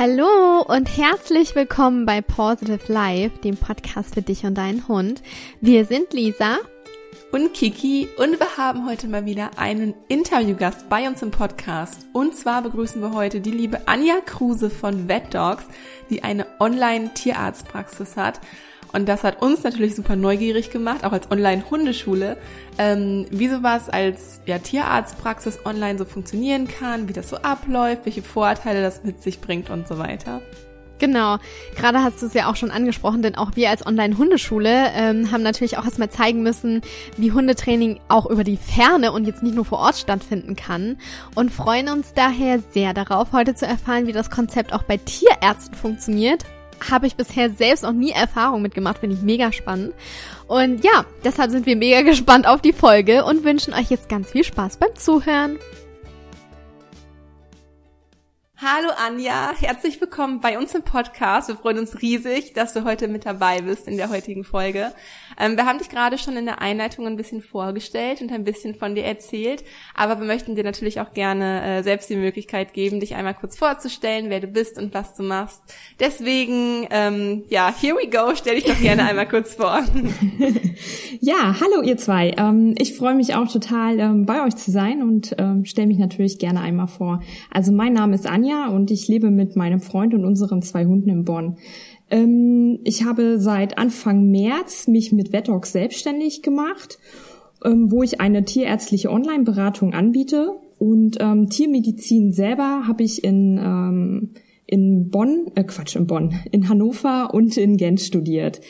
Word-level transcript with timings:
Hallo 0.00 0.62
und 0.62 0.96
herzlich 0.96 1.56
willkommen 1.56 2.06
bei 2.06 2.20
Positive 2.20 2.80
Life, 2.86 3.36
dem 3.40 3.56
Podcast 3.56 4.14
für 4.14 4.22
dich 4.22 4.44
und 4.44 4.54
deinen 4.54 4.86
Hund. 4.86 5.24
Wir 5.60 5.86
sind 5.86 6.12
Lisa 6.12 6.58
und 7.32 7.52
Kiki 7.52 8.06
und 8.16 8.38
wir 8.38 8.56
haben 8.56 8.88
heute 8.88 9.08
mal 9.08 9.26
wieder 9.26 9.58
einen 9.58 9.94
Interviewgast 10.06 10.88
bei 10.88 11.08
uns 11.08 11.20
im 11.22 11.32
Podcast. 11.32 12.06
Und 12.12 12.36
zwar 12.36 12.62
begrüßen 12.62 13.02
wir 13.02 13.12
heute 13.12 13.40
die 13.40 13.50
liebe 13.50 13.88
Anja 13.88 14.20
Kruse 14.24 14.70
von 14.70 15.08
Vet 15.08 15.34
Dogs, 15.34 15.64
die 16.10 16.22
eine 16.22 16.46
Online-Tierarztpraxis 16.60 18.16
hat. 18.16 18.40
Und 18.92 19.08
das 19.08 19.24
hat 19.24 19.42
uns 19.42 19.62
natürlich 19.62 19.94
super 19.94 20.16
neugierig 20.16 20.70
gemacht, 20.70 21.04
auch 21.04 21.12
als 21.12 21.30
Online-Hundeschule, 21.30 22.36
ähm, 22.78 23.26
wie 23.30 23.48
sowas 23.48 23.88
als 23.88 24.40
ja, 24.46 24.58
Tierarztpraxis 24.58 25.64
online 25.66 25.98
so 25.98 26.04
funktionieren 26.04 26.68
kann, 26.68 27.08
wie 27.08 27.12
das 27.12 27.28
so 27.28 27.36
abläuft, 27.36 28.06
welche 28.06 28.22
Vorteile 28.22 28.82
das 28.82 29.04
mit 29.04 29.22
sich 29.22 29.40
bringt 29.40 29.70
und 29.70 29.86
so 29.86 29.98
weiter. 29.98 30.40
Genau, 30.98 31.38
gerade 31.76 32.02
hast 32.02 32.22
du 32.22 32.26
es 32.26 32.34
ja 32.34 32.50
auch 32.50 32.56
schon 32.56 32.72
angesprochen, 32.72 33.22
denn 33.22 33.36
auch 33.36 33.52
wir 33.54 33.70
als 33.70 33.86
Online-Hundeschule 33.86 34.90
ähm, 34.94 35.30
haben 35.30 35.42
natürlich 35.42 35.78
auch 35.78 35.84
erstmal 35.84 36.10
zeigen 36.10 36.42
müssen, 36.42 36.82
wie 37.16 37.30
Hundetraining 37.30 38.00
auch 38.08 38.26
über 38.26 38.42
die 38.42 38.56
Ferne 38.56 39.12
und 39.12 39.24
jetzt 39.24 39.44
nicht 39.44 39.54
nur 39.54 39.64
vor 39.64 39.78
Ort 39.78 39.96
stattfinden 39.96 40.56
kann 40.56 40.98
und 41.36 41.52
freuen 41.52 41.88
uns 41.88 42.14
daher 42.14 42.58
sehr 42.72 42.94
darauf, 42.94 43.32
heute 43.32 43.54
zu 43.54 43.64
erfahren, 43.64 44.08
wie 44.08 44.12
das 44.12 44.28
Konzept 44.28 44.72
auch 44.72 44.82
bei 44.82 44.96
Tierärzten 44.96 45.76
funktioniert 45.76 46.44
habe 46.90 47.06
ich 47.06 47.16
bisher 47.16 47.50
selbst 47.50 47.82
noch 47.82 47.92
nie 47.92 48.10
Erfahrung 48.10 48.62
mitgemacht, 48.62 48.98
finde 48.98 49.16
ich 49.16 49.22
mega 49.22 49.52
spannend. 49.52 49.94
Und 50.46 50.84
ja, 50.84 51.04
deshalb 51.24 51.50
sind 51.50 51.66
wir 51.66 51.76
mega 51.76 52.02
gespannt 52.08 52.46
auf 52.46 52.60
die 52.60 52.72
Folge 52.72 53.24
und 53.24 53.44
wünschen 53.44 53.74
euch 53.74 53.90
jetzt 53.90 54.08
ganz 54.08 54.30
viel 54.30 54.44
Spaß 54.44 54.78
beim 54.78 54.94
Zuhören. 54.96 55.58
Hallo 58.60 58.88
Anja, 59.06 59.52
herzlich 59.56 60.00
willkommen 60.00 60.40
bei 60.40 60.58
uns 60.58 60.74
im 60.74 60.82
Podcast. 60.82 61.46
Wir 61.46 61.54
freuen 61.54 61.78
uns 61.78 62.02
riesig, 62.02 62.54
dass 62.54 62.72
du 62.72 62.82
heute 62.82 63.06
mit 63.06 63.24
dabei 63.24 63.60
bist 63.60 63.86
in 63.86 63.96
der 63.96 64.10
heutigen 64.10 64.42
Folge. 64.42 64.90
Ähm, 65.38 65.56
wir 65.56 65.64
haben 65.64 65.78
dich 65.78 65.88
gerade 65.88 66.18
schon 66.18 66.36
in 66.36 66.44
der 66.44 66.60
Einleitung 66.60 67.06
ein 67.06 67.16
bisschen 67.16 67.40
vorgestellt 67.40 68.20
und 68.20 68.32
ein 68.32 68.42
bisschen 68.42 68.74
von 68.74 68.96
dir 68.96 69.04
erzählt, 69.04 69.62
aber 69.94 70.18
wir 70.18 70.26
möchten 70.26 70.56
dir 70.56 70.64
natürlich 70.64 70.98
auch 70.98 71.12
gerne 71.12 71.62
äh, 71.62 71.82
selbst 71.84 72.10
die 72.10 72.16
Möglichkeit 72.16 72.72
geben, 72.72 72.98
dich 72.98 73.14
einmal 73.14 73.34
kurz 73.34 73.56
vorzustellen, 73.56 74.28
wer 74.28 74.40
du 74.40 74.48
bist 74.48 74.76
und 74.76 74.92
was 74.92 75.14
du 75.14 75.22
machst. 75.22 75.62
Deswegen, 76.00 76.88
ähm, 76.90 77.44
ja, 77.48 77.72
here 77.80 77.94
we 77.94 78.10
go, 78.10 78.34
stell 78.34 78.56
dich 78.56 78.64
doch 78.64 78.80
gerne 78.80 79.04
einmal 79.04 79.28
kurz 79.28 79.54
vor. 79.54 79.84
ja, 81.20 81.54
hallo 81.60 81.82
ihr 81.82 81.96
zwei. 81.96 82.34
Ähm, 82.36 82.74
ich 82.76 82.96
freue 82.96 83.14
mich 83.14 83.36
auch 83.36 83.46
total, 83.46 84.00
ähm, 84.00 84.26
bei 84.26 84.44
euch 84.44 84.56
zu 84.56 84.72
sein 84.72 85.00
und 85.04 85.36
ähm, 85.38 85.64
stelle 85.64 85.86
mich 85.86 85.98
natürlich 85.98 86.40
gerne 86.40 86.60
einmal 86.60 86.88
vor. 86.88 87.22
Also 87.52 87.70
mein 87.70 87.92
Name 87.92 88.16
ist 88.16 88.26
Anja. 88.26 88.47
Anja 88.48 88.68
und 88.68 88.90
ich 88.90 89.08
lebe 89.08 89.30
mit 89.30 89.56
meinem 89.56 89.80
Freund 89.80 90.14
und 90.14 90.24
unseren 90.24 90.62
zwei 90.62 90.84
Hunden 90.84 91.08
in 91.08 91.24
Bonn. 91.24 91.56
Ähm, 92.10 92.80
ich 92.84 93.04
habe 93.04 93.38
seit 93.38 93.78
Anfang 93.78 94.30
März 94.30 94.88
mich 94.88 95.12
mit 95.12 95.32
Vetdogs 95.32 95.72
selbstständig 95.72 96.42
gemacht, 96.42 96.98
ähm, 97.64 97.90
wo 97.90 98.02
ich 98.02 98.20
eine 98.20 98.44
tierärztliche 98.44 99.10
Online-Beratung 99.10 99.94
anbiete. 99.94 100.52
Und 100.78 101.16
ähm, 101.20 101.48
Tiermedizin 101.48 102.32
selber 102.32 102.84
habe 102.86 103.02
ich 103.02 103.24
in, 103.24 103.58
ähm, 103.58 104.30
in 104.66 105.10
Bonn, 105.10 105.50
äh 105.54 105.64
Quatsch, 105.64 105.96
in 105.96 106.06
Bonn, 106.06 106.34
in 106.52 106.68
Hannover 106.68 107.34
und 107.34 107.56
in 107.56 107.76
Gent 107.76 108.00
studiert. 108.00 108.60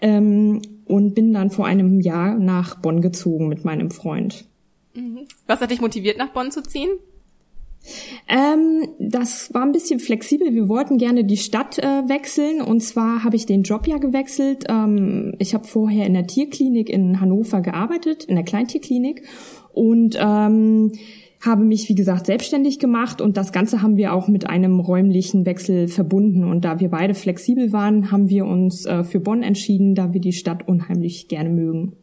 Ähm, 0.00 0.60
und 0.86 1.14
bin 1.14 1.32
dann 1.32 1.50
vor 1.50 1.66
einem 1.66 2.00
Jahr 2.00 2.38
nach 2.38 2.76
Bonn 2.76 3.00
gezogen 3.00 3.48
mit 3.48 3.64
meinem 3.64 3.90
Freund. 3.90 4.44
Mhm. 4.94 5.20
Was 5.46 5.60
hat 5.60 5.70
dich 5.70 5.80
motiviert, 5.80 6.18
nach 6.18 6.28
Bonn 6.28 6.50
zu 6.50 6.62
ziehen? 6.62 6.90
Ähm, 8.28 8.88
das 8.98 9.52
war 9.52 9.62
ein 9.62 9.72
bisschen 9.72 10.00
flexibel. 10.00 10.54
Wir 10.54 10.68
wollten 10.68 10.98
gerne 10.98 11.24
die 11.24 11.36
Stadt 11.36 11.78
äh, 11.78 12.08
wechseln 12.08 12.60
und 12.60 12.80
zwar 12.82 13.24
habe 13.24 13.36
ich 13.36 13.46
den 13.46 13.62
Job 13.62 13.86
ja 13.86 13.98
gewechselt. 13.98 14.64
Ähm, 14.68 15.34
ich 15.38 15.54
habe 15.54 15.66
vorher 15.66 16.06
in 16.06 16.14
der 16.14 16.26
Tierklinik 16.26 16.88
in 16.88 17.20
Hannover 17.20 17.60
gearbeitet, 17.60 18.24
in 18.24 18.34
der 18.36 18.44
Kleintierklinik 18.44 19.22
und 19.72 20.16
ähm, 20.18 20.92
habe 21.44 21.64
mich, 21.64 21.88
wie 21.88 21.94
gesagt, 21.94 22.26
selbstständig 22.26 22.78
gemacht 22.78 23.20
und 23.20 23.36
das 23.36 23.52
Ganze 23.52 23.82
haben 23.82 23.96
wir 23.96 24.14
auch 24.14 24.28
mit 24.28 24.48
einem 24.48 24.80
räumlichen 24.80 25.44
Wechsel 25.44 25.88
verbunden. 25.88 26.44
Und 26.44 26.64
da 26.64 26.80
wir 26.80 26.88
beide 26.88 27.14
flexibel 27.14 27.72
waren, 27.72 28.10
haben 28.10 28.30
wir 28.30 28.46
uns 28.46 28.86
äh, 28.86 29.04
für 29.04 29.20
Bonn 29.20 29.42
entschieden, 29.42 29.94
da 29.94 30.12
wir 30.12 30.20
die 30.20 30.32
Stadt 30.32 30.66
unheimlich 30.66 31.28
gerne 31.28 31.50
mögen. 31.50 31.96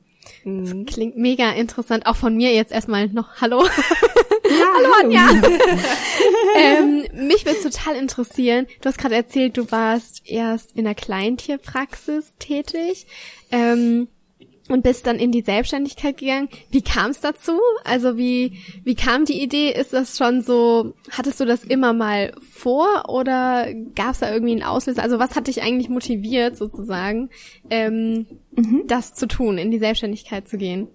Das 0.45 0.75
klingt 0.85 1.17
mega 1.17 1.51
interessant. 1.51 2.06
Auch 2.06 2.16
von 2.16 2.35
mir 2.35 2.53
jetzt 2.53 2.72
erstmal 2.72 3.07
noch 3.09 3.41
Hallo. 3.41 3.63
Ja, 4.59 4.66
hallo, 4.75 4.89
hallo. 4.97 5.03
Anja. 5.03 5.29
ähm, 6.57 7.06
mich 7.28 7.45
würde 7.45 7.62
total 7.62 7.95
interessieren. 7.95 8.67
Du 8.81 8.89
hast 8.89 8.97
gerade 8.97 9.16
erzählt, 9.16 9.57
du 9.57 9.72
warst 9.72 10.22
erst 10.25 10.75
in 10.75 10.85
der 10.85 10.95
Kleintierpraxis 10.95 12.34
tätig. 12.39 13.06
Ähm, 13.51 14.07
und 14.69 14.84
bist 14.84 15.06
dann 15.06 15.17
in 15.17 15.31
die 15.31 15.41
Selbstständigkeit 15.41 16.17
gegangen. 16.17 16.47
Wie 16.69 16.81
kam 16.81 17.12
es 17.12 17.19
dazu? 17.19 17.59
Also 17.84 18.17
wie 18.17 18.59
wie 18.84 18.95
kam 18.95 19.25
die 19.25 19.41
Idee? 19.41 19.72
Ist 19.72 19.91
das 19.91 20.17
schon 20.17 20.41
so? 20.41 20.94
Hattest 21.09 21.39
du 21.39 21.45
das 21.45 21.63
immer 21.63 21.94
mal 21.94 22.33
vor 22.50 23.09
oder 23.09 23.68
gab 23.95 24.12
es 24.12 24.19
da 24.19 24.31
irgendwie 24.31 24.53
einen 24.53 24.63
Auslöser? 24.63 25.03
Also 25.03 25.19
was 25.19 25.35
hat 25.35 25.47
dich 25.47 25.62
eigentlich 25.62 25.89
motiviert 25.89 26.56
sozusagen, 26.57 27.29
ähm, 27.69 28.28
mhm. 28.56 28.83
das 28.88 29.13
zu 29.13 29.28
tun, 29.28 29.57
in 29.57 29.72
die 29.72 29.79
Selbstständigkeit 29.79 30.47
zu 30.47 30.57
gehen? 30.57 30.88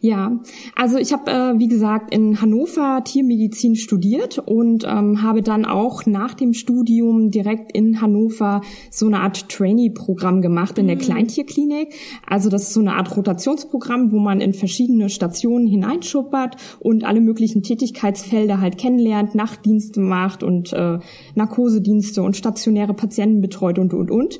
Ja, 0.00 0.40
also 0.74 0.98
ich 0.98 1.12
habe, 1.12 1.30
äh, 1.30 1.58
wie 1.58 1.68
gesagt, 1.68 2.12
in 2.12 2.40
Hannover 2.40 3.02
Tiermedizin 3.04 3.76
studiert 3.76 4.38
und 4.38 4.84
ähm, 4.84 5.22
habe 5.22 5.42
dann 5.42 5.64
auch 5.64 6.06
nach 6.06 6.34
dem 6.34 6.54
Studium 6.54 7.30
direkt 7.30 7.72
in 7.72 8.00
Hannover 8.00 8.62
so 8.90 9.06
eine 9.06 9.20
Art 9.20 9.48
Trainee-Programm 9.48 10.42
gemacht 10.42 10.78
in 10.78 10.86
der 10.86 10.96
mhm. 10.96 11.00
Kleintierklinik. 11.00 11.94
Also 12.26 12.50
das 12.50 12.64
ist 12.64 12.74
so 12.74 12.80
eine 12.80 12.94
Art 12.94 13.16
Rotationsprogramm, 13.16 14.10
wo 14.10 14.18
man 14.18 14.40
in 14.40 14.54
verschiedene 14.54 15.08
Stationen 15.08 15.66
hineinschuppert 15.66 16.56
und 16.80 17.04
alle 17.04 17.20
möglichen 17.20 17.62
Tätigkeitsfelder 17.62 18.60
halt 18.60 18.76
kennenlernt, 18.76 19.34
Nachtdienste 19.34 20.00
macht 20.00 20.42
und 20.42 20.72
äh, 20.72 20.98
Narkosedienste 21.36 22.22
und 22.22 22.36
stationäre 22.36 22.94
Patienten 22.94 23.40
betreut 23.40 23.78
und, 23.78 23.94
und, 23.94 24.10
und. 24.10 24.38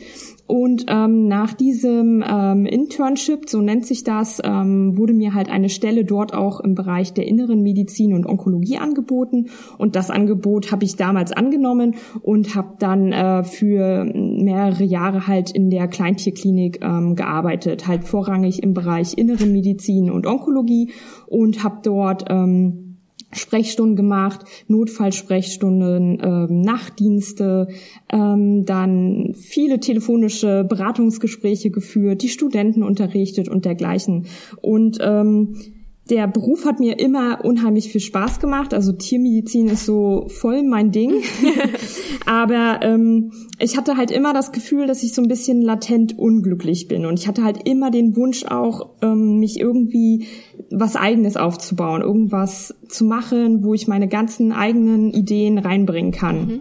Und 0.51 0.87
ähm, 0.89 1.29
nach 1.29 1.53
diesem 1.53 2.25
ähm, 2.29 2.67
Internship, 2.67 3.49
so 3.49 3.61
nennt 3.61 3.87
sich 3.87 4.03
das, 4.03 4.43
ähm, 4.43 4.97
wurde 4.97 5.13
mir 5.13 5.33
halt 5.33 5.49
eine 5.49 5.69
Stelle 5.69 6.05
dort 6.05 6.35
auch 6.35 6.59
im 6.59 6.75
Bereich 6.75 7.13
der 7.13 7.29
inneren 7.29 7.63
Medizin 7.63 8.13
und 8.13 8.27
Onkologie 8.27 8.79
angeboten. 8.79 9.47
Und 9.79 9.95
das 9.95 10.11
Angebot 10.11 10.73
habe 10.73 10.85
ich 10.85 10.97
damals 10.97 11.31
angenommen 11.31 11.95
und 12.23 12.57
habe 12.57 12.75
dann 12.81 13.13
äh, 13.13 13.45
für 13.45 14.05
mehrere 14.13 14.83
Jahre 14.83 15.29
halt 15.29 15.53
in 15.53 15.71
der 15.71 15.87
Kleintierklinik 15.87 16.81
ähm, 16.83 17.15
gearbeitet, 17.15 17.87
halt 17.87 18.03
vorrangig 18.03 18.61
im 18.61 18.75
Bereich 18.75 19.17
innere 19.17 19.47
Medizin 19.47 20.11
und 20.11 20.27
Onkologie 20.27 20.91
und 21.29 21.63
habe 21.63 21.79
dort 21.85 22.25
ähm, 22.29 22.90
Sprechstunden 23.33 23.97
gemacht, 23.97 24.45
Notfallsprechstunden, 24.69 26.19
ähm, 26.23 26.61
Nachtdienste, 26.63 27.69
ähm, 28.13 28.65
dann 28.65 29.35
viele 29.35 29.81
telefonische 29.81 30.65
Beratungsgespräche 30.65 31.71
geführt, 31.71 32.23
die 32.23 32.29
Studenten 32.29 32.83
unterrichtet 32.83 33.49
und 33.49 33.65
dergleichen. 33.65 34.27
Und 34.61 34.99
ähm, 35.01 35.57
der 36.11 36.27
Beruf 36.27 36.65
hat 36.65 36.81
mir 36.81 36.99
immer 36.99 37.45
unheimlich 37.45 37.91
viel 37.91 38.01
Spaß 38.01 38.41
gemacht. 38.41 38.75
Also 38.75 38.93
Tiermedizin 38.93 39.69
ist 39.69 39.87
so 39.87 40.27
voll 40.29 40.63
mein 40.63 40.91
Ding. 40.91 41.15
Aber 42.27 42.81
ähm, 42.83 43.33
ich 43.59 43.77
hatte 43.77 43.97
halt 43.97 44.11
immer 44.11 44.35
das 44.35 44.53
Gefühl, 44.53 44.87
dass 44.87 45.03
ich 45.03 45.15
so 45.15 45.23
ein 45.23 45.29
bisschen 45.29 45.63
latent 45.63 46.19
unglücklich 46.19 46.89
bin. 46.89 47.07
Und 47.07 47.19
ich 47.19 47.29
hatte 47.29 47.45
halt 47.45 47.69
immer 47.69 47.91
den 47.91 48.17
Wunsch 48.17 48.45
auch, 48.45 48.91
ähm, 49.03 49.39
mich 49.39 49.61
irgendwie 49.61 50.27
was 50.71 50.97
eigenes 50.97 51.37
aufzubauen, 51.37 52.03
irgendwas 52.03 52.75
zu 52.89 53.05
machen, 53.05 53.63
wo 53.63 53.75
ich 53.75 53.89
meine 53.89 54.09
ganzen 54.09 54.53
eigenen 54.53 55.13
Ideen 55.13 55.59
reinbringen 55.59 56.13
kann. 56.13 56.47
Mhm 56.47 56.61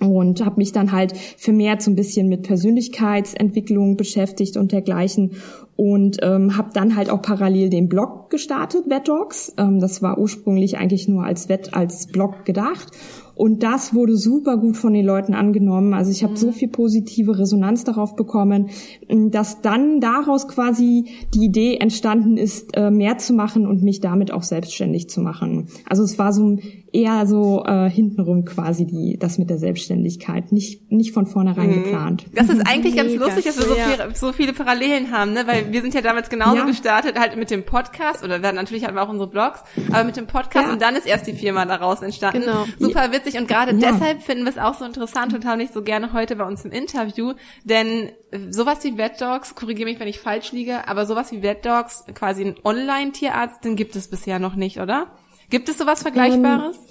und 0.00 0.44
habe 0.44 0.56
mich 0.56 0.72
dann 0.72 0.92
halt 0.92 1.16
vermehrt 1.16 1.82
so 1.82 1.90
ein 1.90 1.96
bisschen 1.96 2.28
mit 2.28 2.42
Persönlichkeitsentwicklung 2.42 3.96
beschäftigt 3.96 4.56
und 4.56 4.72
dergleichen 4.72 5.32
und 5.76 6.18
ähm, 6.22 6.56
habe 6.56 6.70
dann 6.74 6.96
halt 6.96 7.10
auch 7.10 7.22
parallel 7.22 7.70
den 7.70 7.88
Blog 7.88 8.30
gestartet, 8.30 8.86
Vetdogs. 8.88 9.54
Ähm, 9.56 9.80
das 9.80 10.02
war 10.02 10.18
ursprünglich 10.18 10.78
eigentlich 10.78 11.08
nur 11.08 11.24
als 11.24 11.48
Wett 11.48 11.74
als 11.74 12.06
Blog 12.06 12.44
gedacht 12.44 12.88
und 13.40 13.62
das 13.62 13.94
wurde 13.94 14.18
super 14.18 14.58
gut 14.58 14.76
von 14.76 14.92
den 14.92 15.06
Leuten 15.06 15.32
angenommen. 15.32 15.94
Also 15.94 16.10
ich 16.10 16.22
habe 16.22 16.34
mhm. 16.34 16.36
so 16.36 16.52
viel 16.52 16.68
positive 16.68 17.38
Resonanz 17.38 17.84
darauf 17.84 18.14
bekommen, 18.14 18.68
dass 19.08 19.62
dann 19.62 19.98
daraus 19.98 20.46
quasi 20.46 21.06
die 21.32 21.46
Idee 21.46 21.78
entstanden 21.78 22.36
ist, 22.36 22.76
äh, 22.76 22.90
mehr 22.90 23.16
zu 23.16 23.32
machen 23.32 23.66
und 23.66 23.82
mich 23.82 24.00
damit 24.00 24.30
auch 24.30 24.42
selbstständig 24.42 25.08
zu 25.08 25.22
machen. 25.22 25.68
Also 25.88 26.02
es 26.02 26.18
war 26.18 26.34
so 26.34 26.58
eher 26.92 27.26
so 27.26 27.64
äh, 27.64 27.88
hintenrum 27.88 28.44
quasi 28.44 28.86
die 28.86 29.18
das 29.18 29.38
mit 29.38 29.50
der 29.50 29.58
Selbstständigkeit, 29.58 30.52
nicht 30.52 30.90
nicht 30.90 31.12
von 31.12 31.26
vornherein 31.26 31.70
mhm. 31.70 31.84
geplant. 31.84 32.26
Das 32.34 32.48
ist 32.48 32.66
eigentlich 32.66 32.96
ganz 32.96 33.14
lustig, 33.14 33.44
dass 33.44 33.58
wir 33.58 33.66
so, 33.66 33.74
viel, 33.74 34.14
so 34.14 34.32
viele 34.32 34.52
Parallelen 34.52 35.10
haben, 35.12 35.32
ne? 35.32 35.46
Weil 35.46 35.72
wir 35.72 35.82
sind 35.82 35.94
ja 35.94 36.00
damals 36.00 36.28
genauso 36.30 36.56
ja. 36.56 36.64
gestartet, 36.64 37.18
halt 37.18 37.36
mit 37.36 37.50
dem 37.50 37.64
Podcast 37.64 38.24
oder 38.24 38.42
wir, 38.42 38.52
natürlich 38.52 38.84
hatten 38.84 38.94
wir 38.94 39.02
auch 39.02 39.08
unsere 39.08 39.28
Blogs, 39.28 39.62
aber 39.92 40.04
mit 40.04 40.16
dem 40.16 40.26
Podcast 40.26 40.66
ja. 40.66 40.72
und 40.72 40.82
dann 40.82 40.96
ist 40.96 41.06
erst 41.06 41.26
die 41.26 41.34
Firma 41.34 41.64
daraus 41.64 42.02
entstanden. 42.02 42.40
Genau. 42.42 42.64
Super 42.78 43.12
witzig 43.12 43.38
und 43.38 43.48
gerade 43.48 43.72
ja. 43.72 43.92
deshalb 43.92 44.22
finden 44.22 44.44
wir 44.44 44.50
es 44.50 44.58
auch 44.58 44.74
so 44.74 44.84
interessant 44.84 45.34
und 45.34 45.44
haben 45.44 45.58
nicht 45.58 45.72
so 45.72 45.82
gerne 45.82 46.12
heute 46.12 46.36
bei 46.36 46.44
uns 46.44 46.64
im 46.64 46.72
Interview, 46.72 47.34
denn 47.64 48.10
sowas 48.50 48.82
wie 48.84 48.96
Vet 48.96 49.20
Dogs, 49.20 49.54
korrigiere 49.54 49.88
mich, 49.88 50.00
wenn 50.00 50.08
ich 50.08 50.20
falsch 50.20 50.52
liege, 50.52 50.86
aber 50.88 51.06
sowas 51.06 51.32
wie 51.32 51.42
Vet 51.42 51.64
Dogs, 51.64 52.04
quasi 52.14 52.44
ein 52.44 52.54
Online-Tierarzt, 52.64 53.64
den 53.64 53.76
gibt 53.76 53.96
es 53.96 54.08
bisher 54.08 54.38
noch 54.38 54.54
nicht, 54.54 54.80
oder? 54.80 55.08
Gibt 55.50 55.68
es 55.68 55.78
sowas 55.78 56.02
Vergleichbares? 56.02 56.76
Ähm, 56.76 56.90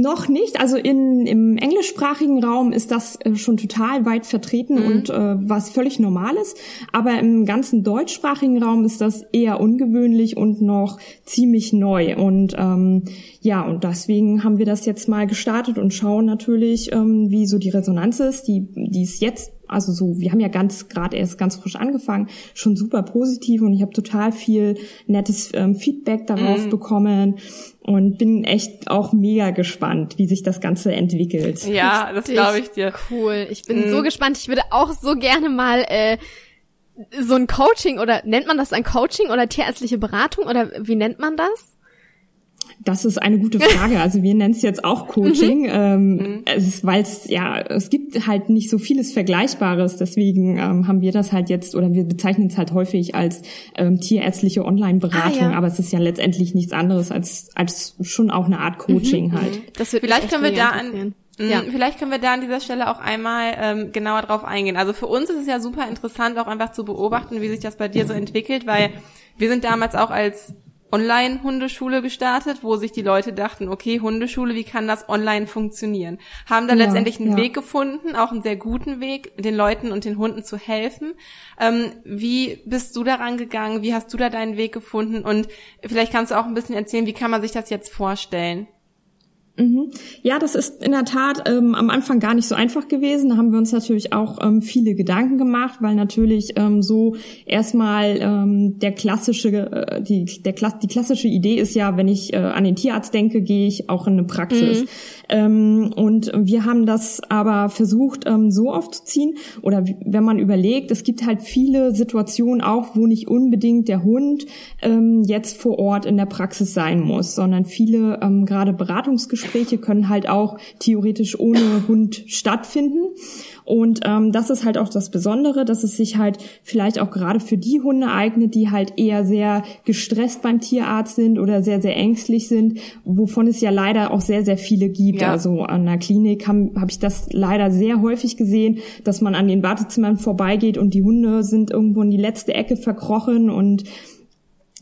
noch 0.00 0.28
nicht. 0.28 0.60
Also 0.60 0.76
in, 0.76 1.26
im 1.26 1.56
englischsprachigen 1.56 2.42
Raum 2.42 2.72
ist 2.72 2.90
das 2.90 3.16
äh, 3.20 3.36
schon 3.36 3.56
total 3.56 4.04
weit 4.04 4.26
vertreten 4.26 4.80
mhm. 4.80 4.86
und 4.86 5.10
äh, 5.10 5.36
was 5.48 5.70
völlig 5.70 5.98
Normales. 5.98 6.54
Aber 6.92 7.18
im 7.18 7.46
ganzen 7.46 7.82
deutschsprachigen 7.82 8.62
Raum 8.62 8.84
ist 8.84 9.00
das 9.00 9.22
eher 9.32 9.60
ungewöhnlich 9.60 10.36
und 10.36 10.62
noch 10.62 10.98
ziemlich 11.24 11.72
neu. 11.72 12.16
Und 12.16 12.54
ähm, 12.56 13.02
ja, 13.40 13.62
und 13.62 13.84
deswegen 13.84 14.44
haben 14.44 14.58
wir 14.58 14.66
das 14.66 14.86
jetzt 14.86 15.08
mal 15.08 15.26
gestartet 15.26 15.78
und 15.78 15.92
schauen 15.92 16.26
natürlich, 16.26 16.92
ähm, 16.92 17.30
wie 17.30 17.46
so 17.46 17.58
die 17.58 17.70
Resonanz 17.70 18.20
ist, 18.20 18.46
die, 18.48 18.68
die 18.74 19.02
ist 19.02 19.20
jetzt 19.20 19.52
also 19.74 19.92
so, 19.92 20.18
wir 20.18 20.32
haben 20.32 20.40
ja 20.40 20.48
ganz 20.48 20.88
gerade 20.88 21.16
erst 21.16 21.36
ganz 21.38 21.56
frisch 21.56 21.76
angefangen, 21.76 22.28
schon 22.54 22.76
super 22.76 23.02
positiv 23.02 23.62
und 23.62 23.72
ich 23.72 23.82
habe 23.82 23.92
total 23.92 24.32
viel 24.32 24.76
nettes 25.06 25.50
ähm, 25.52 25.74
Feedback 25.74 26.26
darauf 26.26 26.66
mm. 26.66 26.70
bekommen 26.70 27.38
und 27.80 28.16
bin 28.16 28.44
echt 28.44 28.88
auch 28.88 29.12
mega 29.12 29.50
gespannt, 29.50 30.16
wie 30.16 30.26
sich 30.26 30.42
das 30.42 30.60
Ganze 30.60 30.92
entwickelt. 30.92 31.66
Ja, 31.66 32.12
das 32.14 32.24
glaube 32.24 32.60
ich 32.60 32.70
dir. 32.70 32.92
Cool. 33.10 33.46
Ich 33.50 33.64
bin 33.64 33.88
mm. 33.88 33.90
so 33.90 34.02
gespannt. 34.02 34.38
Ich 34.38 34.48
würde 34.48 34.62
auch 34.70 34.92
so 34.92 35.16
gerne 35.16 35.50
mal 35.50 35.84
äh, 35.88 36.16
so 37.20 37.34
ein 37.34 37.46
Coaching 37.46 37.98
oder 37.98 38.22
nennt 38.24 38.46
man 38.46 38.56
das 38.56 38.72
ein 38.72 38.84
Coaching 38.84 39.30
oder 39.30 39.48
tierärztliche 39.48 39.98
Beratung 39.98 40.46
oder 40.46 40.70
wie 40.80 40.96
nennt 40.96 41.18
man 41.18 41.36
das? 41.36 41.76
Das 42.80 43.04
ist 43.04 43.18
eine 43.18 43.38
gute 43.38 43.60
Frage. 43.60 44.00
Also 44.00 44.22
wir 44.22 44.34
nennen 44.34 44.54
es 44.54 44.62
jetzt 44.62 44.84
auch 44.84 45.08
Coaching, 45.08 45.62
mhm. 45.62 45.70
ähm, 45.70 46.16
mhm. 46.16 46.44
weil 46.82 47.02
es 47.02 47.28
ja 47.28 47.60
es 47.60 47.90
gibt 47.90 48.26
halt 48.26 48.48
nicht 48.48 48.70
so 48.70 48.78
vieles 48.78 49.12
Vergleichbares. 49.12 49.96
Deswegen 49.96 50.58
ähm, 50.58 50.88
haben 50.88 51.00
wir 51.00 51.12
das 51.12 51.32
halt 51.32 51.50
jetzt 51.50 51.74
oder 51.74 51.92
wir 51.92 52.04
bezeichnen 52.04 52.48
es 52.48 52.58
halt 52.58 52.72
häufig 52.72 53.14
als 53.14 53.42
ähm, 53.76 54.00
tierärztliche 54.00 54.64
Online-Beratung. 54.64 55.48
Ah, 55.48 55.50
ja. 55.52 55.56
Aber 55.56 55.66
es 55.66 55.78
ist 55.78 55.92
ja 55.92 55.98
letztendlich 55.98 56.54
nichts 56.54 56.72
anderes 56.72 57.10
als 57.10 57.50
als 57.54 57.96
schon 58.02 58.30
auch 58.30 58.46
eine 58.46 58.60
Art 58.60 58.78
Coaching 58.78 59.28
mhm. 59.28 59.40
halt. 59.40 59.62
Das 59.78 59.92
wird 59.92 60.04
vielleicht 60.04 60.30
können 60.30 60.44
wir 60.44 60.52
da 60.52 60.70
an 60.70 61.14
mm, 61.38 61.50
ja. 61.50 61.62
Vielleicht 61.68 61.98
können 61.98 62.10
wir 62.10 62.18
da 62.18 62.34
an 62.34 62.40
dieser 62.40 62.60
Stelle 62.60 62.90
auch 62.90 63.00
einmal 63.00 63.56
ähm, 63.58 63.92
genauer 63.92 64.22
drauf 64.22 64.44
eingehen. 64.44 64.76
Also 64.76 64.92
für 64.92 65.06
uns 65.06 65.30
ist 65.30 65.42
es 65.42 65.46
ja 65.46 65.58
super 65.58 65.88
interessant, 65.88 66.38
auch 66.38 66.46
einfach 66.46 66.72
zu 66.72 66.84
beobachten, 66.84 67.40
wie 67.40 67.48
sich 67.48 67.60
das 67.60 67.76
bei 67.76 67.88
dir 67.88 68.06
so 68.06 68.12
entwickelt, 68.12 68.66
weil 68.66 68.90
wir 69.36 69.48
sind 69.48 69.64
damals 69.64 69.94
auch 69.94 70.10
als 70.10 70.54
Online-Hundeschule 70.94 72.02
gestartet, 72.02 72.58
wo 72.62 72.76
sich 72.76 72.92
die 72.92 73.02
Leute 73.02 73.32
dachten, 73.32 73.68
okay, 73.68 73.98
Hundeschule, 73.98 74.54
wie 74.54 74.62
kann 74.62 74.86
das 74.86 75.08
online 75.08 75.48
funktionieren? 75.48 76.18
Haben 76.48 76.68
dann 76.68 76.78
ja, 76.78 76.84
letztendlich 76.84 77.18
einen 77.18 77.32
ja. 77.32 77.36
Weg 77.36 77.52
gefunden, 77.52 78.14
auch 78.14 78.30
einen 78.30 78.42
sehr 78.42 78.54
guten 78.54 79.00
Weg, 79.00 79.36
den 79.36 79.56
Leuten 79.56 79.90
und 79.90 80.04
den 80.04 80.18
Hunden 80.18 80.44
zu 80.44 80.56
helfen. 80.56 81.14
Ähm, 81.60 81.90
wie 82.04 82.62
bist 82.64 82.94
du 82.94 83.02
daran 83.02 83.38
gegangen? 83.38 83.82
Wie 83.82 83.92
hast 83.92 84.12
du 84.12 84.16
da 84.16 84.30
deinen 84.30 84.56
Weg 84.56 84.72
gefunden? 84.72 85.24
Und 85.24 85.48
vielleicht 85.84 86.12
kannst 86.12 86.30
du 86.30 86.38
auch 86.38 86.46
ein 86.46 86.54
bisschen 86.54 86.76
erzählen, 86.76 87.06
wie 87.06 87.12
kann 87.12 87.32
man 87.32 87.42
sich 87.42 87.50
das 87.50 87.70
jetzt 87.70 87.92
vorstellen? 87.92 88.68
Mhm. 89.56 89.92
Ja, 90.22 90.40
das 90.40 90.56
ist 90.56 90.82
in 90.82 90.90
der 90.90 91.04
Tat 91.04 91.48
ähm, 91.48 91.76
am 91.76 91.88
Anfang 91.88 92.18
gar 92.18 92.34
nicht 92.34 92.48
so 92.48 92.56
einfach 92.56 92.88
gewesen. 92.88 93.28
Da 93.28 93.36
haben 93.36 93.52
wir 93.52 93.58
uns 93.58 93.70
natürlich 93.70 94.12
auch 94.12 94.38
ähm, 94.42 94.62
viele 94.62 94.96
Gedanken 94.96 95.38
gemacht, 95.38 95.78
weil 95.80 95.94
natürlich 95.94 96.54
ähm, 96.56 96.82
so 96.82 97.14
erstmal 97.46 98.18
ähm, 98.20 98.80
der 98.80 98.90
klassische, 98.90 99.50
äh, 99.50 100.02
die, 100.02 100.24
der, 100.42 100.54
die 100.54 100.88
klassische 100.88 101.28
Idee 101.28 101.54
ist 101.54 101.76
ja, 101.76 101.96
wenn 101.96 102.08
ich 102.08 102.32
äh, 102.32 102.38
an 102.38 102.64
den 102.64 102.74
Tierarzt 102.74 103.14
denke, 103.14 103.42
gehe 103.42 103.68
ich 103.68 103.88
auch 103.88 104.08
in 104.08 104.14
eine 104.14 104.24
Praxis. 104.24 104.82
Mhm. 104.82 104.88
Ähm, 105.28 105.92
und 105.94 106.32
wir 106.34 106.64
haben 106.64 106.84
das 106.84 107.20
aber 107.28 107.68
versucht, 107.68 108.24
ähm, 108.26 108.50
so 108.50 108.72
aufzuziehen. 108.72 109.36
Oder 109.62 109.84
wenn 110.04 110.24
man 110.24 110.40
überlegt, 110.40 110.90
es 110.90 111.04
gibt 111.04 111.24
halt 111.24 111.42
viele 111.42 111.94
Situationen 111.94 112.60
auch, 112.60 112.96
wo 112.96 113.06
nicht 113.06 113.28
unbedingt 113.28 113.86
der 113.86 114.02
Hund 114.02 114.46
ähm, 114.82 115.22
jetzt 115.24 115.56
vor 115.56 115.78
Ort 115.78 116.06
in 116.06 116.16
der 116.16 116.26
Praxis 116.26 116.74
sein 116.74 117.00
muss, 117.00 117.36
sondern 117.36 117.66
viele 117.66 118.18
ähm, 118.20 118.46
gerade 118.46 118.72
Beratungsgespräche 118.72 119.43
können 119.80 120.08
halt 120.08 120.28
auch 120.28 120.58
theoretisch 120.78 121.38
ohne 121.38 121.86
Hund 121.88 122.24
stattfinden. 122.26 123.14
Und 123.64 124.00
ähm, 124.04 124.30
das 124.30 124.50
ist 124.50 124.64
halt 124.64 124.76
auch 124.76 124.90
das 124.90 125.10
Besondere, 125.10 125.64
dass 125.64 125.84
es 125.84 125.96
sich 125.96 126.18
halt 126.18 126.38
vielleicht 126.62 126.98
auch 126.98 127.10
gerade 127.10 127.40
für 127.40 127.56
die 127.56 127.80
Hunde 127.80 128.08
eignet, 128.08 128.54
die 128.54 128.70
halt 128.70 128.94
eher 128.98 129.24
sehr 129.24 129.62
gestresst 129.84 130.42
beim 130.42 130.60
Tierarzt 130.60 131.16
sind 131.16 131.38
oder 131.38 131.62
sehr, 131.62 131.80
sehr 131.80 131.96
ängstlich 131.96 132.48
sind, 132.48 132.78
wovon 133.04 133.46
es 133.46 133.62
ja 133.62 133.70
leider 133.70 134.10
auch 134.12 134.20
sehr, 134.20 134.44
sehr 134.44 134.58
viele 134.58 134.90
gibt. 134.90 135.22
Ja. 135.22 135.32
Also 135.32 135.62
an 135.62 135.86
der 135.86 135.96
Klinik 135.96 136.46
habe 136.46 136.72
hab 136.78 136.90
ich 136.90 136.98
das 136.98 137.28
leider 137.32 137.70
sehr 137.70 138.02
häufig 138.02 138.36
gesehen, 138.36 138.78
dass 139.02 139.22
man 139.22 139.34
an 139.34 139.48
den 139.48 139.62
Wartezimmern 139.62 140.18
vorbeigeht 140.18 140.76
und 140.76 140.92
die 140.92 141.02
Hunde 141.02 141.42
sind 141.42 141.70
irgendwo 141.70 142.02
in 142.02 142.10
die 142.10 142.18
letzte 142.18 142.52
Ecke 142.52 142.76
verkrochen 142.76 143.48
und 143.48 143.84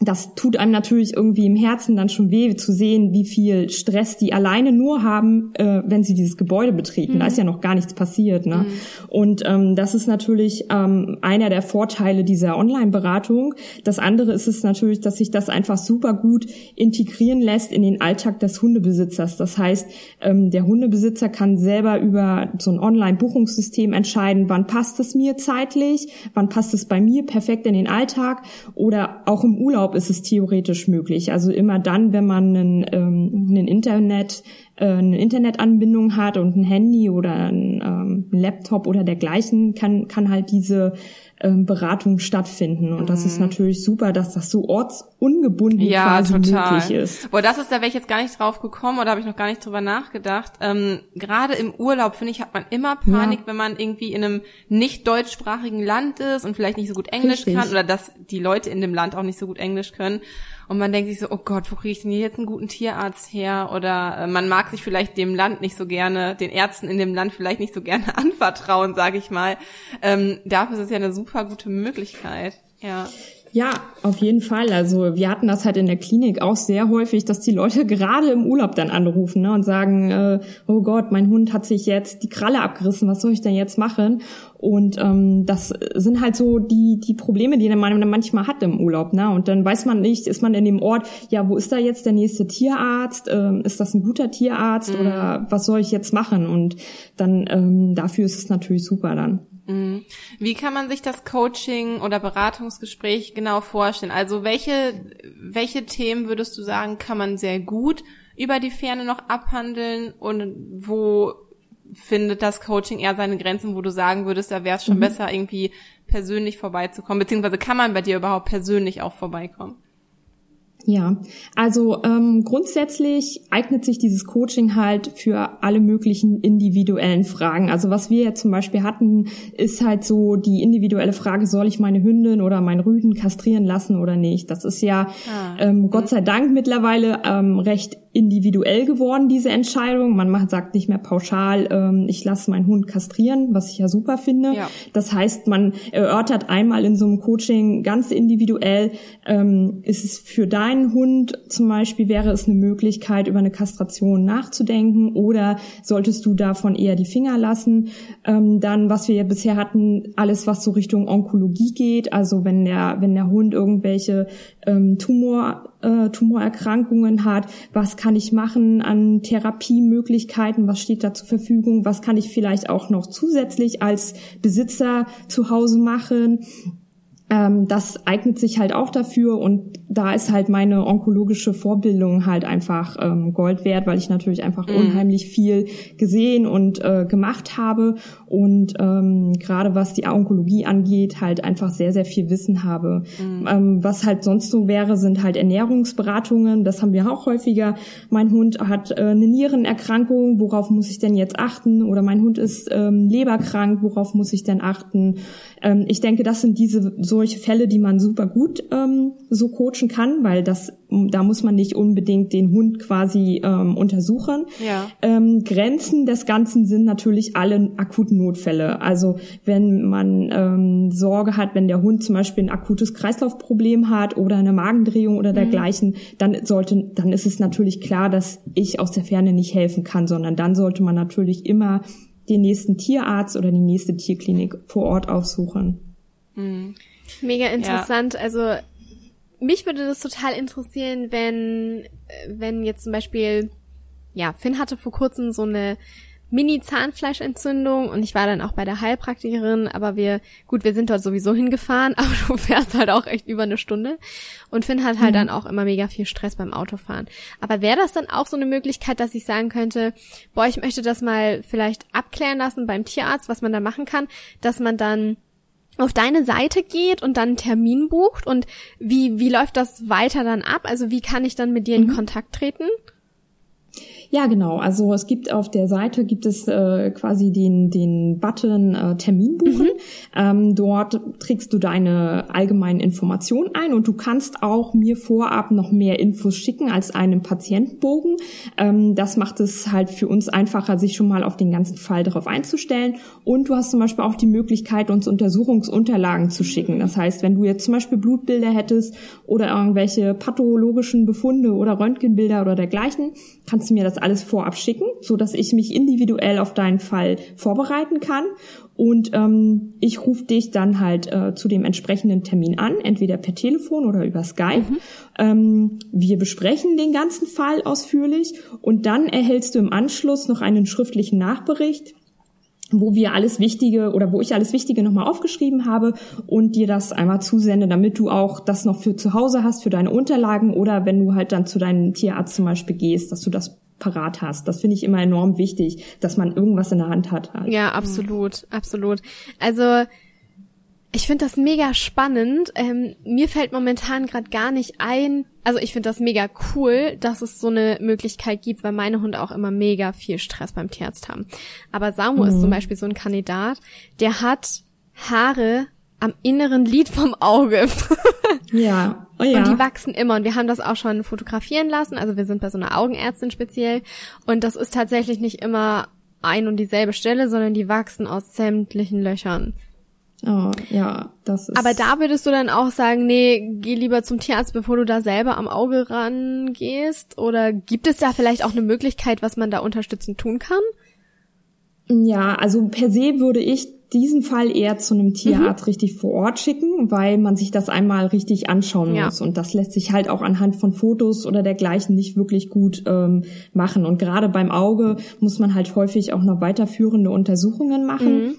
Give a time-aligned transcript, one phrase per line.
[0.08, 4.16] das tut einem natürlich irgendwie im Herzen dann schon weh zu sehen, wie viel Stress
[4.16, 7.14] die alleine nur haben, äh, wenn sie dieses Gebäude betreten.
[7.14, 7.18] Mhm.
[7.20, 8.46] Da ist ja noch gar nichts passiert.
[8.46, 8.56] Ne?
[8.56, 8.66] Mhm.
[9.08, 13.54] Und ähm, das ist natürlich ähm, einer der Vorteile dieser Online-Beratung.
[13.84, 18.00] Das andere ist es natürlich, dass sich das einfach super gut integrieren lässt in den
[18.00, 19.36] Alltag des Hundebesitzers.
[19.36, 19.86] Das heißt,
[20.20, 26.08] ähm, der Hundebesitzer kann selber über so ein Online-Buchungssystem entscheiden, wann passt es mir zeitlich,
[26.34, 28.42] wann passt es bei mir perfekt in den Alltag
[28.74, 31.32] oder auch im Urlaub Urlaub ist es theoretisch möglich.
[31.32, 34.42] Also immer dann, wenn man einen, ähm, einen Internet,
[34.86, 40.50] eine Internetanbindung hat und ein Handy oder ein ähm, Laptop oder dergleichen, kann, kann halt
[40.50, 40.94] diese
[41.42, 42.92] ähm, Beratung stattfinden.
[42.92, 43.46] Und das ist mhm.
[43.46, 46.72] natürlich super, dass das so ortsungebunden ja, quasi total.
[46.74, 47.30] möglich ist.
[47.30, 49.36] Boah, das ist, da wäre ich jetzt gar nicht drauf gekommen oder habe ich noch
[49.36, 50.52] gar nicht drüber nachgedacht.
[50.60, 53.46] Ähm, Gerade im Urlaub, finde ich, hat man immer Panik, ja.
[53.46, 57.46] wenn man irgendwie in einem nicht deutschsprachigen Land ist und vielleicht nicht so gut Englisch
[57.46, 57.56] Richtig.
[57.56, 60.20] kann oder dass die Leute in dem Land auch nicht so gut Englisch können.
[60.68, 62.68] Und man denkt sich so, oh Gott, wo kriege ich denn hier jetzt einen guten
[62.68, 63.70] Tierarzt her?
[63.74, 67.14] Oder äh, man mag sich vielleicht dem Land nicht so gerne, den Ärzten in dem
[67.14, 69.56] Land vielleicht nicht so gerne anvertrauen, sage ich mal.
[70.02, 72.54] Ähm, dafür ist es ja eine super gute Möglichkeit.
[72.80, 73.08] Ja.
[73.54, 74.72] Ja, auf jeden Fall.
[74.72, 78.30] Also wir hatten das halt in der Klinik auch sehr häufig, dass die Leute gerade
[78.30, 82.22] im Urlaub dann anrufen ne, und sagen, äh, oh Gott, mein Hund hat sich jetzt
[82.22, 84.22] die Kralle abgerissen, was soll ich denn jetzt machen?
[84.62, 89.12] Und ähm, das sind halt so die die Probleme, die man manchmal hat im Urlaub.
[89.12, 89.28] Ne?
[89.28, 92.06] Und dann weiß man nicht, ist man in dem Ort, ja, wo ist da jetzt
[92.06, 93.28] der nächste Tierarzt?
[93.28, 95.00] Ähm, ist das ein guter Tierarzt mhm.
[95.00, 96.46] oder was soll ich jetzt machen?
[96.46, 96.76] Und
[97.16, 99.40] dann ähm, dafür ist es natürlich super dann.
[99.66, 100.04] Mhm.
[100.38, 104.12] Wie kann man sich das Coaching oder Beratungsgespräch genau vorstellen?
[104.12, 104.94] Also welche,
[105.40, 108.04] welche Themen würdest du sagen, kann man sehr gut
[108.36, 110.54] über die Ferne noch abhandeln und
[110.86, 111.32] wo
[111.92, 115.00] findet das Coaching eher seine Grenzen, wo du sagen würdest, da wäre es schon mhm.
[115.00, 115.72] besser, irgendwie
[116.06, 119.76] persönlich vorbeizukommen, beziehungsweise kann man bei dir überhaupt persönlich auch vorbeikommen?
[120.84, 121.16] Ja,
[121.54, 127.70] also ähm, grundsätzlich eignet sich dieses Coaching halt für alle möglichen individuellen Fragen.
[127.70, 131.78] Also was wir jetzt zum Beispiel hatten, ist halt so die individuelle Frage, soll ich
[131.78, 134.50] meine Hündin oder meinen Rüden kastrieren lassen oder nicht?
[134.50, 135.56] Das ist ja ah.
[135.58, 140.14] ähm, Gott sei Dank mittlerweile ähm, recht individuell geworden, diese Entscheidung.
[140.14, 143.88] Man macht, sagt nicht mehr pauschal, ähm, ich lasse meinen Hund kastrieren, was ich ja
[143.88, 144.52] super finde.
[144.54, 144.68] Ja.
[144.92, 148.92] Das heißt, man erörtert einmal in so einem Coaching ganz individuell,
[149.26, 154.24] ähm, ist es für deinen Hund zum Beispiel, wäre es eine Möglichkeit, über eine Kastration
[154.24, 157.88] nachzudenken oder solltest du davon eher die Finger lassen?
[158.24, 162.64] Ähm, dann, was wir ja bisher hatten, alles, was so Richtung Onkologie geht, also wenn
[162.64, 164.26] der, wenn der Hund irgendwelche
[164.66, 171.28] ähm, Tumor, äh, Tumorerkrankungen hat, was kann ich machen an Therapiemöglichkeiten, was steht da zur
[171.28, 176.40] Verfügung, was kann ich vielleicht auch noch zusätzlich als Besitzer zu Hause machen
[177.32, 182.44] ähm, das eignet sich halt auch dafür und da ist halt meine onkologische Vorbildung halt
[182.44, 184.76] einfach ähm, Gold wert, weil ich natürlich einfach mhm.
[184.76, 187.94] unheimlich viel gesehen und äh, gemacht habe
[188.26, 193.04] und ähm, gerade was die Onkologie angeht, halt einfach sehr, sehr viel Wissen habe.
[193.18, 193.48] Mhm.
[193.50, 197.76] Ähm, was halt sonst so wäre, sind halt Ernährungsberatungen, das haben wir auch häufiger.
[198.10, 201.82] Mein Hund hat äh, eine Nierenerkrankung, worauf muss ich denn jetzt achten?
[201.82, 205.16] Oder mein Hund ist ähm, leberkrank, worauf muss ich denn achten?
[205.62, 209.86] Ähm, ich denke, das sind diese solche Fälle, die man super gut ähm, so coachen
[209.86, 210.72] kann, weil das
[211.10, 214.46] da muss man nicht unbedingt den Hund quasi ähm, untersuchen.
[214.62, 214.88] Ja.
[215.00, 218.82] Ähm, Grenzen des Ganzen sind natürlich alle akuten Notfälle.
[218.82, 224.16] Also wenn man ähm, Sorge hat, wenn der Hund zum Beispiel ein akutes Kreislaufproblem hat
[224.16, 225.96] oder eine Magendrehung oder dergleichen, mhm.
[226.18, 230.06] dann sollte, dann ist es natürlich klar, dass ich aus der Ferne nicht helfen kann,
[230.06, 231.82] sondern dann sollte man natürlich immer
[232.28, 235.78] den nächsten Tierarzt oder die nächste Tierklinik vor Ort aufsuchen.
[236.34, 236.74] Mhm.
[237.20, 238.14] Mega interessant.
[238.14, 238.20] Ja.
[238.20, 238.56] Also
[239.40, 241.88] mich würde das total interessieren, wenn,
[242.28, 243.50] wenn jetzt zum Beispiel,
[244.14, 245.76] ja, Finn hatte vor kurzem so eine
[246.32, 251.02] Mini-Zahnfleischentzündung und ich war dann auch bei der Heilpraktikerin, aber wir, gut, wir sind dort
[251.02, 253.98] sowieso hingefahren, aber du fährst halt auch echt über eine Stunde
[254.50, 255.14] und Finn hat halt mhm.
[255.14, 257.06] dann auch immer mega viel Stress beim Autofahren.
[257.40, 259.92] Aber wäre das dann auch so eine Möglichkeit, dass ich sagen könnte,
[260.34, 264.08] boah, ich möchte das mal vielleicht abklären lassen beim Tierarzt, was man da machen kann,
[264.40, 265.18] dass man dann
[265.78, 268.46] auf deine Seite geht und dann einen Termin bucht und
[268.78, 270.62] wie, wie läuft das weiter dann ab?
[270.64, 271.94] Also wie kann ich dann mit dir in mhm.
[271.94, 272.68] Kontakt treten?
[274.14, 274.58] Ja, genau.
[274.58, 279.38] Also es gibt auf der Seite gibt es äh, quasi den den Button äh, Termin
[279.38, 279.68] buchen.
[279.68, 279.70] Mhm.
[280.14, 285.72] Ähm, dort trägst du deine allgemeinen Informationen ein und du kannst auch mir vorab noch
[285.72, 288.16] mehr Infos schicken als einen Patientenbogen.
[288.58, 292.02] Ähm, das macht es halt für uns einfacher, sich schon mal auf den ganzen Fall
[292.02, 292.96] darauf einzustellen.
[293.24, 296.80] Und du hast zum Beispiel auch die Möglichkeit, uns Untersuchungsunterlagen zu schicken.
[296.80, 298.94] Das heißt, wenn du jetzt zum Beispiel Blutbilder hättest
[299.26, 303.12] oder irgendwelche pathologischen Befunde oder Röntgenbilder oder dergleichen,
[303.46, 307.16] kannst du mir das alles vorab schicken, so dass ich mich individuell auf deinen Fall
[307.36, 308.24] vorbereiten kann.
[308.74, 313.34] Und ähm, ich rufe dich dann halt äh, zu dem entsprechenden Termin an, entweder per
[313.34, 314.64] Telefon oder über Skype.
[314.68, 314.78] Mhm.
[315.18, 320.66] Ähm, wir besprechen den ganzen Fall ausführlich und dann erhältst du im Anschluss noch einen
[320.66, 321.94] schriftlichen Nachbericht
[322.72, 325.94] wo wir alles Wichtige oder wo ich alles Wichtige nochmal aufgeschrieben habe
[326.26, 329.70] und dir das einmal zusende, damit du auch das noch für zu Hause hast, für
[329.70, 333.30] deine Unterlagen oder wenn du halt dann zu deinem Tierarzt zum Beispiel gehst, dass du
[333.30, 334.46] das parat hast.
[334.46, 337.34] Das finde ich immer enorm wichtig, dass man irgendwas in der Hand hat.
[337.34, 337.52] Halt.
[337.52, 338.56] Ja, absolut, mhm.
[338.56, 339.02] absolut.
[339.40, 339.84] Also
[340.92, 342.52] ich finde das mega spannend.
[342.54, 345.24] Ähm, mir fällt momentan gerade gar nicht ein.
[345.42, 349.20] Also ich finde das mega cool, dass es so eine Möglichkeit gibt, weil meine Hunde
[349.20, 351.26] auch immer mega viel Stress beim Tierarzt haben.
[351.72, 352.28] Aber Samu mhm.
[352.28, 353.58] ist zum Beispiel so ein Kandidat,
[354.00, 354.62] der hat
[354.94, 355.66] Haare
[356.02, 357.68] am inneren Lid vom Auge.
[358.52, 359.06] ja.
[359.20, 359.38] Oh ja.
[359.38, 360.16] Und die wachsen immer.
[360.16, 361.96] Und wir haben das auch schon fotografieren lassen.
[361.96, 363.82] Also wir sind bei so einer Augenärztin speziell.
[364.26, 365.88] Und das ist tatsächlich nicht immer
[366.20, 369.54] ein und dieselbe Stelle, sondern die wachsen aus sämtlichen Löchern.
[370.26, 371.56] Oh, ja, das ist.
[371.56, 375.02] Aber da würdest du dann auch sagen, nee, geh lieber zum Tierarzt, bevor du da
[375.02, 377.16] selber am Auge rangehst?
[377.16, 380.60] Oder gibt es da vielleicht auch eine Möglichkeit, was man da unterstützend tun kann?
[381.88, 385.68] Ja, also per se würde ich diesen Fall eher zu einem Tierarzt mhm.
[385.68, 389.06] richtig vor Ort schicken, weil man sich das einmal richtig anschauen ja.
[389.06, 389.20] muss.
[389.20, 393.24] Und das lässt sich halt auch anhand von Fotos oder dergleichen nicht wirklich gut ähm,
[393.52, 393.86] machen.
[393.86, 398.22] Und gerade beim Auge muss man halt häufig auch noch weiterführende Untersuchungen machen.
[398.22, 398.34] Mhm.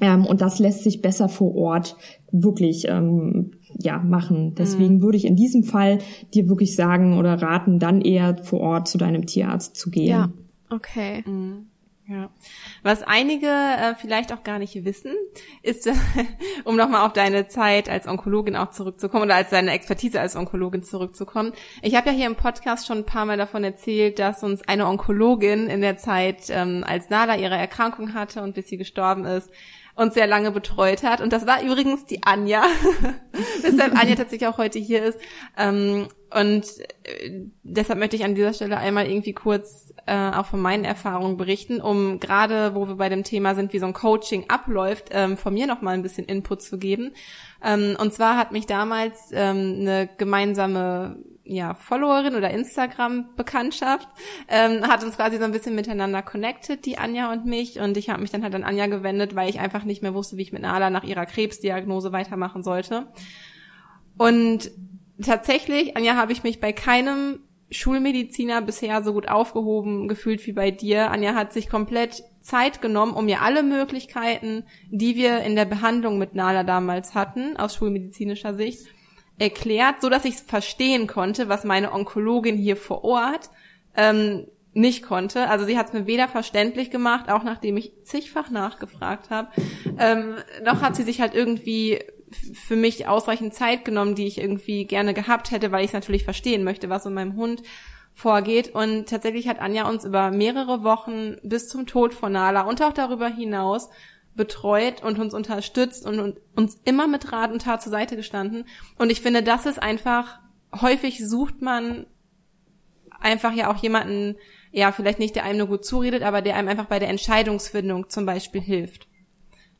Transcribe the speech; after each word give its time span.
Ähm, 0.00 0.26
und 0.26 0.40
das 0.40 0.58
lässt 0.58 0.82
sich 0.82 1.00
besser 1.00 1.28
vor 1.28 1.54
Ort 1.54 1.96
wirklich 2.30 2.88
ähm, 2.88 3.52
ja 3.78 3.98
machen. 3.98 4.54
Deswegen 4.56 4.96
mhm. 4.96 5.02
würde 5.02 5.16
ich 5.16 5.24
in 5.24 5.36
diesem 5.36 5.64
Fall 5.64 5.98
dir 6.34 6.48
wirklich 6.48 6.74
sagen 6.74 7.18
oder 7.18 7.40
raten, 7.40 7.78
dann 7.78 8.00
eher 8.00 8.36
vor 8.42 8.60
Ort 8.60 8.88
zu 8.88 8.98
deinem 8.98 9.26
Tierarzt 9.26 9.76
zu 9.76 9.90
gehen. 9.90 10.08
Ja, 10.08 10.32
okay. 10.70 11.22
Mhm. 11.26 11.66
Ja. 12.08 12.30
Was 12.82 13.02
einige 13.04 13.46
äh, 13.46 13.94
vielleicht 13.94 14.32
auch 14.32 14.42
gar 14.42 14.58
nicht 14.58 14.84
wissen, 14.84 15.14
ist, 15.62 15.88
um 16.64 16.76
nochmal 16.76 17.06
auf 17.06 17.12
deine 17.12 17.46
Zeit 17.46 17.88
als 17.88 18.08
Onkologin 18.08 18.56
auch 18.56 18.70
zurückzukommen 18.70 19.24
oder 19.24 19.36
als 19.36 19.50
deine 19.50 19.70
Expertise 19.70 20.20
als 20.20 20.34
Onkologin 20.34 20.82
zurückzukommen. 20.82 21.52
Ich 21.80 21.94
habe 21.94 22.10
ja 22.10 22.12
hier 22.12 22.26
im 22.26 22.34
Podcast 22.34 22.88
schon 22.88 22.98
ein 22.98 23.06
paar 23.06 23.24
Mal 23.24 23.36
davon 23.36 23.62
erzählt, 23.62 24.18
dass 24.18 24.42
uns 24.42 24.66
eine 24.66 24.88
Onkologin 24.88 25.68
in 25.68 25.80
der 25.80 25.96
Zeit, 25.96 26.50
ähm, 26.50 26.84
als 26.84 27.08
Nala 27.08 27.36
ihre 27.36 27.56
Erkrankung 27.56 28.14
hatte 28.14 28.42
und 28.42 28.54
bis 28.54 28.66
sie 28.66 28.78
gestorben 28.78 29.24
ist, 29.24 29.50
uns 29.94 30.14
sehr 30.14 30.26
lange 30.26 30.50
betreut 30.50 31.02
hat. 31.02 31.20
Und 31.20 31.32
das 31.32 31.46
war 31.46 31.62
übrigens 31.62 32.06
die 32.06 32.22
Anja, 32.24 32.62
weshalb 33.62 33.98
Anja 33.98 34.14
tatsächlich 34.14 34.48
auch 34.48 34.58
heute 34.58 34.78
hier 34.78 35.04
ist. 35.04 35.18
Ähm, 35.56 36.08
und 36.30 36.64
äh, 37.04 37.42
deshalb 37.62 37.98
möchte 37.98 38.16
ich 38.16 38.24
an 38.24 38.34
dieser 38.34 38.54
Stelle 38.54 38.78
einmal 38.78 39.06
irgendwie 39.06 39.34
kurz 39.34 39.92
äh, 40.06 40.30
auch 40.30 40.46
von 40.46 40.60
meinen 40.60 40.84
Erfahrungen 40.84 41.36
berichten, 41.36 41.80
um 41.80 42.20
gerade, 42.20 42.74
wo 42.74 42.88
wir 42.88 42.96
bei 42.96 43.08
dem 43.08 43.24
Thema 43.24 43.54
sind, 43.54 43.72
wie 43.72 43.78
so 43.78 43.86
ein 43.86 43.92
Coaching 43.92 44.46
abläuft, 44.48 45.10
ähm, 45.10 45.36
von 45.36 45.52
mir 45.52 45.66
noch 45.66 45.82
mal 45.82 45.92
ein 45.92 46.02
bisschen 46.02 46.24
Input 46.24 46.62
zu 46.62 46.78
geben. 46.78 47.12
Ähm, 47.62 47.96
und 47.98 48.14
zwar 48.14 48.36
hat 48.38 48.52
mich 48.52 48.66
damals 48.66 49.30
ähm, 49.32 49.78
eine 49.80 50.08
gemeinsame 50.16 51.18
ja, 51.44 51.74
Followerin 51.74 52.36
oder 52.36 52.50
Instagram-Bekanntschaft, 52.50 54.08
ähm, 54.48 54.86
hat 54.86 55.02
uns 55.02 55.16
quasi 55.16 55.38
so 55.38 55.44
ein 55.44 55.52
bisschen 55.52 55.74
miteinander 55.74 56.22
connected, 56.22 56.86
die 56.86 56.98
Anja 56.98 57.32
und 57.32 57.46
mich. 57.46 57.80
Und 57.80 57.96
ich 57.96 58.10
habe 58.10 58.20
mich 58.20 58.30
dann 58.30 58.42
halt 58.42 58.54
an 58.54 58.64
Anja 58.64 58.86
gewendet, 58.86 59.34
weil 59.34 59.50
ich 59.50 59.58
einfach 59.58 59.84
nicht 59.84 60.02
mehr 60.02 60.14
wusste, 60.14 60.36
wie 60.36 60.42
ich 60.42 60.52
mit 60.52 60.62
Nala 60.62 60.90
nach 60.90 61.04
ihrer 61.04 61.26
Krebsdiagnose 61.26 62.12
weitermachen 62.12 62.62
sollte. 62.62 63.08
Und 64.16 64.70
tatsächlich, 65.20 65.96
Anja, 65.96 66.14
habe 66.14 66.32
ich 66.32 66.44
mich 66.44 66.60
bei 66.60 66.72
keinem 66.72 67.40
Schulmediziner 67.72 68.60
bisher 68.60 69.02
so 69.02 69.12
gut 69.12 69.28
aufgehoben 69.28 70.06
gefühlt 70.06 70.46
wie 70.46 70.52
bei 70.52 70.70
dir. 70.70 71.10
Anja 71.10 71.34
hat 71.34 71.52
sich 71.52 71.68
komplett 71.68 72.22
Zeit 72.40 72.82
genommen, 72.82 73.14
um 73.14 73.24
mir 73.24 73.40
alle 73.40 73.62
Möglichkeiten, 73.62 74.64
die 74.90 75.16
wir 75.16 75.40
in 75.40 75.56
der 75.56 75.64
Behandlung 75.64 76.18
mit 76.18 76.34
Nala 76.34 76.64
damals 76.64 77.14
hatten, 77.14 77.56
aus 77.56 77.74
schulmedizinischer 77.74 78.54
Sicht, 78.54 78.86
erklärt, 79.38 80.00
so 80.00 80.08
dass 80.08 80.24
ich 80.24 80.36
verstehen 80.36 81.06
konnte, 81.06 81.48
was 81.48 81.64
meine 81.64 81.92
Onkologin 81.92 82.56
hier 82.56 82.76
vor 82.76 83.04
Ort 83.04 83.50
ähm, 83.96 84.46
nicht 84.74 85.02
konnte. 85.02 85.48
Also 85.48 85.64
sie 85.64 85.76
hat 85.76 85.88
es 85.88 85.92
mir 85.92 86.06
weder 86.06 86.28
verständlich 86.28 86.90
gemacht, 86.90 87.30
auch 87.30 87.42
nachdem 87.42 87.76
ich 87.76 87.92
zigfach 88.04 88.50
nachgefragt 88.50 89.30
habe, 89.30 89.48
ähm, 89.98 90.36
noch 90.64 90.80
hat 90.80 90.96
sie 90.96 91.02
sich 91.02 91.20
halt 91.20 91.34
irgendwie 91.34 92.00
für 92.54 92.76
mich 92.76 93.06
ausreichend 93.06 93.54
Zeit 93.54 93.84
genommen, 93.84 94.14
die 94.14 94.26
ich 94.26 94.38
irgendwie 94.38 94.86
gerne 94.86 95.12
gehabt 95.12 95.50
hätte, 95.50 95.70
weil 95.72 95.84
ich 95.84 95.92
natürlich 95.92 96.24
verstehen 96.24 96.64
möchte, 96.64 96.88
was 96.88 97.04
in 97.04 97.14
meinem 97.14 97.36
Hund 97.36 97.62
vorgeht. 98.14 98.74
Und 98.74 99.08
tatsächlich 99.08 99.48
hat 99.48 99.60
Anja 99.60 99.88
uns 99.88 100.04
über 100.04 100.30
mehrere 100.30 100.82
Wochen 100.82 101.36
bis 101.42 101.68
zum 101.68 101.86
Tod 101.86 102.14
von 102.14 102.32
Nala 102.32 102.62
und 102.62 102.82
auch 102.82 102.92
darüber 102.92 103.28
hinaus 103.28 103.90
betreut 104.34 105.02
und 105.02 105.18
uns 105.18 105.34
unterstützt 105.34 106.06
und, 106.06 106.18
und 106.18 106.40
uns 106.56 106.80
immer 106.84 107.06
mit 107.06 107.32
Rat 107.32 107.52
und 107.52 107.62
Tat 107.62 107.82
zur 107.82 107.92
Seite 107.92 108.16
gestanden. 108.16 108.64
Und 108.98 109.10
ich 109.10 109.20
finde, 109.20 109.42
das 109.42 109.66
ist 109.66 109.82
einfach, 109.82 110.38
häufig 110.80 111.26
sucht 111.26 111.60
man 111.60 112.06
einfach 113.20 113.52
ja 113.52 113.70
auch 113.70 113.76
jemanden, 113.76 114.36
ja, 114.72 114.90
vielleicht 114.90 115.18
nicht, 115.18 115.36
der 115.36 115.44
einem 115.44 115.58
nur 115.58 115.68
gut 115.68 115.84
zuredet, 115.84 116.22
aber 116.22 116.42
der 116.42 116.56
einem 116.56 116.68
einfach 116.68 116.86
bei 116.86 116.98
der 116.98 117.10
Entscheidungsfindung 117.10 118.08
zum 118.08 118.26
Beispiel 118.26 118.60
hilft. 118.60 119.06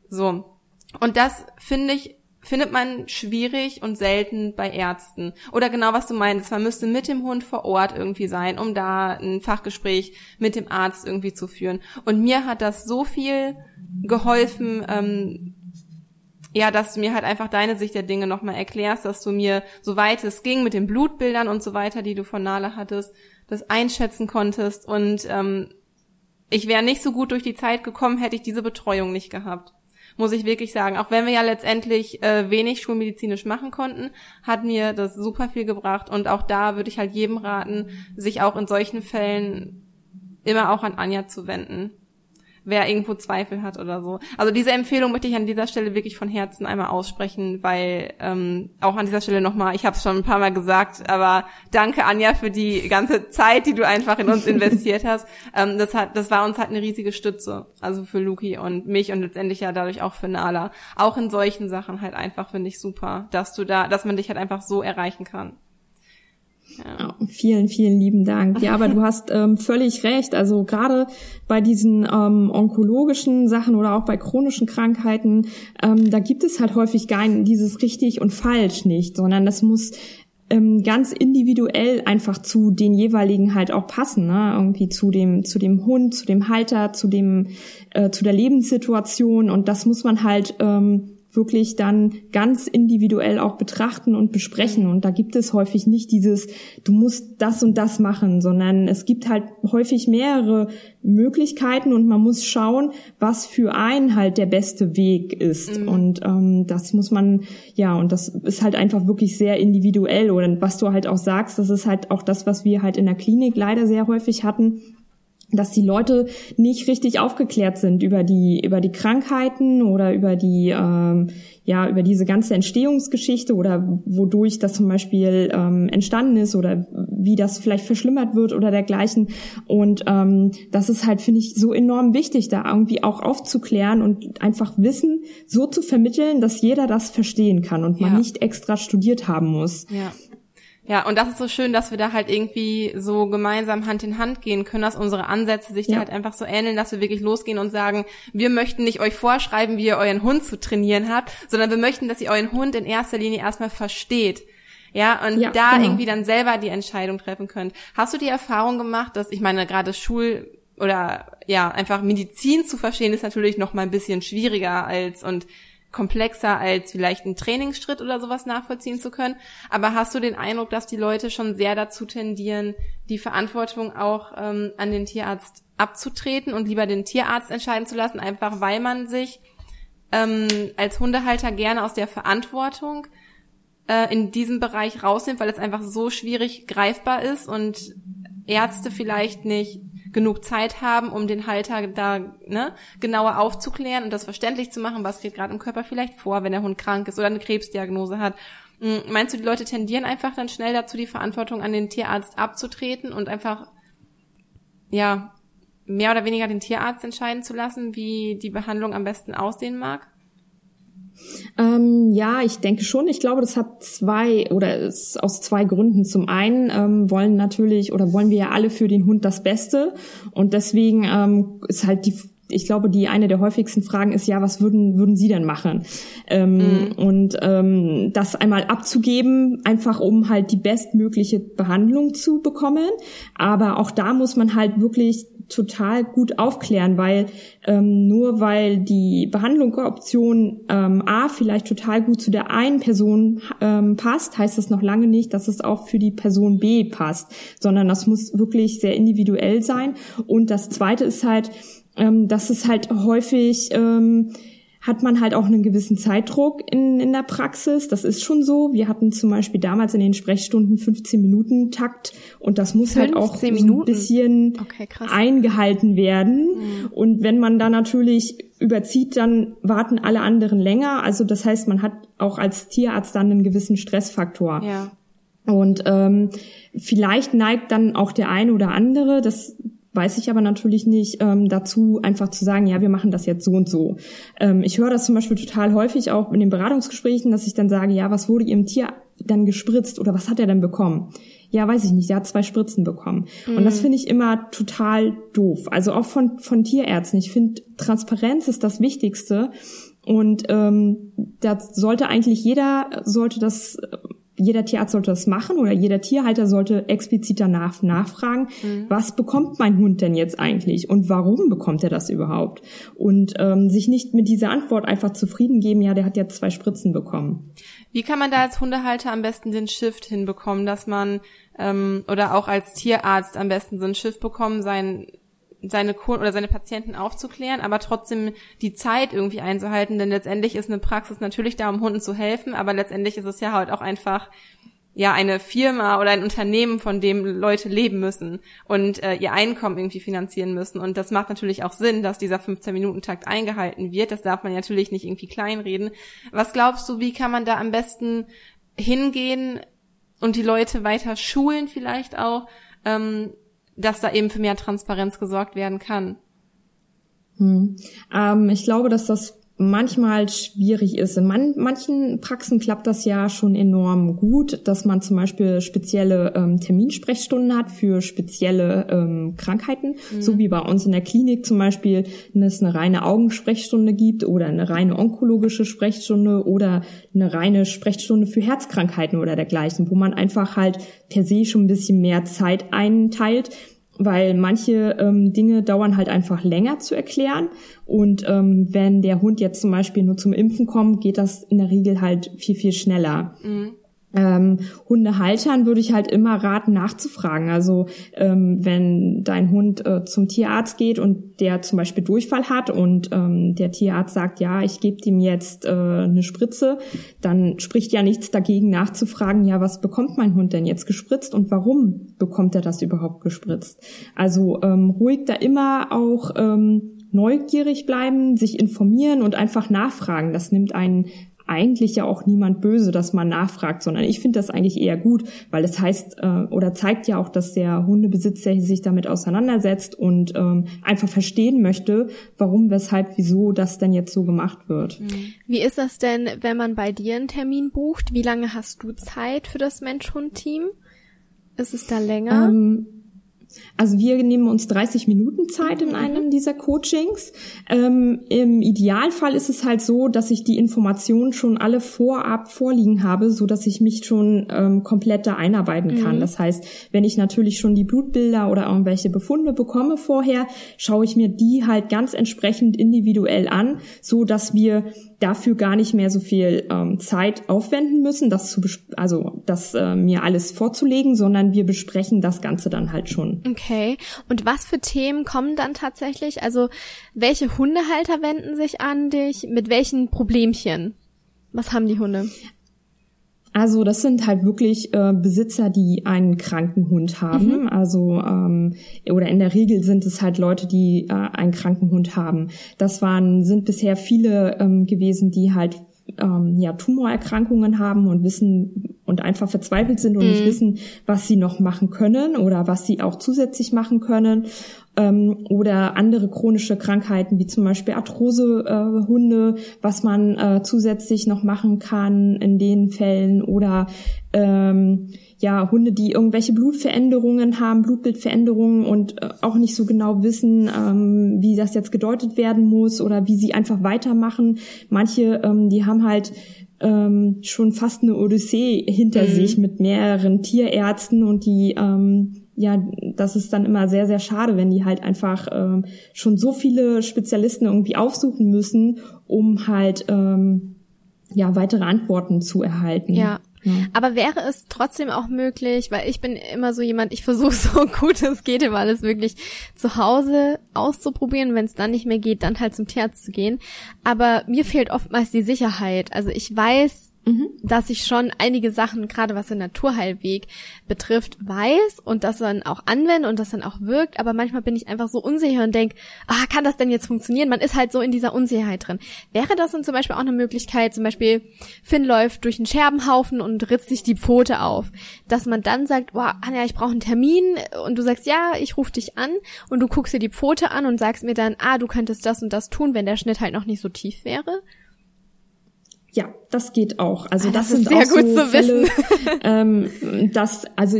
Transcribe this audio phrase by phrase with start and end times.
[0.08, 0.58] So.
[1.00, 5.32] Und das finde ich findet man schwierig und selten bei Ärzten.
[5.52, 8.74] Oder genau was du meinst, man müsste mit dem Hund vor Ort irgendwie sein, um
[8.74, 11.80] da ein Fachgespräch mit dem Arzt irgendwie zu führen.
[12.04, 13.56] Und mir hat das so viel
[14.02, 15.54] geholfen, ähm,
[16.54, 19.62] ja, dass du mir halt einfach deine Sicht der Dinge nochmal erklärst, dass du mir,
[19.80, 23.14] soweit es ging, mit den Blutbildern und so weiter, die du von Nala hattest,
[23.46, 24.86] das einschätzen konntest.
[24.86, 25.72] Und ähm,
[26.50, 29.72] ich wäre nicht so gut durch die Zeit gekommen, hätte ich diese Betreuung nicht gehabt
[30.16, 30.96] muss ich wirklich sagen.
[30.96, 34.10] Auch wenn wir ja letztendlich äh, wenig schulmedizinisch machen konnten,
[34.42, 36.10] hat mir das super viel gebracht.
[36.10, 39.86] Und auch da würde ich halt jedem raten, sich auch in solchen Fällen
[40.44, 41.90] immer auch an Anja zu wenden
[42.64, 44.20] wer irgendwo Zweifel hat oder so.
[44.36, 48.70] Also diese Empfehlung möchte ich an dieser Stelle wirklich von Herzen einmal aussprechen, weil ähm,
[48.80, 52.04] auch an dieser Stelle nochmal, ich habe es schon ein paar Mal gesagt, aber danke
[52.04, 55.26] Anja für die ganze Zeit, die du einfach in uns investiert hast.
[55.54, 59.12] Ähm, das hat, das war uns halt eine riesige Stütze, also für Luki und mich
[59.12, 60.70] und letztendlich ja dadurch auch für Nala.
[60.96, 64.28] Auch in solchen Sachen halt einfach finde ich super, dass du da, dass man dich
[64.28, 65.56] halt einfach so erreichen kann.
[66.78, 67.14] Ja.
[67.28, 68.62] vielen, vielen lieben Dank.
[68.62, 70.34] Ja, aber du hast ähm, völlig recht.
[70.34, 71.06] Also gerade
[71.48, 75.46] bei diesen ähm, onkologischen Sachen oder auch bei chronischen Krankheiten,
[75.82, 79.62] ähm, da gibt es halt häufig gar nicht dieses richtig und falsch nicht, sondern das
[79.62, 79.92] muss
[80.52, 84.52] ähm, ganz individuell einfach zu den jeweiligen halt auch passen, ne?
[84.54, 87.48] Irgendwie zu dem, zu dem Hund, zu dem Halter, zu dem,
[87.90, 93.56] äh, zu der Lebenssituation und das muss man halt ähm, wirklich dann ganz individuell auch
[93.56, 94.86] betrachten und besprechen.
[94.86, 96.46] Und da gibt es häufig nicht dieses,
[96.84, 100.68] du musst das und das machen, sondern es gibt halt häufig mehrere
[101.02, 105.80] Möglichkeiten und man muss schauen, was für einen halt der beste Weg ist.
[105.80, 105.88] Mhm.
[105.88, 107.42] Und ähm, das muss man,
[107.74, 110.30] ja, und das ist halt einfach wirklich sehr individuell.
[110.30, 113.06] Oder was du halt auch sagst, das ist halt auch das, was wir halt in
[113.06, 114.82] der Klinik leider sehr häufig hatten
[115.52, 120.70] dass die Leute nicht richtig aufgeklärt sind über die über die Krankheiten oder über die
[120.70, 121.28] ähm,
[121.64, 127.36] ja über diese ganze Entstehungsgeschichte oder wodurch das zum Beispiel ähm, entstanden ist oder wie
[127.36, 129.28] das vielleicht verschlimmert wird oder dergleichen
[129.66, 134.40] und ähm, das ist halt finde ich so enorm wichtig da irgendwie auch aufzuklären und
[134.42, 138.18] einfach Wissen so zu vermitteln dass jeder das verstehen kann und man ja.
[138.18, 140.12] nicht extra studiert haben muss ja.
[140.84, 144.18] Ja, und das ist so schön, dass wir da halt irgendwie so gemeinsam Hand in
[144.18, 145.94] Hand gehen können, dass unsere Ansätze sich ja.
[145.94, 149.14] da halt einfach so ähneln, dass wir wirklich losgehen und sagen, wir möchten nicht euch
[149.14, 152.74] vorschreiben, wie ihr euren Hund zu trainieren habt, sondern wir möchten, dass ihr euren Hund
[152.74, 154.42] in erster Linie erstmal versteht.
[154.92, 155.84] Ja, und ja, da genau.
[155.84, 157.74] irgendwie dann selber die Entscheidung treffen könnt.
[157.96, 162.76] Hast du die Erfahrung gemacht, dass, ich meine, gerade Schul- oder ja, einfach Medizin zu
[162.76, 165.46] verstehen, ist natürlich noch mal ein bisschen schwieriger als und
[165.92, 169.36] komplexer als vielleicht ein Trainingsschritt oder sowas nachvollziehen zu können.
[169.70, 172.74] Aber hast du den Eindruck, dass die Leute schon sehr dazu tendieren,
[173.08, 178.20] die Verantwortung auch ähm, an den Tierarzt abzutreten und lieber den Tierarzt entscheiden zu lassen,
[178.20, 179.40] einfach weil man sich
[180.12, 183.06] ähm, als Hundehalter gerne aus der Verantwortung
[183.88, 187.94] äh, in diesem Bereich rausnimmt, weil es einfach so schwierig greifbar ist und
[188.46, 189.80] Ärzte vielleicht nicht
[190.12, 195.04] genug Zeit haben, um den Halter da ne, genauer aufzuklären und das verständlich zu machen,
[195.04, 198.18] was geht gerade im Körper vielleicht vor, wenn der Hund krank ist oder eine Krebsdiagnose
[198.18, 198.34] hat.
[198.80, 202.38] Hm, meinst du, die Leute tendieren einfach dann schnell dazu, die Verantwortung an den Tierarzt
[202.38, 203.68] abzutreten und einfach,
[204.90, 205.34] ja,
[205.84, 210.11] mehr oder weniger den Tierarzt entscheiden zu lassen, wie die Behandlung am besten aussehen mag?
[211.58, 213.08] Ähm, ja, ich denke schon.
[213.08, 216.04] Ich glaube, das hat zwei oder ist aus zwei Gründen.
[216.04, 219.94] Zum einen ähm, wollen natürlich oder wollen wir ja alle für den Hund das Beste
[220.32, 222.14] und deswegen ähm, ist halt die
[222.52, 225.84] ich glaube, die eine der häufigsten Fragen ist ja, was würden würden Sie denn machen?
[226.28, 226.92] Ähm, mhm.
[226.96, 232.88] Und ähm, das einmal abzugeben, einfach um halt die bestmögliche Behandlung zu bekommen.
[233.34, 237.26] Aber auch da muss man halt wirklich total gut aufklären, weil
[237.66, 243.96] ähm, nur weil die Behandlungsoption ähm, A vielleicht total gut zu der einen Person ähm,
[243.96, 247.88] passt, heißt das noch lange nicht, dass es auch für die Person B passt, sondern
[247.88, 249.94] das muss wirklich sehr individuell sein.
[250.26, 251.50] Und das Zweite ist halt,
[251.96, 254.32] ähm, dass es halt häufig ähm,
[254.82, 257.86] hat man halt auch einen gewissen Zeitdruck in, in der Praxis.
[257.86, 258.72] Das ist schon so.
[258.72, 263.16] Wir hatten zum Beispiel damals in den Sprechstunden 15 Minuten Takt und das muss halt
[263.16, 266.48] auch so ein bisschen okay, eingehalten werden.
[266.48, 266.86] Mhm.
[266.90, 271.04] Und wenn man da natürlich überzieht, dann warten alle anderen länger.
[271.04, 274.62] Also das heißt, man hat auch als Tierarzt dann einen gewissen Stressfaktor.
[274.64, 274.90] Ja.
[275.46, 276.30] Und ähm,
[276.76, 279.56] vielleicht neigt dann auch der eine oder andere, das
[279.94, 283.44] weiß ich aber natürlich nicht, ähm, dazu einfach zu sagen, ja, wir machen das jetzt
[283.44, 283.96] so und so.
[284.40, 287.68] Ähm, ich höre das zum Beispiel total häufig auch in den Beratungsgesprächen, dass ich dann
[287.68, 291.10] sage, ja, was wurde Ihrem Tier dann gespritzt oder was hat er denn bekommen?
[291.50, 293.26] Ja, weiß ich nicht, er hat zwei Spritzen bekommen.
[293.46, 293.58] Mhm.
[293.58, 293.82] Und das mhm.
[293.82, 295.68] finde ich immer total doof.
[295.70, 297.18] Also auch von, von Tierärzten.
[297.18, 299.50] Ich finde, Transparenz ist das Wichtigste.
[300.04, 303.76] Und ähm, da sollte eigentlich jeder, sollte das
[304.36, 308.86] jeder Tierarzt sollte das machen oder jeder Tierhalter sollte explizit danach nachfragen, mhm.
[308.88, 312.62] was bekommt mein Hund denn jetzt eigentlich und warum bekommt er das überhaupt?
[312.94, 316.50] Und ähm, sich nicht mit dieser Antwort einfach zufrieden geben, ja, der hat ja zwei
[316.50, 317.52] Spritzen bekommen.
[317.92, 321.20] Wie kann man da als Hundehalter am besten den Shift hinbekommen, dass man
[321.58, 325.06] ähm, oder auch als Tierarzt am besten so einen Shift bekommen, sein
[325.62, 330.68] seine Kunden oder seine Patienten aufzuklären, aber trotzdem die Zeit irgendwie einzuhalten, denn letztendlich ist
[330.68, 333.80] eine Praxis natürlich da, um Hunden zu helfen, aber letztendlich ist es ja halt auch
[333.80, 334.30] einfach
[334.94, 339.78] ja eine Firma oder ein Unternehmen, von dem Leute leben müssen und äh, ihr Einkommen
[339.78, 343.92] irgendwie finanzieren müssen und das macht natürlich auch Sinn, dass dieser 15 Minuten Takt eingehalten
[343.92, 344.10] wird.
[344.10, 345.90] Das darf man natürlich nicht irgendwie kleinreden.
[346.30, 348.26] Was glaubst du, wie kann man da am besten
[348.76, 349.60] hingehen
[350.20, 352.46] und die Leute weiter schulen vielleicht auch,
[352.84, 353.32] ähm,
[353.82, 356.16] dass da eben für mehr Transparenz gesorgt werden kann.
[357.36, 357.76] Hm.
[358.14, 361.16] Ähm, ich glaube, dass das manchmal schwierig ist.
[361.16, 366.32] In man, manchen Praxen klappt das ja schon enorm gut, dass man zum Beispiel spezielle
[366.34, 370.22] ähm, Terminsprechstunden hat für spezielle ähm, Krankheiten, mhm.
[370.22, 374.46] so wie bei uns in der Klinik zum Beispiel es eine reine Augensprechstunde gibt oder
[374.46, 376.82] eine reine onkologische Sprechstunde oder
[377.14, 381.68] eine reine Sprechstunde für Herzkrankheiten oder dergleichen, wo man einfach halt per se schon ein
[381.68, 383.50] bisschen mehr Zeit einteilt,
[384.04, 387.48] weil manche ähm, Dinge dauern halt einfach länger zu erklären.
[387.86, 391.58] Und ähm, wenn der Hund jetzt zum Beispiel nur zum Impfen kommt, geht das in
[391.58, 393.34] der Regel halt viel, viel schneller.
[393.42, 393.76] Mhm
[394.14, 397.48] ähm, Hundehaltern würde ich halt immer raten, nachzufragen.
[397.48, 402.70] Also ähm, wenn dein Hund äh, zum Tierarzt geht und der zum Beispiel Durchfall hat
[402.70, 406.78] und ähm, der Tierarzt sagt, ja, ich gebe ihm jetzt äh, eine Spritze,
[407.20, 411.50] dann spricht ja nichts dagegen nachzufragen, ja, was bekommt mein Hund denn jetzt gespritzt und
[411.50, 413.82] warum bekommt er das überhaupt gespritzt?
[414.14, 420.32] Also ähm, ruhig da immer auch ähm, neugierig bleiben, sich informieren und einfach nachfragen.
[420.32, 421.06] Das nimmt einen
[421.52, 425.24] eigentlich ja auch niemand böse, dass man nachfragt, sondern ich finde das eigentlich eher gut,
[425.50, 430.32] weil das heißt äh, oder zeigt ja auch, dass der Hundebesitzer sich damit auseinandersetzt und
[430.34, 435.00] ähm, einfach verstehen möchte, warum, weshalb, wieso das denn jetzt so gemacht wird.
[435.00, 435.34] Mhm.
[435.46, 438.12] Wie ist das denn, wenn man bei dir einen Termin bucht?
[438.12, 440.64] Wie lange hast du Zeit für das Mensch-Hund-Team?
[441.56, 442.48] Ist es da länger?
[442.48, 442.86] Ähm,
[443.76, 445.94] also wir nehmen uns 30 Minuten Zeit in mhm.
[445.94, 447.32] einem dieser Coachings.
[447.68, 453.02] Ähm, Im Idealfall ist es halt so, dass ich die Informationen schon alle vorab vorliegen
[453.02, 456.16] habe, so dass ich mich schon ähm, komplett da einarbeiten kann.
[456.16, 456.20] Mhm.
[456.20, 461.16] Das heißt, wenn ich natürlich schon die Blutbilder oder irgendwelche Befunde bekomme vorher, schaue ich
[461.16, 464.84] mir die halt ganz entsprechend individuell an, so dass wir
[465.18, 468.60] dafür gar nicht mehr so viel ähm, Zeit aufwenden müssen, das zu
[468.96, 473.42] also das äh, mir alles vorzulegen, sondern wir besprechen das Ganze dann halt schon.
[473.48, 473.61] Okay.
[474.28, 476.42] Und was für Themen kommen dann tatsächlich?
[476.42, 476.68] Also
[477.14, 479.46] welche Hundehalter wenden sich an dich?
[479.48, 480.94] Mit welchen Problemchen?
[481.52, 482.28] Was haben die Hunde?
[483.54, 487.62] Also das sind halt wirklich äh, Besitzer, die einen kranken Hund haben.
[487.62, 487.68] Mhm.
[487.68, 488.74] Also ähm,
[489.10, 492.48] oder in der Regel sind es halt Leute, die äh, einen kranken Hund haben.
[492.78, 495.82] Das waren sind bisher viele ähm, gewesen, die halt
[496.20, 500.30] ähm, ja Tumorerkrankungen haben und wissen und einfach verzweifelt sind und mhm.
[500.30, 504.46] nicht wissen, was sie noch machen können oder was sie auch zusätzlich machen können
[504.96, 511.42] ähm, oder andere chronische Krankheiten wie zum Beispiel Arthrosehunde, äh, was man äh, zusätzlich noch
[511.42, 513.86] machen kann in den Fällen oder
[514.32, 515.08] ähm,
[515.42, 521.38] ja Hunde, die irgendwelche Blutveränderungen haben, Blutbildveränderungen und äh, auch nicht so genau wissen, ähm,
[521.40, 524.58] wie das jetzt gedeutet werden muss oder wie sie einfach weitermachen.
[524.88, 526.32] Manche, ähm, die haben halt
[526.80, 529.32] ähm, schon fast eine Odyssee hinter mhm.
[529.32, 532.80] sich mit mehreren Tierärzten und die ähm, ja,
[533.16, 537.02] das ist dann immer sehr, sehr schade, wenn die halt einfach ähm, schon so viele
[537.02, 540.76] Spezialisten irgendwie aufsuchen müssen, um halt ähm,
[541.34, 543.14] ja weitere Antworten zu erhalten.
[543.14, 543.40] Ja.
[543.62, 543.72] Ja.
[543.92, 547.86] Aber wäre es trotzdem auch möglich, weil ich bin immer so jemand, ich versuche so
[547.86, 549.36] gut es geht, immer alles wirklich
[549.74, 551.54] zu Hause auszuprobieren.
[551.54, 553.60] Wenn es dann nicht mehr geht, dann halt zum Tierarzt zu gehen.
[554.04, 556.12] Aber mir fehlt oftmals die Sicherheit.
[556.12, 557.50] Also ich weiß, Mhm.
[557.62, 560.48] dass ich schon einige Sachen, gerade was den Naturheilweg
[560.88, 564.74] betrifft, weiß und das dann auch anwende und das dann auch wirkt, aber manchmal bin
[564.74, 565.94] ich einfach so unsicher und denke,
[566.26, 567.48] ah, kann das denn jetzt funktionieren?
[567.48, 568.98] Man ist halt so in dieser Unsicherheit drin.
[569.32, 571.42] Wäre das dann zum Beispiel auch eine Möglichkeit, zum Beispiel
[571.84, 574.90] Finn läuft durch einen Scherbenhaufen und ritzt sich die Pfote auf,
[575.28, 577.54] dass man dann sagt, boah, Anja, ich brauche einen Termin
[577.86, 579.30] und du sagst, ja, ich rufe dich an
[579.70, 582.42] und du guckst dir die Pfote an und sagst mir dann, ah, du könntest das
[582.42, 584.62] und das tun, wenn der Schnitt halt noch nicht so tief wäre?
[586.14, 587.26] Ja, das geht auch.
[587.30, 588.90] Also ah, das, das ist sehr auch gut so zu Fälle, wissen.
[589.44, 589.90] ähm,
[590.34, 590.98] das, also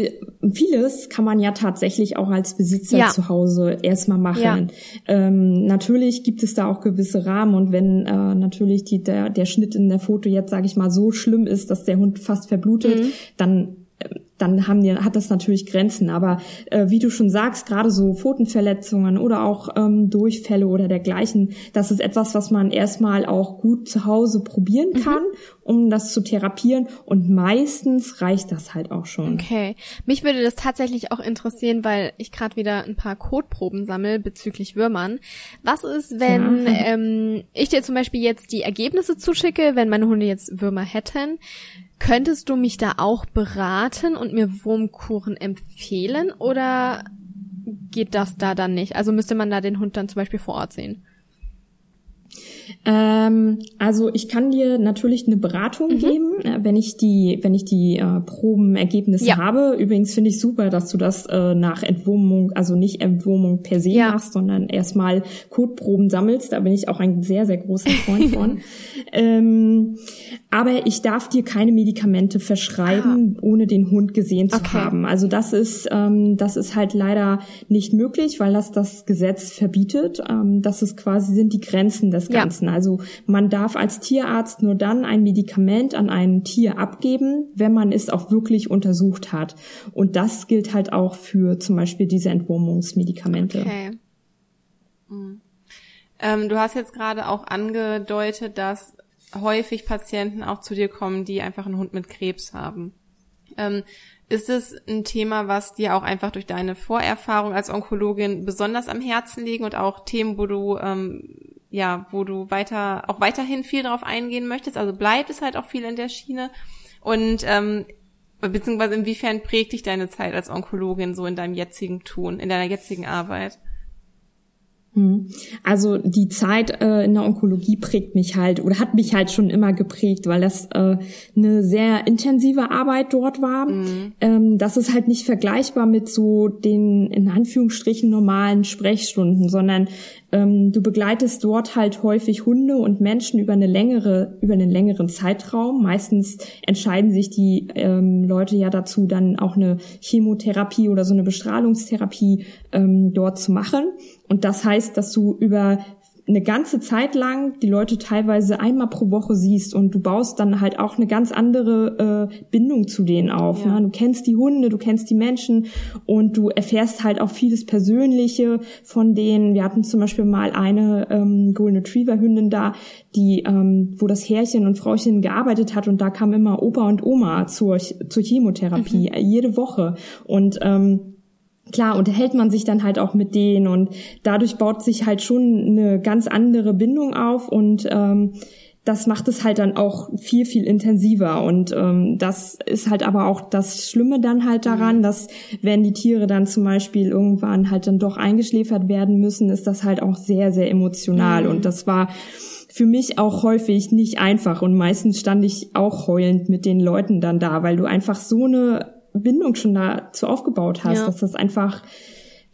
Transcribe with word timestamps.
vieles 0.55 1.11
kann 1.11 1.27
man 1.27 1.39
ja 1.39 1.53
tatsächlich 1.53 2.17
auch 2.17 2.31
als 2.31 2.57
Besitzer 2.57 2.97
Ja. 2.97 3.09
zu 3.09 3.29
Hause 3.29 3.77
erstmal 3.83 4.17
machen. 4.17 4.43
Ja. 4.43 4.67
Ähm, 5.09 5.67
natürlich 5.67 6.25
gibt 6.25 6.43
es 6.43 6.55
da 6.55 6.67
auch 6.67 6.81
gewisse 6.81 7.27
Rahmen 7.27 7.55
und 7.55 7.73
wenn 7.73 8.07
äh, 8.07 8.35
natürlich 8.35 8.85
die, 8.85 9.03
der, 9.03 9.29
der 9.29 9.45
Schnitt 9.45 9.75
in 9.75 9.91
der 9.91 9.99
Foto 9.99 10.31
jetzt, 10.31 10.51
sage 10.51 10.65
ich 10.65 10.77
mal, 10.77 10.91
so 10.91 11.13
schlimm 11.13 11.47
ist, 11.47 11.71
dass 11.71 11.85
der 11.85 11.99
Hund 11.99 12.19
fast 12.19 12.49
verblutet, 12.49 13.01
Mhm. 13.01 13.13
dann 13.37 13.77
dann 14.43 14.67
haben 14.67 14.83
die, 14.83 14.95
hat 14.95 15.17
das 15.17 15.31
natürlich 15.31 15.67
Grenzen. 15.67 16.11
Aber 16.11 16.39
äh, 16.71 16.89
wie 16.89 16.99
du 16.99 17.11
schon 17.11 17.31
sagst, 17.31 17.67
gerade 17.67 17.91
so 17.91 18.15
Pfotenverletzungen 18.15 19.17
oder 19.17 19.45
auch 19.45 19.69
ähm, 19.77 20.11
Durchfälle 20.11 20.67
oder 20.67 20.89
dergleichen, 20.89 21.53
das 21.73 21.91
ist 21.91 22.01
etwas, 22.01 22.35
was 22.35 22.51
man 22.51 22.71
erstmal 22.71 23.25
auch 23.25 23.61
gut 23.61 23.89
zu 23.89 24.05
Hause 24.05 24.43
probieren 24.43 24.91
Mhm. 24.93 25.01
Um 25.65 25.91
das 25.91 26.13
zu 26.13 26.21
therapieren. 26.23 26.89
Und 27.05 27.31
meistens 27.31 28.21
reicht 28.21 28.51
das 28.53 28.75
halt 28.75 28.91
auch 28.91 29.07
schon. 29.07 29.35
Okay. 29.35 29.77
Mich 30.07 30.25
würde 30.25 30.43
das 30.43 30.55
tatsächlich 30.55 31.13
auch 31.13 31.21
interessieren, 31.21 31.85
weil 31.85 32.13
ich 32.19 32.33
gerade 32.33 32.57
wieder 32.57 32.85
ein 32.85 32.97
paar 32.97 33.17
Kotproben 33.17 33.87
sammle 33.87 34.19
bezüglich 34.19 34.77
Würmern. 34.77 35.21
Was 35.63 35.85
ist, 35.85 36.19
wenn 36.19 36.67
Ja. 36.67 36.73
ähm, 36.87 37.45
ich 37.53 37.69
dir 37.69 37.83
zum 37.83 37.95
Beispiel 37.95 38.23
jetzt 38.23 38.53
die 38.53 38.63
Ergebnisse 38.63 39.17
zuschicke, 39.17 39.73
wenn 39.75 39.89
meine 39.89 40.07
Hunde 40.07 40.27
jetzt 40.27 40.61
Würmer 40.61 40.83
hätten? 40.83 41.39
Könntest 41.99 42.49
du 42.49 42.57
mich 42.57 42.79
da 42.79 42.95
auch 42.97 43.25
beraten 43.27 44.17
und 44.17 44.33
mir 44.33 44.65
Wurmkuren 44.65 45.37
empfehlen 45.37 46.33
oder 46.37 47.05
geht 47.93 48.15
das 48.17 48.37
da 48.37 48.55
dann 48.57 48.75
nicht? 48.75 48.97
Also 48.97 49.13
müsste 49.13 49.37
man 49.37 49.51
da 49.51 49.61
den 49.61 49.79
Hund 49.79 49.97
dann 49.97 50.09
zum 50.09 50.17
Beispiel 50.17 50.41
vor 50.41 50.55
Ort 50.55 50.73
sehen? 50.73 51.05
Ähm, 52.85 53.59
also 53.79 54.11
ich 54.13 54.29
kann 54.29 54.51
dir 54.51 54.79
natürlich 54.79 55.27
eine 55.27 55.37
Beratung 55.37 55.91
Mhm. 55.95 55.99
geben, 55.99 56.33
äh, 56.43 56.59
wenn 56.63 56.77
ich 56.77 56.97
die, 56.97 57.39
wenn 57.43 57.55
ich 57.55 57.65
die 57.65 57.99
äh, 57.99 58.21
Probenergebnisse 58.21 59.27
Ja. 59.27 59.37
habe. 59.37 59.77
Übrigens 59.79 60.15
finde 60.15 60.31
ich 60.31 60.41
super, 60.41 60.69
dass 60.71 60.89
du 60.91 60.99
das 60.99 61.27
äh, 61.27 61.55
nach 61.55 61.83
Entwurmung, 61.83 62.53
also 62.53 62.75
nicht 62.75 63.01
Entwurmung 63.01 63.63
per 63.63 63.81
se 63.81 63.91
Ja. 63.91 64.11
machst, 64.13 64.33
sondern 64.33 64.69
erstmal 64.69 65.23
Kotproben 65.51 66.11
sammelst. 66.11 66.53
Da 66.53 66.61
bin 66.61 66.73
ich 66.73 66.89
auch 66.89 67.01
ein 67.01 67.23
sehr, 67.23 67.47
sehr 67.47 67.59
großer 67.59 67.91
Freund 67.91 68.31
von. 68.33 68.59
ähm, 69.13 69.97
aber 70.51 70.87
ich 70.87 71.03
darf 71.03 71.29
dir 71.29 71.43
keine 71.45 71.73
Medikamente 71.73 72.41
verschreiben, 72.41 73.39
ohne 73.41 73.67
den 73.67 73.91
Hund 73.91 74.15
gesehen 74.15 74.49
zu 74.51 74.57
Ah. 74.57 74.61
Okay. 74.63 74.79
haben. 74.79 75.05
Also 75.07 75.27
das 75.29 75.53
ist, 75.53 75.89
ähm, 75.91 76.37
das 76.37 76.57
ist 76.57 76.75
halt 76.77 76.95
leider 76.95 77.41
nicht 77.69 77.93
möglich, 77.93 78.39
weil 78.41 78.53
das 78.53 78.71
das 78.73 79.07
Gesetz 79.07 79.53
verbietet. 79.53 80.21
Ähm, 80.29 80.63
das 80.63 80.83
ist 80.83 80.97
quasi 80.97 81.35
sind 81.35 81.53
die 81.53 81.61
Grenzen 81.61 82.11
des 82.11 82.29
Ja. 82.29 82.43
Ganzen. 82.53 82.69
Also 82.69 83.01
man 83.27 83.49
darf 83.49 83.77
als 83.77 84.01
Tierarzt 84.01 84.63
nur 84.63 84.75
dann 84.75 85.05
ein 85.05 85.23
Medikament 85.23 85.95
an 85.95 86.11
ein 86.11 86.45
Tier 86.45 86.79
abgeben, 86.79 87.47
wenn 87.55 87.73
man 87.73 87.93
es 87.93 88.11
auch 88.11 88.31
wirklich 88.31 88.71
untersucht 88.71 89.33
hat. 89.33 89.57
Und 89.93 90.17
das 90.17 90.47
gilt 90.47 90.75
halt 90.75 90.93
auch 90.93 91.15
für 91.15 91.59
zum 91.59 91.77
Beispiel 91.77 92.07
diese 92.07 92.31
Entwurmungsmedikamente. 92.31 93.61
Okay. 93.61 93.91
Ähm, 96.19 96.49
du 96.49 96.59
hast 96.59 96.75
jetzt 96.75 96.93
gerade 96.93 97.29
auch 97.29 97.47
angedeutet, 97.47 98.59
dass 98.59 98.95
häufig 99.35 99.87
Patienten 99.87 100.43
auch 100.43 100.61
zu 100.61 100.75
dir 100.75 100.89
kommen, 100.89 101.25
die 101.25 101.41
einfach 101.41 101.67
einen 101.67 101.79
Hund 101.79 101.95
mit 101.95 102.09
Krebs 102.09 102.53
haben. 102.53 102.93
Ähm, 103.57 103.83
ist 104.29 104.49
es 104.49 104.75
ein 104.89 105.05
Thema, 105.05 105.47
was 105.47 105.75
dir 105.75 105.95
auch 105.95 106.03
einfach 106.03 106.31
durch 106.31 106.47
deine 106.47 106.75
Vorerfahrung 106.75 107.53
als 107.53 107.69
Onkologin 107.69 108.47
besonders 108.47 108.89
am 108.89 109.03
Herzen 109.03 109.45
liegen 109.45 109.65
und 109.65 109.75
auch 109.75 110.07
Themen, 110.07 110.39
wo 110.39 110.47
du 110.47 110.79
ähm, 110.79 111.52
ja, 111.73 112.07
wo 112.11 112.23
du 112.23 112.51
weiter 112.51 113.09
auch 113.09 113.21
weiterhin 113.21 113.65
viel 113.65 113.83
drauf 113.83 114.05
eingehen 114.05 114.47
möchtest? 114.47 114.77
Also 114.77 114.93
bleibt 114.93 115.31
es 115.31 115.43
halt 115.43 115.57
auch 115.57 115.65
viel 115.65 115.85
in 115.85 115.97
der 115.97 116.11
Schiene 116.11 116.51
und 117.01 117.45
ähm, 117.47 117.87
beziehungsweise 118.41 118.95
inwiefern 118.95 119.43
prägt 119.43 119.73
dich 119.73 119.83
deine 119.83 120.09
Zeit 120.09 120.35
als 120.35 120.51
Onkologin 120.51 121.15
so 121.15 121.27
in 121.27 121.35
deinem 121.35 121.55
jetzigen 121.55 122.05
Tun, 122.05 122.39
in 122.39 122.49
deiner 122.49 122.71
jetzigen 122.71 123.07
Arbeit? 123.07 123.59
Hm. 124.95 125.29
Also 125.63 125.97
die 125.97 126.29
Zeit 126.29 126.83
äh, 126.83 127.05
in 127.05 127.15
der 127.15 127.25
Onkologie 127.25 127.79
prägt 127.79 128.15
mich 128.15 128.37
halt 128.37 128.63
oder 128.63 128.79
hat 128.79 128.95
mich 128.95 129.15
halt 129.15 129.31
schon 129.31 129.49
immer 129.49 129.73
geprägt, 129.73 130.27
weil 130.27 130.43
das 130.43 130.67
äh, 130.67 130.99
eine 131.35 131.63
sehr 131.63 132.07
intensive 132.07 132.71
Arbeit 132.71 133.15
dort 133.15 133.41
war. 133.41 133.67
Ähm, 134.21 134.59
das 134.59 134.77
ist 134.77 134.93
halt 134.93 135.09
nicht 135.09 135.25
vergleichbar 135.25 135.87
mit 135.87 136.11
so 136.11 136.49
den 136.49 137.11
in 137.11 137.29
Anführungsstrichen 137.29 138.11
normalen 138.11 138.65
Sprechstunden, 138.65 139.49
sondern 139.49 139.89
du 140.33 140.81
begleitest 140.81 141.45
dort 141.45 141.77
halt 141.77 142.03
häufig 142.03 142.47
Hunde 142.47 142.77
und 142.77 143.01
Menschen 143.01 143.39
über 143.39 143.53
eine 143.53 143.67
längere 143.67 144.39
über 144.41 144.55
einen 144.55 144.71
längeren 144.71 145.09
Zeitraum. 145.09 145.83
Meistens 145.83 146.39
entscheiden 146.67 147.13
sich 147.13 147.29
die 147.29 147.69
ähm, 147.75 148.25
Leute 148.25 148.57
ja 148.57 148.71
dazu, 148.71 149.07
dann 149.07 149.39
auch 149.39 149.57
eine 149.57 149.77
Chemotherapie 150.01 150.89
oder 150.89 151.05
so 151.05 151.13
eine 151.13 151.23
Bestrahlungstherapie 151.23 152.47
ähm, 152.73 153.13
dort 153.13 153.39
zu 153.39 153.53
machen. 153.53 153.93
Und 154.29 154.45
das 154.45 154.65
heißt, 154.65 154.97
dass 154.97 155.13
du 155.13 155.37
über 155.39 155.79
eine 156.29 156.41
ganze 156.41 156.79
Zeit 156.79 157.17
lang 157.17 157.59
die 157.61 157.69
Leute 157.69 157.99
teilweise 157.99 158.61
einmal 158.61 158.89
pro 158.89 159.11
Woche 159.11 159.35
siehst 159.35 159.75
und 159.75 159.93
du 159.93 160.01
baust 160.01 160.39
dann 160.39 160.61
halt 160.61 160.79
auch 160.79 160.97
eine 160.97 161.09
ganz 161.09 161.33
andere 161.33 162.31
äh, 162.31 162.45
Bindung 162.53 162.87
zu 162.87 163.03
denen 163.03 163.31
auf. 163.31 163.65
Ja. 163.65 163.81
Ne? 163.81 163.87
Du 163.87 163.91
kennst 163.91 164.29
die 164.29 164.37
Hunde, 164.37 164.69
du 164.69 164.79
kennst 164.79 165.11
die 165.11 165.17
Menschen 165.17 165.67
und 166.07 166.37
du 166.37 166.49
erfährst 166.49 167.03
halt 167.03 167.21
auch 167.21 167.31
vieles 167.31 167.67
Persönliche 167.67 168.61
von 168.85 169.15
denen. 169.15 169.55
Wir 169.55 169.65
hatten 169.65 169.83
zum 169.83 169.99
Beispiel 169.99 170.25
mal 170.25 170.53
eine 170.53 171.09
ähm, 171.11 171.55
Golden 171.55 171.79
Retriever 171.79 172.19
Hündin 172.21 172.51
da, 172.51 172.75
die, 173.17 173.43
ähm, 173.45 173.97
wo 173.99 174.07
das 174.07 174.29
Herrchen 174.29 174.67
und 174.67 174.79
Frauchen 174.79 175.23
gearbeitet 175.23 175.75
hat 175.75 175.89
und 175.89 176.01
da 176.01 176.11
kam 176.11 176.33
immer 176.33 176.63
Opa 176.63 176.89
und 176.89 177.03
Oma 177.03 177.49
zur, 177.49 177.79
zur 177.79 178.23
Chemotherapie 178.23 179.09
äh, 179.09 179.21
jede 179.21 179.57
Woche 179.57 179.97
und 180.25 180.61
ähm, 180.63 181.12
klar 181.73 181.97
unterhält 181.97 182.35
man 182.35 182.51
sich 182.51 182.65
dann 182.65 182.83
halt 182.83 182.99
auch 182.99 183.15
mit 183.15 183.35
denen 183.35 183.67
und 183.67 183.91
dadurch 184.23 184.57
baut 184.57 184.83
sich 184.83 185.07
halt 185.07 185.23
schon 185.23 185.65
eine 185.67 186.01
ganz 186.01 186.27
andere 186.27 186.75
Bindung 186.75 187.15
auf 187.15 187.49
und 187.49 187.89
ähm, 187.91 188.35
das 188.85 189.07
macht 189.07 189.29
es 189.29 189.45
halt 189.45 189.59
dann 189.59 189.77
auch 189.77 190.11
viel, 190.19 190.45
viel 190.45 190.65
intensiver. 190.65 191.45
Und 191.45 191.73
ähm, 191.73 192.19
das 192.19 192.59
ist 192.67 192.91
halt 192.91 193.07
aber 193.07 193.27
auch 193.27 193.41
das 193.41 193.89
Schlimme 193.89 194.21
dann 194.21 194.45
halt 194.45 194.67
daran, 194.67 194.99
mhm. 194.99 195.03
dass 195.03 195.29
wenn 195.61 195.85
die 195.85 195.93
Tiere 195.93 196.27
dann 196.27 196.47
zum 196.47 196.65
Beispiel 196.65 197.09
irgendwann 197.09 197.71
halt 197.71 197.87
dann 197.87 198.01
doch 198.01 198.17
eingeschläfert 198.17 198.89
werden 198.89 199.19
müssen, 199.19 199.51
ist 199.51 199.69
das 199.69 199.85
halt 199.85 200.03
auch 200.03 200.17
sehr, 200.17 200.51
sehr 200.51 200.69
emotional. 200.69 201.45
Mhm. 201.45 201.51
Und 201.51 201.65
das 201.65 201.87
war 201.87 202.09
für 202.69 202.87
mich 202.87 203.19
auch 203.19 203.45
häufig 203.45 203.93
nicht 203.93 204.19
einfach. 204.19 204.63
Und 204.63 204.75
meistens 204.75 205.21
stand 205.21 205.45
ich 205.45 205.77
auch 205.77 206.09
heulend 206.09 206.49
mit 206.49 206.65
den 206.65 206.81
Leuten 206.81 207.21
dann 207.21 207.39
da, 207.39 207.63
weil 207.63 207.77
du 207.77 207.85
einfach 207.85 208.17
so 208.17 208.47
eine 208.47 209.02
Bindung 209.15 209.55
schon 209.55 209.75
dazu 209.75 210.27
aufgebaut 210.27 210.85
hast, 210.85 210.99
ja. 210.99 211.07
dass 211.07 211.19
das 211.19 211.35
einfach 211.35 211.83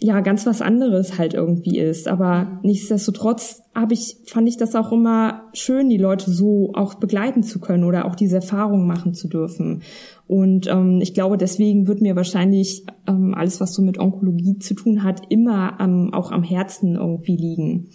ja 0.01 0.21
ganz 0.21 0.47
was 0.47 0.63
anderes 0.63 1.19
halt 1.19 1.35
irgendwie 1.35 1.79
ist. 1.79 2.09
Aber 2.09 2.61
nichtsdestotrotz 2.63 3.63
habe 3.75 3.95
ich, 3.95 4.19
fand 4.27 4.49
ich 4.49 4.57
das 4.57 4.75
auch 4.75 4.93
immer 4.93 5.43
schön, 5.53 5.89
die 5.89 5.97
Leute 5.97 6.31
so 6.31 6.73
auch 6.75 6.95
begleiten 6.95 7.43
zu 7.43 7.59
können 7.61 7.85
oder 7.85 8.05
auch 8.05 8.15
diese 8.15 8.37
Erfahrung 8.37 8.87
machen 8.87 9.15
zu 9.15 9.29
dürfen. 9.29 9.83
Und 10.27 10.69
ähm, 10.69 11.01
ich 11.01 11.15
glaube, 11.15 11.37
deswegen 11.37 11.89
wird 11.89 12.01
mir 12.01 12.15
wahrscheinlich 12.15 12.85
ähm, 13.07 13.35
alles, 13.35 13.61
was 13.61 13.75
so 13.75 13.83
mit 13.83 13.99
Onkologie 13.99 14.59
zu 14.59 14.75
tun 14.75 15.03
hat, 15.03 15.23
immer 15.31 15.79
ähm, 15.81 16.13
auch 16.13 16.31
am 16.31 16.43
Herzen 16.43 16.95
irgendwie 16.95 17.37
liegen. 17.37 17.89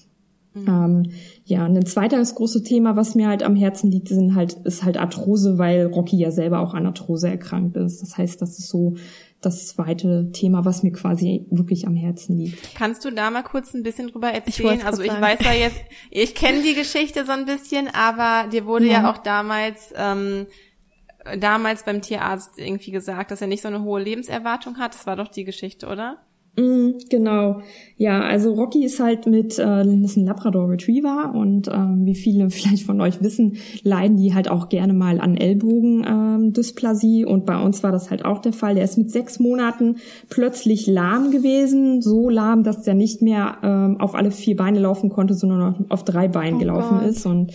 Mhm. 0.53 0.67
Ähm, 0.67 1.03
ja, 1.45 1.65
und 1.65 1.75
ein 1.75 1.85
zweites 1.85 2.35
großes 2.35 2.63
Thema, 2.63 2.95
was 2.95 3.15
mir 3.15 3.27
halt 3.27 3.43
am 3.43 3.55
Herzen 3.55 3.91
liegt, 3.91 4.07
sind 4.07 4.33
halt, 4.33 4.53
ist 4.63 4.83
halt 4.83 4.97
Arthrose, 4.97 5.57
weil 5.57 5.87
Rocky 5.87 6.17
ja 6.17 6.31
selber 6.31 6.59
auch 6.59 6.73
an 6.73 6.85
Arthrose 6.85 7.27
erkrankt 7.27 7.75
ist. 7.75 8.01
Das 8.01 8.17
heißt, 8.17 8.41
das 8.41 8.59
ist 8.59 8.69
so 8.69 8.95
das 9.41 9.67
zweite 9.67 10.31
Thema, 10.31 10.63
was 10.63 10.83
mir 10.83 10.93
quasi 10.93 11.45
wirklich 11.49 11.85
am 11.85 11.95
Herzen 11.95 12.37
liegt. 12.37 12.75
Kannst 12.75 13.03
du 13.03 13.11
da 13.11 13.29
mal 13.29 13.43
kurz 13.43 13.73
ein 13.73 13.83
bisschen 13.83 14.07
drüber 14.07 14.29
erzählen? 14.29 14.77
Ich 14.77 14.85
also 14.85 15.01
ich 15.01 15.11
sagen. 15.11 15.21
weiß 15.21 15.39
ja 15.43 15.51
jetzt, 15.51 15.81
ich 16.11 16.33
kenne 16.33 16.61
die 16.63 16.75
Geschichte 16.75 17.25
so 17.25 17.33
ein 17.33 17.45
bisschen, 17.45 17.89
aber 17.93 18.49
dir 18.49 18.65
wurde 18.65 18.85
ja, 18.85 19.01
ja 19.01 19.11
auch 19.11 19.17
damals 19.17 19.93
ähm, 19.97 20.47
damals 21.39 21.83
beim 21.83 22.01
Tierarzt 22.01 22.57
irgendwie 22.57 22.91
gesagt, 22.91 23.31
dass 23.31 23.41
er 23.41 23.47
nicht 23.47 23.61
so 23.61 23.67
eine 23.67 23.83
hohe 23.83 24.01
Lebenserwartung 24.01 24.77
hat. 24.77 24.93
Das 24.93 25.07
war 25.07 25.15
doch 25.15 25.27
die 25.27 25.43
Geschichte, 25.43 25.87
oder? 25.87 26.19
Mm, 26.55 26.99
genau. 27.09 27.61
Ja, 27.97 28.21
also 28.21 28.53
Rocky 28.53 28.85
ist 28.85 28.99
halt 28.99 29.25
mit, 29.25 29.57
äh, 29.57 29.83
ist 30.03 30.17
ein 30.17 30.25
Labrador 30.25 30.69
Retriever 30.69 31.33
und 31.33 31.67
ähm, 31.67 32.05
wie 32.05 32.15
viele 32.15 32.49
vielleicht 32.51 32.85
von 32.85 33.01
euch 33.01 33.21
wissen, 33.23 33.57
leiden 33.83 34.17
die 34.17 34.35
halt 34.35 34.49
auch 34.49 34.69
gerne 34.69 34.93
mal 34.93 35.19
an 35.19 35.35
Ellbogendysplasie 35.35 37.21
ähm, 37.21 37.27
und 37.27 37.45
bei 37.45 37.59
uns 37.59 37.81
war 37.81 37.91
das 37.91 38.11
halt 38.11 38.23
auch 38.23 38.39
der 38.39 38.53
Fall. 38.53 38.75
Der 38.75 38.83
ist 38.83 38.97
mit 38.97 39.09
sechs 39.09 39.39
Monaten 39.39 39.97
plötzlich 40.29 40.85
lahm 40.85 41.31
gewesen, 41.31 42.01
so 42.01 42.29
lahm, 42.29 42.63
dass 42.63 42.83
der 42.83 42.93
nicht 42.93 43.21
mehr 43.23 43.57
ähm, 43.63 43.99
auf 43.99 44.13
alle 44.13 44.29
vier 44.29 44.55
Beine 44.55 44.79
laufen 44.79 45.09
konnte, 45.09 45.33
sondern 45.33 45.85
auf 45.89 46.03
drei 46.03 46.27
Beinen 46.27 46.55
oh 46.55 46.59
gelaufen 46.59 46.99
Gott. 46.99 47.07
ist 47.07 47.25
und 47.25 47.51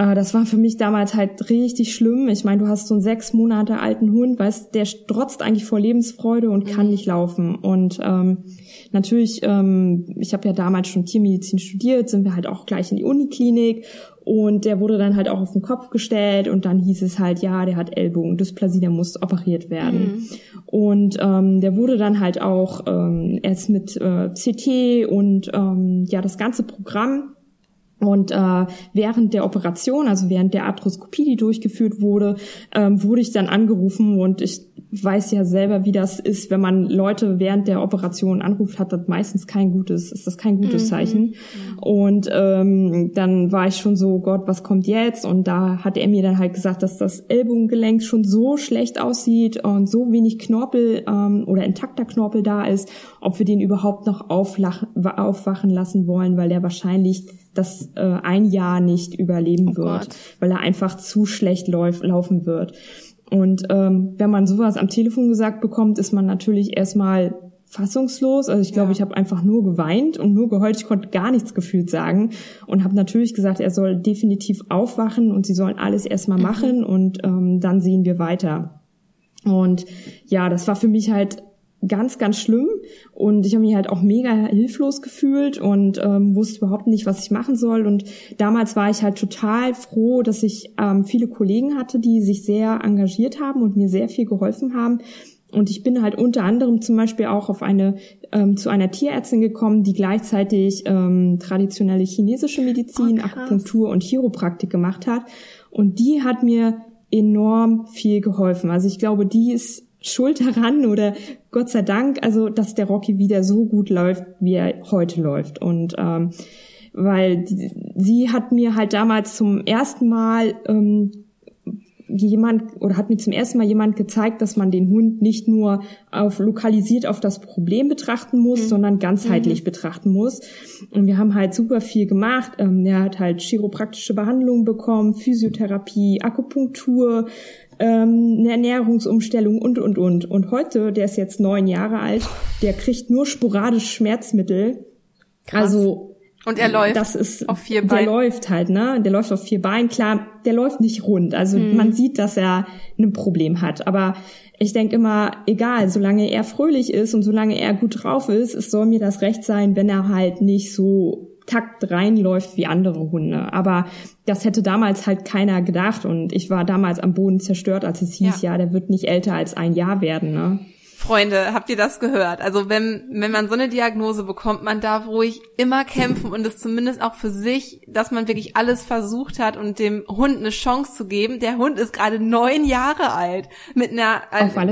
äh, 0.00 0.14
das 0.14 0.32
war 0.32 0.46
für 0.46 0.56
mich 0.56 0.76
damals 0.78 1.14
halt 1.14 1.50
richtig 1.50 1.94
schlimm. 1.94 2.28
Ich 2.28 2.44
meine, 2.44 2.62
du 2.62 2.68
hast 2.68 2.88
so 2.88 2.94
einen 2.94 3.02
sechs 3.02 3.34
Monate 3.34 3.78
alten 3.80 4.12
Hund, 4.12 4.38
weißt, 4.38 4.74
der 4.74 4.86
strotzt 4.86 5.42
eigentlich 5.42 5.66
vor 5.66 5.78
Lebensfreude 5.78 6.48
und 6.50 6.66
kann 6.66 6.86
mhm. 6.86 6.92
nicht 6.92 7.06
laufen. 7.06 7.54
Und 7.56 7.98
ähm, 8.02 8.44
natürlich, 8.92 9.40
ähm, 9.42 10.06
ich 10.18 10.32
habe 10.32 10.48
ja 10.48 10.54
damals 10.54 10.88
schon 10.88 11.04
Tiermedizin 11.04 11.58
studiert, 11.58 12.08
sind 12.08 12.24
wir 12.24 12.34
halt 12.34 12.46
auch 12.46 12.64
gleich 12.64 12.90
in 12.90 12.96
die 12.96 13.04
Uniklinik 13.04 13.84
und 14.24 14.64
der 14.64 14.80
wurde 14.80 14.96
dann 14.96 15.16
halt 15.16 15.28
auch 15.28 15.40
auf 15.40 15.52
den 15.52 15.62
Kopf 15.62 15.90
gestellt 15.90 16.48
und 16.48 16.64
dann 16.64 16.78
hieß 16.78 17.02
es 17.02 17.18
halt, 17.18 17.40
ja, 17.40 17.66
der 17.66 17.76
hat 17.76 17.96
Ellbogendysplasie, 17.96 18.80
der 18.80 18.90
muss 18.90 19.20
operiert 19.20 19.70
werden. 19.70 20.00
Mhm. 20.00 20.28
Und 20.66 21.16
ähm, 21.20 21.60
der 21.60 21.76
wurde 21.76 21.98
dann 21.98 22.20
halt 22.20 22.40
auch 22.40 22.86
ähm, 22.86 23.40
erst 23.42 23.68
mit 23.68 23.96
äh, 23.96 24.30
CT 24.30 25.10
und 25.10 25.50
ähm, 25.52 26.04
ja, 26.08 26.22
das 26.22 26.38
ganze 26.38 26.62
Programm 26.62 27.34
und 28.00 28.30
äh, 28.30 28.66
während 28.92 29.34
der 29.34 29.44
Operation, 29.44 30.08
also 30.08 30.28
während 30.30 30.54
der 30.54 30.64
Arthroskopie, 30.64 31.24
die 31.24 31.36
durchgeführt 31.36 32.00
wurde, 32.00 32.36
ähm, 32.74 33.02
wurde 33.02 33.20
ich 33.20 33.32
dann 33.32 33.46
angerufen 33.46 34.18
und 34.18 34.40
ich 34.40 34.69
weiß 34.92 35.30
ja 35.30 35.44
selber, 35.44 35.84
wie 35.84 35.92
das 35.92 36.18
ist, 36.18 36.50
wenn 36.50 36.60
man 36.60 36.84
Leute 36.84 37.38
während 37.38 37.68
der 37.68 37.82
Operation 37.82 38.42
anruft, 38.42 38.78
hat 38.78 38.92
das 38.92 39.06
meistens 39.06 39.46
kein 39.46 39.70
gutes, 39.70 40.10
ist 40.10 40.26
das 40.26 40.36
kein 40.36 40.60
gutes 40.60 40.84
mhm. 40.84 40.88
Zeichen. 40.88 41.34
Und 41.80 42.28
ähm, 42.32 43.12
dann 43.14 43.52
war 43.52 43.68
ich 43.68 43.76
schon 43.76 43.96
so, 43.96 44.18
Gott, 44.18 44.42
was 44.46 44.62
kommt 44.62 44.86
jetzt? 44.86 45.24
Und 45.24 45.46
da 45.46 45.84
hat 45.84 45.96
er 45.96 46.08
mir 46.08 46.22
dann 46.22 46.38
halt 46.38 46.54
gesagt, 46.54 46.82
dass 46.82 46.98
das 46.98 47.20
Ellbogengelenk 47.20 48.02
schon 48.02 48.24
so 48.24 48.56
schlecht 48.56 49.00
aussieht 49.00 49.64
und 49.64 49.88
so 49.88 50.10
wenig 50.10 50.38
Knorpel 50.40 51.04
ähm, 51.06 51.44
oder 51.46 51.64
intakter 51.64 52.04
Knorpel 52.04 52.42
da 52.42 52.64
ist, 52.64 52.90
ob 53.20 53.38
wir 53.38 53.46
den 53.46 53.60
überhaupt 53.60 54.06
noch 54.06 54.28
aufwachen 54.28 55.70
lassen 55.70 56.06
wollen, 56.08 56.36
weil 56.36 56.48
der 56.48 56.62
wahrscheinlich 56.62 57.26
das 57.54 57.90
äh, 57.96 58.00
ein 58.00 58.44
Jahr 58.44 58.80
nicht 58.80 59.18
überleben 59.18 59.70
oh 59.70 59.76
wird, 59.76 60.08
Gott. 60.08 60.16
weil 60.38 60.50
er 60.52 60.60
einfach 60.60 60.96
zu 60.96 61.26
schlecht 61.26 61.68
läuf, 61.68 62.02
laufen 62.02 62.46
wird. 62.46 62.72
Und 63.30 63.62
ähm, 63.70 64.14
wenn 64.18 64.30
man 64.30 64.46
sowas 64.46 64.76
am 64.76 64.88
Telefon 64.88 65.28
gesagt 65.28 65.60
bekommt, 65.60 65.98
ist 65.98 66.12
man 66.12 66.26
natürlich 66.26 66.76
erstmal 66.76 67.34
fassungslos. 67.70 68.48
Also 68.48 68.60
ich 68.60 68.72
glaube, 68.72 68.88
ja. 68.88 68.92
ich 68.92 69.00
habe 69.00 69.16
einfach 69.16 69.44
nur 69.44 69.62
geweint 69.62 70.18
und 70.18 70.34
nur 70.34 70.48
geheult. 70.48 70.76
Ich 70.76 70.86
konnte 70.86 71.08
gar 71.08 71.30
nichts 71.30 71.54
gefühlt 71.54 71.88
sagen 71.88 72.30
und 72.66 72.82
habe 72.82 72.96
natürlich 72.96 73.32
gesagt, 73.32 73.60
er 73.60 73.70
soll 73.70 73.96
definitiv 73.96 74.60
aufwachen 74.68 75.30
und 75.30 75.46
sie 75.46 75.54
sollen 75.54 75.78
alles 75.78 76.04
erstmal 76.04 76.38
mhm. 76.38 76.44
machen 76.44 76.84
und 76.84 77.18
ähm, 77.24 77.60
dann 77.60 77.80
sehen 77.80 78.04
wir 78.04 78.18
weiter. 78.18 78.80
Und 79.44 79.86
ja, 80.26 80.48
das 80.48 80.66
war 80.66 80.76
für 80.76 80.88
mich 80.88 81.10
halt 81.12 81.42
ganz, 81.86 82.18
ganz 82.18 82.38
schlimm 82.38 82.68
und 83.12 83.46
ich 83.46 83.54
habe 83.54 83.64
mich 83.64 83.74
halt 83.74 83.88
auch 83.88 84.02
mega 84.02 84.32
hilflos 84.32 85.00
gefühlt 85.00 85.58
und 85.58 85.98
ähm, 86.02 86.34
wusste 86.34 86.58
überhaupt 86.58 86.86
nicht, 86.86 87.06
was 87.06 87.24
ich 87.24 87.30
machen 87.30 87.56
soll. 87.56 87.86
Und 87.86 88.04
damals 88.36 88.76
war 88.76 88.90
ich 88.90 89.02
halt 89.02 89.18
total 89.18 89.74
froh, 89.74 90.22
dass 90.22 90.42
ich 90.42 90.74
ähm, 90.78 91.04
viele 91.04 91.28
Kollegen 91.28 91.76
hatte, 91.78 91.98
die 91.98 92.20
sich 92.20 92.44
sehr 92.44 92.80
engagiert 92.84 93.40
haben 93.40 93.62
und 93.62 93.76
mir 93.76 93.88
sehr 93.88 94.08
viel 94.08 94.26
geholfen 94.26 94.74
haben. 94.74 94.98
Und 95.52 95.70
ich 95.70 95.82
bin 95.82 96.02
halt 96.02 96.14
unter 96.14 96.44
anderem 96.44 96.80
zum 96.80 96.96
Beispiel 96.96 97.26
auch 97.26 97.48
auf 97.48 97.62
eine 97.62 97.96
ähm, 98.30 98.56
zu 98.56 98.68
einer 98.68 98.90
Tierärztin 98.90 99.40
gekommen, 99.40 99.82
die 99.82 99.94
gleichzeitig 99.94 100.84
ähm, 100.86 101.38
traditionelle 101.40 102.04
chinesische 102.04 102.62
Medizin, 102.62 103.20
oh, 103.20 103.24
Akupunktur 103.24 103.88
und 103.88 104.02
Chiropraktik 104.02 104.70
gemacht 104.70 105.06
hat. 105.06 105.22
Und 105.70 105.98
die 105.98 106.22
hat 106.22 106.42
mir 106.42 106.82
enorm 107.10 107.86
viel 107.86 108.20
geholfen. 108.20 108.70
Also 108.70 108.86
ich 108.86 108.98
glaube, 108.98 109.26
die 109.26 109.52
ist 109.52 109.89
schuld 110.00 110.40
daran 110.40 110.86
oder 110.86 111.14
Gott 111.50 111.68
sei 111.68 111.82
Dank, 111.82 112.18
also 112.22 112.48
dass 112.48 112.74
der 112.74 112.86
Rocky 112.86 113.18
wieder 113.18 113.42
so 113.44 113.64
gut 113.66 113.90
läuft, 113.90 114.24
wie 114.40 114.54
er 114.54 114.82
heute 114.90 115.20
läuft. 115.20 115.60
Und 115.60 115.94
ähm, 115.98 116.30
weil 116.92 117.44
die, 117.44 117.70
sie 117.96 118.30
hat 118.30 118.52
mir 118.52 118.74
halt 118.74 118.92
damals 118.92 119.36
zum 119.36 119.64
ersten 119.66 120.08
Mal 120.08 120.54
ähm, 120.66 121.12
jemand 122.16 122.80
oder 122.80 122.96
hat 122.96 123.08
mir 123.08 123.16
zum 123.16 123.32
ersten 123.32 123.58
Mal 123.58 123.66
jemand 123.66 123.96
gezeigt, 123.96 124.42
dass 124.42 124.56
man 124.56 124.70
den 124.70 124.88
Hund 124.90 125.22
nicht 125.22 125.48
nur 125.48 125.82
auf 126.10 126.38
lokalisiert 126.38 127.06
auf 127.06 127.20
das 127.20 127.40
Problem 127.40 127.88
betrachten 127.88 128.38
muss, 128.38 128.62
mhm. 128.62 128.66
sondern 128.66 128.98
ganzheitlich 128.98 129.60
mhm. 129.60 129.64
betrachten 129.64 130.12
muss. 130.12 130.40
Und 130.90 131.06
wir 131.06 131.18
haben 131.18 131.34
halt 131.34 131.54
super 131.54 131.80
viel 131.80 132.06
gemacht. 132.06 132.52
Ähm, 132.58 132.84
er 132.84 133.02
hat 133.02 133.18
halt 133.18 133.40
chiropraktische 133.40 134.14
Behandlung 134.14 134.64
bekommen, 134.64 135.14
Physiotherapie, 135.14 136.20
Akupunktur, 136.22 137.28
ähm, 137.80 138.36
eine 138.40 138.52
Ernährungsumstellung 138.52 139.58
und, 139.60 139.78
und, 139.78 139.98
und. 139.98 140.30
Und 140.30 140.50
heute, 140.50 140.92
der 140.92 141.06
ist 141.06 141.16
jetzt 141.16 141.40
neun 141.40 141.66
Jahre 141.66 141.98
alt, 141.98 142.22
der 142.62 142.74
kriegt 142.74 143.10
nur 143.10 143.26
sporadisch 143.26 143.90
Schmerzmittel. 143.90 144.84
Krass. 145.46 145.62
Also 145.62 146.06
und 146.46 146.58
er 146.58 146.70
läuft 146.70 146.96
das 146.96 147.14
ist, 147.14 147.48
auf 147.48 147.58
vier 147.58 147.86
Beinen. 147.86 148.04
Der 148.04 148.14
läuft 148.14 148.48
halt, 148.48 148.70
ne? 148.70 149.00
Der 149.02 149.12
läuft 149.12 149.32
auf 149.32 149.42
vier 149.42 149.60
Beinen. 149.60 149.88
Klar, 149.88 150.26
der 150.44 150.54
läuft 150.54 150.80
nicht 150.80 151.04
rund. 151.04 151.34
Also 151.34 151.58
hm. 151.58 151.76
man 151.76 151.92
sieht, 151.92 152.18
dass 152.18 152.36
er 152.36 152.66
ein 152.98 153.12
Problem 153.12 153.60
hat. 153.60 153.86
Aber 153.86 154.14
ich 154.58 154.72
denke 154.72 154.96
immer, 154.96 155.32
egal, 155.46 155.88
solange 155.90 156.30
er 156.30 156.44
fröhlich 156.44 156.92
ist 156.92 157.14
und 157.14 157.22
solange 157.22 157.60
er 157.60 157.74
gut 157.74 158.02
drauf 158.02 158.28
ist, 158.28 158.54
es 158.54 158.70
soll 158.70 158.86
mir 158.86 159.00
das 159.00 159.20
recht 159.22 159.44
sein, 159.44 159.76
wenn 159.76 159.88
er 159.88 160.08
halt 160.08 160.40
nicht 160.40 160.74
so 160.74 161.30
Takt 161.50 161.90
reinläuft 161.90 162.56
wie 162.56 162.66
andere 162.66 163.10
Hunde. 163.10 163.52
Aber 163.52 163.86
das 164.24 164.44
hätte 164.44 164.62
damals 164.62 165.06
halt 165.06 165.24
keiner 165.24 165.62
gedacht 165.62 166.04
und 166.04 166.32
ich 166.32 166.48
war 166.48 166.64
damals 166.64 167.00
am 167.00 167.14
Boden 167.14 167.40
zerstört, 167.40 167.84
als 167.84 168.02
es 168.02 168.14
hieß, 168.14 168.42
ja, 168.42 168.52
ja 168.52 168.58
der 168.58 168.72
wird 168.72 168.88
nicht 168.88 169.08
älter 169.08 169.34
als 169.34 169.56
ein 169.56 169.74
Jahr 169.74 170.00
werden. 170.00 170.32
Ne? 170.32 170.60
Freunde, 171.00 171.54
habt 171.54 171.70
ihr 171.70 171.76
das 171.76 171.98
gehört? 171.98 172.42
Also 172.42 172.68
wenn, 172.68 173.08
wenn 173.10 173.30
man 173.30 173.48
so 173.48 173.54
eine 173.54 173.70
Diagnose 173.70 174.22
bekommt, 174.22 174.62
man 174.62 174.82
darf 174.82 175.06
ruhig 175.06 175.40
immer 175.56 175.86
kämpfen 175.86 176.30
und 176.30 176.46
es 176.46 176.58
zumindest 176.58 177.00
auch 177.00 177.14
für 177.14 177.30
sich, 177.30 177.80
dass 177.88 178.10
man 178.10 178.28
wirklich 178.28 178.54
alles 178.54 178.84
versucht 178.84 179.38
hat 179.38 179.56
und 179.56 179.78
dem 179.78 180.04
Hund 180.06 180.36
eine 180.36 180.50
Chance 180.50 180.92
zu 180.94 181.06
geben. 181.06 181.40
Der 181.40 181.56
Hund 181.56 181.78
ist 181.78 181.94
gerade 181.94 182.20
neun 182.20 182.66
Jahre 182.66 183.14
alt 183.14 183.48
mit 183.74 183.92
einer, 183.92 184.20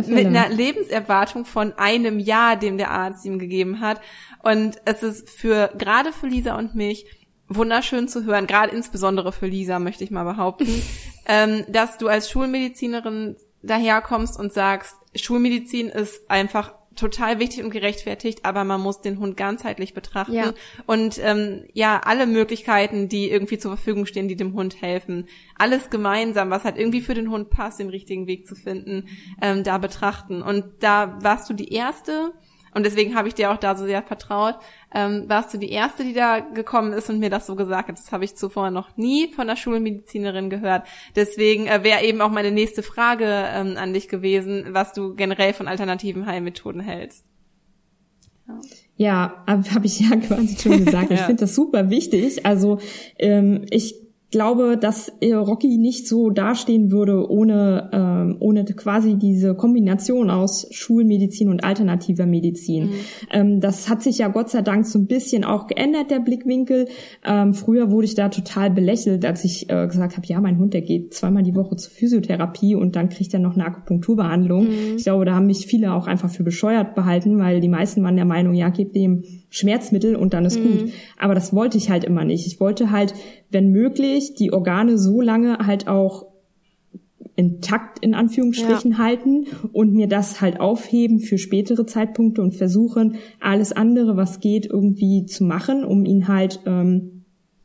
mit 0.06 0.26
einer 0.26 0.50
Lebenserwartung 0.50 1.46
von 1.46 1.72
einem 1.78 2.18
Jahr, 2.18 2.56
dem 2.56 2.76
der 2.76 2.90
Arzt 2.90 3.24
ihm 3.24 3.38
gegeben 3.38 3.80
hat. 3.80 3.98
Und 4.42 4.76
es 4.84 5.02
ist 5.02 5.28
für, 5.30 5.70
gerade 5.76 6.12
für 6.12 6.26
Lisa 6.26 6.56
und 6.56 6.74
mich, 6.74 7.06
wunderschön 7.48 8.08
zu 8.08 8.24
hören, 8.24 8.46
gerade 8.46 8.74
insbesondere 8.74 9.32
für 9.32 9.46
Lisa, 9.46 9.78
möchte 9.78 10.04
ich 10.04 10.10
mal 10.10 10.24
behaupten, 10.24 10.82
ähm, 11.26 11.64
dass 11.68 11.98
du 11.98 12.08
als 12.08 12.30
Schulmedizinerin 12.30 13.36
daherkommst 13.62 14.38
und 14.38 14.52
sagst, 14.52 14.96
Schulmedizin 15.14 15.88
ist 15.88 16.30
einfach 16.30 16.74
total 16.94 17.38
wichtig 17.38 17.64
und 17.64 17.70
gerechtfertigt, 17.70 18.44
aber 18.44 18.64
man 18.64 18.80
muss 18.80 19.00
den 19.00 19.18
Hund 19.20 19.36
ganzheitlich 19.36 19.94
betrachten 19.94 20.34
Ja. 20.34 20.52
und 20.86 21.18
ähm, 21.22 21.64
ja 21.72 22.00
alle 22.04 22.26
Möglichkeiten, 22.26 23.08
die 23.08 23.30
irgendwie 23.30 23.58
zur 23.58 23.76
Verfügung 23.76 24.04
stehen, 24.04 24.26
die 24.26 24.36
dem 24.36 24.52
Hund 24.54 24.82
helfen, 24.82 25.28
alles 25.56 25.90
gemeinsam, 25.90 26.50
was 26.50 26.64
halt 26.64 26.76
irgendwie 26.76 27.00
für 27.00 27.14
den 27.14 27.30
Hund 27.30 27.50
passt, 27.50 27.78
den 27.78 27.88
richtigen 27.88 28.26
Weg 28.26 28.46
zu 28.48 28.56
finden, 28.56 29.06
ähm, 29.40 29.62
da 29.62 29.78
betrachten. 29.78 30.42
Und 30.42 30.64
da 30.80 31.18
warst 31.22 31.48
du 31.48 31.54
die 31.54 31.72
erste. 31.72 32.32
Und 32.78 32.86
deswegen 32.86 33.16
habe 33.16 33.26
ich 33.26 33.34
dir 33.34 33.50
auch 33.50 33.56
da 33.56 33.74
so 33.74 33.84
sehr 33.86 34.02
vertraut. 34.04 34.54
Ähm, 34.94 35.24
warst 35.26 35.52
du 35.52 35.58
die 35.58 35.72
erste, 35.72 36.04
die 36.04 36.12
da 36.12 36.38
gekommen 36.38 36.92
ist 36.92 37.10
und 37.10 37.18
mir 37.18 37.28
das 37.28 37.44
so 37.48 37.56
gesagt 37.56 37.88
hat? 37.88 37.98
Das 37.98 38.12
habe 38.12 38.24
ich 38.24 38.36
zuvor 38.36 38.70
noch 38.70 38.96
nie 38.96 39.32
von 39.32 39.48
der 39.48 39.56
Schulmedizinerin 39.56 40.48
gehört. 40.48 40.86
Deswegen 41.16 41.66
äh, 41.66 41.82
wäre 41.82 42.04
eben 42.04 42.20
auch 42.20 42.30
meine 42.30 42.52
nächste 42.52 42.84
Frage 42.84 43.24
ähm, 43.26 43.74
an 43.76 43.92
dich 43.92 44.06
gewesen, 44.06 44.66
was 44.70 44.92
du 44.92 45.16
generell 45.16 45.54
von 45.54 45.66
alternativen 45.66 46.24
Heilmethoden 46.26 46.80
hältst. 46.80 47.24
Ja, 48.96 49.44
habe 49.48 49.86
ich 49.86 49.98
ja 49.98 50.14
quasi 50.28 50.56
schon 50.56 50.84
gesagt. 50.84 51.10
Ich 51.10 51.18
Ja. 51.18 51.26
finde 51.26 51.40
das 51.40 51.56
super 51.56 51.90
wichtig. 51.90 52.46
Also 52.46 52.78
ähm, 53.18 53.66
ich 53.70 53.96
glaube, 54.30 54.76
dass 54.76 55.10
äh, 55.20 55.32
Rocky 55.32 55.78
nicht 55.78 56.06
so 56.06 56.30
dastehen 56.30 56.90
würde 56.90 57.30
ohne 57.30 57.88
ähm, 57.92 58.36
ohne 58.40 58.64
quasi 58.64 59.16
diese 59.16 59.54
Kombination 59.54 60.28
aus 60.28 60.66
Schulmedizin 60.70 61.48
und 61.48 61.64
alternativer 61.64 62.26
Medizin. 62.26 62.90
Ähm, 63.32 63.60
das 63.60 63.88
hat 63.88 64.02
sich 64.02 64.18
ja 64.18 64.28
Gott 64.28 64.50
sei 64.50 64.60
Dank 64.60 64.84
so 64.86 64.98
ein 64.98 65.06
bisschen 65.06 65.44
auch 65.44 65.66
geändert 65.66 66.10
der 66.10 66.20
Blickwinkel. 66.20 66.88
Ähm, 67.24 67.54
früher 67.54 67.90
wurde 67.90 68.06
ich 68.06 68.14
da 68.14 68.28
total 68.28 68.70
belächelt, 68.70 69.24
als 69.24 69.44
ich 69.44 69.70
äh, 69.70 69.86
gesagt 69.86 70.16
habe, 70.16 70.26
ja, 70.26 70.40
mein 70.40 70.58
Hund, 70.58 70.74
der 70.74 70.82
geht 70.82 71.14
zweimal 71.14 71.42
die 71.42 71.54
Woche 71.54 71.76
zur 71.76 71.92
Physiotherapie 71.92 72.74
und 72.74 72.96
dann 72.96 73.08
kriegt 73.08 73.32
er 73.32 73.40
noch 73.40 73.54
eine 73.54 73.64
Akupunkturbehandlung. 73.64 74.68
Ich 74.96 75.04
glaube, 75.04 75.24
da 75.24 75.34
haben 75.34 75.46
mich 75.46 75.66
viele 75.66 75.94
auch 75.94 76.06
einfach 76.06 76.30
für 76.30 76.42
bescheuert 76.42 76.94
behalten, 76.94 77.38
weil 77.38 77.60
die 77.60 77.68
meisten 77.68 78.02
waren 78.02 78.16
der 78.16 78.24
Meinung, 78.24 78.54
ja, 78.54 78.68
gib 78.68 78.92
dem 78.92 79.22
Schmerzmittel 79.50 80.16
und 80.16 80.34
dann 80.34 80.44
ist 80.44 80.60
gut. 80.62 80.90
Aber 81.18 81.34
das 81.34 81.54
wollte 81.54 81.78
ich 81.78 81.90
halt 81.90 82.04
immer 82.04 82.24
nicht. 82.24 82.46
Ich 82.46 82.60
wollte 82.60 82.90
halt, 82.90 83.14
wenn 83.50 83.70
möglich, 83.70 84.34
die 84.34 84.52
Organe 84.52 84.98
so 84.98 85.20
lange 85.20 85.58
halt 85.66 85.88
auch 85.88 86.26
intakt 87.38 88.00
in 88.00 88.14
Anführungsstrichen 88.14 88.98
halten 88.98 89.46
und 89.72 89.92
mir 89.92 90.08
das 90.08 90.40
halt 90.40 90.60
aufheben 90.60 91.20
für 91.20 91.38
spätere 91.38 91.86
Zeitpunkte 91.86 92.42
und 92.42 92.56
versuchen, 92.56 93.14
alles 93.40 93.72
andere, 93.72 94.16
was 94.16 94.40
geht, 94.40 94.66
irgendwie 94.66 95.24
zu 95.24 95.44
machen, 95.44 95.84
um 95.84 96.04
ihn 96.04 96.26
halt 96.26 96.60
ähm, 96.66 97.17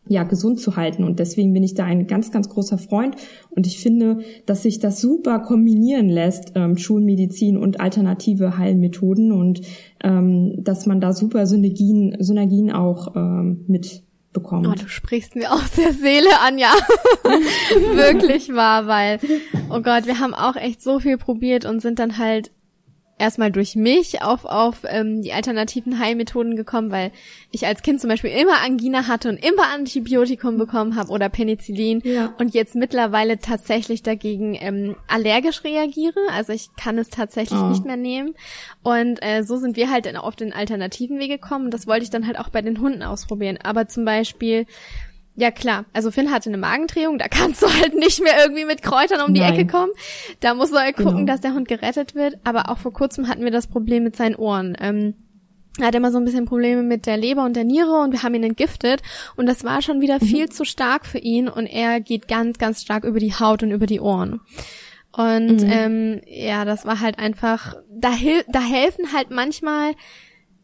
ja, 0.05 0.23
gesund 0.23 0.59
zu 0.59 0.75
halten. 0.75 1.03
Und 1.03 1.19
deswegen 1.19 1.53
bin 1.53 1.63
ich 1.63 1.75
da 1.75 1.85
ein 1.85 2.07
ganz, 2.07 2.31
ganz 2.31 2.49
großer 2.49 2.77
Freund. 2.77 3.15
Und 3.51 3.65
ich 3.67 3.79
finde, 3.79 4.19
dass 4.45 4.63
sich 4.63 4.79
das 4.79 4.99
super 4.99 5.39
kombinieren 5.39 6.09
lässt, 6.09 6.51
ähm, 6.55 6.77
Schulmedizin 6.77 7.57
und 7.57 7.79
alternative 7.79 8.57
Heilmethoden 8.57 9.31
und 9.31 9.61
ähm, 10.03 10.55
dass 10.57 10.85
man 10.85 10.99
da 10.99 11.13
super 11.13 11.47
Synergien, 11.47 12.17
Synergien 12.19 12.71
auch 12.71 13.15
ähm, 13.15 13.63
mitbekommt. 13.67 14.67
Oh, 14.67 14.73
du 14.73 14.89
sprichst 14.89 15.35
mir 15.35 15.51
aus 15.51 15.71
der 15.71 15.93
Seele, 15.93 16.29
Anja. 16.45 16.71
Wirklich 17.95 18.53
wahr, 18.53 18.87
weil, 18.87 19.19
oh 19.69 19.81
Gott, 19.81 20.05
wir 20.05 20.19
haben 20.19 20.33
auch 20.33 20.57
echt 20.57 20.81
so 20.81 20.99
viel 20.99 21.17
probiert 21.17 21.65
und 21.65 21.81
sind 21.81 21.99
dann 21.99 22.17
halt 22.17 22.51
erstmal 23.23 23.51
durch 23.51 23.75
mich 23.75 24.21
auf, 24.21 24.43
auf 24.45 24.79
ähm, 24.85 25.21
die 25.21 25.31
alternativen 25.33 25.97
Heilmethoden 25.97 26.55
gekommen, 26.57 26.91
weil 26.91 27.11
ich 27.51 27.65
als 27.65 27.81
Kind 27.81 28.01
zum 28.01 28.09
Beispiel 28.09 28.31
immer 28.31 28.61
Angina 28.63 29.07
hatte 29.07 29.29
und 29.29 29.37
immer 29.43 29.71
Antibiotikum 29.73 30.57
bekommen 30.57 30.95
habe 30.97 31.09
oder 31.09 31.29
Penicillin 31.29 32.01
Ja. 32.03 32.33
und 32.37 32.53
jetzt 32.53 32.75
mittlerweile 32.75 33.39
tatsächlich 33.39 34.03
dagegen 34.03 34.55
ähm, 34.59 34.95
allergisch 35.07 35.63
reagiere. 35.63 36.19
Also 36.35 36.51
ich 36.53 36.75
kann 36.75 36.97
es 36.97 37.09
tatsächlich 37.09 37.59
Oh. 37.59 37.69
nicht 37.69 37.85
mehr 37.85 37.97
nehmen. 37.97 38.35
Und 38.83 39.19
äh, 39.21 39.43
so 39.43 39.55
sind 39.57 39.77
wir 39.77 39.89
halt 39.89 40.05
dann 40.05 40.17
auf 40.17 40.35
den 40.35 40.51
alternativen 40.53 41.17
Weg 41.19 41.29
gekommen. 41.29 41.71
Das 41.71 41.87
wollte 41.87 42.03
ich 42.03 42.09
dann 42.09 42.27
halt 42.27 42.37
auch 42.37 42.49
bei 42.49 42.61
den 42.61 42.81
Hunden 42.81 43.03
ausprobieren. 43.03 43.57
Aber 43.63 43.87
zum 43.87 44.03
Beispiel 44.05 44.65
ja 45.35 45.51
klar, 45.51 45.85
also 45.93 46.11
Finn 46.11 46.31
hatte 46.31 46.49
eine 46.49 46.57
Magendrehung, 46.57 47.17
da 47.17 47.27
kannst 47.27 47.61
du 47.61 47.67
halt 47.67 47.95
nicht 47.95 48.21
mehr 48.21 48.35
irgendwie 48.43 48.65
mit 48.65 48.81
Kräutern 48.81 49.21
um 49.21 49.33
die 49.33 49.39
Nein. 49.41 49.53
Ecke 49.53 49.67
kommen. 49.67 49.91
Da 50.41 50.53
musst 50.53 50.73
du 50.73 50.77
halt 50.77 50.95
gucken, 50.95 51.17
Genau. 51.19 51.31
dass 51.31 51.41
der 51.41 51.53
Hund 51.53 51.67
gerettet 51.67 52.13
wird. 52.15 52.35
Aber 52.43 52.69
auch 52.69 52.77
vor 52.77 52.93
kurzem 52.93 53.27
hatten 53.27 53.43
wir 53.43 53.51
das 53.51 53.67
Problem 53.67 54.03
mit 54.03 54.15
seinen 54.15 54.35
Ohren. 54.35 54.77
Ähm, 54.79 55.15
er 55.79 55.87
hat 55.87 55.95
immer 55.95 56.11
so 56.11 56.19
ein 56.19 56.25
bisschen 56.25 56.45
Probleme 56.45 56.83
mit 56.83 57.07
der 57.07 57.17
Leber 57.17 57.43
und 57.43 57.55
der 57.55 57.63
Niere 57.63 57.99
und 58.01 58.11
wir 58.11 58.21
haben 58.21 58.35
ihn 58.35 58.43
entgiftet 58.43 59.01
und 59.35 59.47
das 59.47 59.63
war 59.63 59.81
schon 59.81 60.01
wieder 60.01 60.19
viel 60.19 60.49
zu 60.49 60.65
stark 60.65 61.07
für 61.07 61.17
ihn 61.17 61.47
und 61.49 61.65
er 61.65 61.99
geht 61.99 62.27
ganz, 62.27 62.59
ganz 62.59 62.83
stark 62.83 63.03
über 63.03 63.17
die 63.19 63.33
Haut 63.33 63.63
und 63.63 63.71
über 63.71 63.87
die 63.87 63.99
Ohren. 63.99 64.39
Und 65.15 65.63
ähm, 65.63 66.21
ja, 66.27 66.63
das 66.65 66.85
war 66.85 66.99
halt 66.99 67.17
einfach, 67.19 67.75
da, 67.89 68.11
hil 68.11 68.43
da 68.49 68.61
helfen 68.61 69.13
halt 69.13 69.31
manchmal 69.31 69.93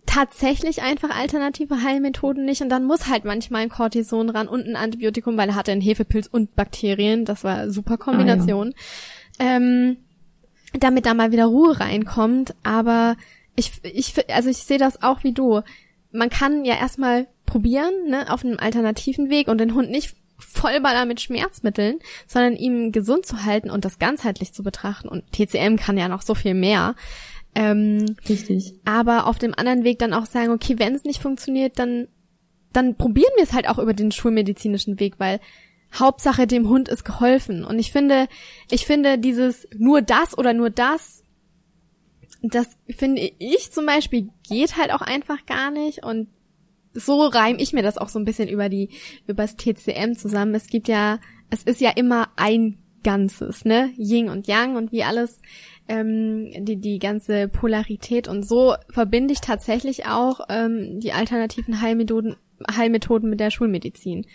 tatsächlich 0.09 0.81
einfach 0.81 1.15
alternative 1.15 1.83
Heilmethoden 1.83 2.43
nicht 2.43 2.61
und 2.61 2.69
dann 2.69 2.85
muss 2.85 3.07
halt 3.07 3.25
manchmal 3.25 3.61
ein 3.61 3.69
Cortison 3.69 4.31
ran 4.31 4.47
und 4.47 4.65
ein 4.65 4.75
Antibiotikum, 4.75 5.37
weil 5.37 5.49
er 5.49 5.55
hatte 5.55 5.71
einen 5.71 5.81
Hefepilz 5.81 6.25
und 6.25 6.55
Bakterien. 6.55 7.25
Das 7.25 7.43
war 7.43 7.59
eine 7.59 7.71
super 7.71 7.97
Kombination. 7.97 8.73
ähm, 9.39 9.97
damit 10.73 11.05
da 11.05 11.13
mal 11.13 11.31
wieder 11.31 11.45
Ruhe 11.45 11.79
reinkommt. 11.79 12.55
Aber 12.63 13.17
ich, 13.55 13.71
ich, 13.83 14.13
also 14.33 14.49
ich 14.49 14.57
sehe 14.57 14.79
das 14.79 15.03
auch 15.03 15.23
wie 15.23 15.33
du. 15.33 15.61
Man 16.11 16.29
kann 16.31 16.65
ja 16.65 16.75
erstmal 16.75 17.27
probieren, 17.45 17.93
ne, 18.07 18.31
auf 18.31 18.43
einem 18.43 18.57
alternativen 18.59 19.29
Weg 19.29 19.47
und 19.47 19.59
den 19.59 19.75
Hund 19.75 19.91
nicht 19.91 20.15
vollballern 20.39 21.07
mit 21.07 21.21
Schmerzmitteln, 21.21 21.99
sondern 22.25 22.55
ihm 22.55 22.91
gesund 22.91 23.25
zu 23.25 23.43
halten 23.43 23.69
und 23.69 23.85
das 23.85 23.99
ganzheitlich 23.99 24.53
zu 24.53 24.63
betrachten. 24.63 25.07
Und 25.07 25.31
TCM 25.33 25.75
kann 25.75 25.97
ja 25.97 26.07
noch 26.07 26.23
so 26.23 26.33
viel 26.33 26.55
mehr. 26.55 26.95
Ähm, 27.55 28.15
Richtig. 28.27 28.75
aber 28.85 29.27
auf 29.27 29.39
dem 29.39 29.53
anderen 29.55 29.83
Weg 29.83 29.99
dann 29.99 30.13
auch 30.13 30.25
sagen, 30.25 30.51
okay, 30.51 30.75
wenn 30.77 30.95
es 30.95 31.03
nicht 31.03 31.21
funktioniert, 31.21 31.79
dann, 31.79 32.07
dann 32.73 32.95
probieren 32.95 33.31
wir 33.35 33.43
es 33.43 33.53
halt 33.53 33.67
auch 33.67 33.79
über 33.79 33.93
den 33.93 34.11
schulmedizinischen 34.11 34.99
Weg, 34.99 35.15
weil 35.17 35.39
Hauptsache 35.93 36.45
dem 36.45 36.69
Hund 36.69 36.87
ist 36.87 37.03
geholfen. 37.03 37.65
Und 37.65 37.79
ich 37.79 37.91
finde, 37.91 38.27
ich 38.69 38.85
finde 38.85 39.17
dieses 39.17 39.67
nur 39.75 40.01
das 40.01 40.37
oder 40.37 40.53
nur 40.53 40.69
das, 40.69 41.23
das 42.41 42.69
finde 42.87 43.31
ich 43.39 43.71
zum 43.71 43.85
Beispiel 43.85 44.29
geht 44.47 44.77
halt 44.77 44.93
auch 44.93 45.01
einfach 45.01 45.45
gar 45.45 45.71
nicht 45.71 46.03
und 46.05 46.27
so 46.93 47.25
reim 47.25 47.57
ich 47.59 47.73
mir 47.73 47.83
das 47.83 47.97
auch 47.97 48.09
so 48.09 48.19
ein 48.19 48.25
bisschen 48.25 48.49
über 48.49 48.69
die, 48.69 48.89
übers 49.27 49.55
TCM 49.55 50.13
zusammen. 50.13 50.55
Es 50.55 50.67
gibt 50.67 50.87
ja, 50.87 51.19
es 51.49 51.63
ist 51.63 51.81
ja 51.81 51.91
immer 51.91 52.29
ein 52.35 52.77
Ganzes, 53.03 53.63
ne? 53.63 53.91
Yin 53.97 54.29
und 54.29 54.47
Yang 54.47 54.75
und 54.75 54.91
wie 54.91 55.03
alles, 55.03 55.41
ähm, 55.89 56.51
die, 56.59 56.77
die 56.77 56.99
ganze 56.99 57.47
Polarität 57.47 58.27
und 58.27 58.47
so 58.47 58.75
verbinde 58.89 59.33
ich 59.33 59.41
tatsächlich 59.41 60.05
auch 60.05 60.41
ähm, 60.47 60.99
die 60.99 61.11
alternativen 61.11 61.81
Heilmethoden, 61.81 62.35
Heilmethoden 62.71 63.29
mit 63.29 63.39
der 63.39 63.51
Schulmedizin. 63.51 64.25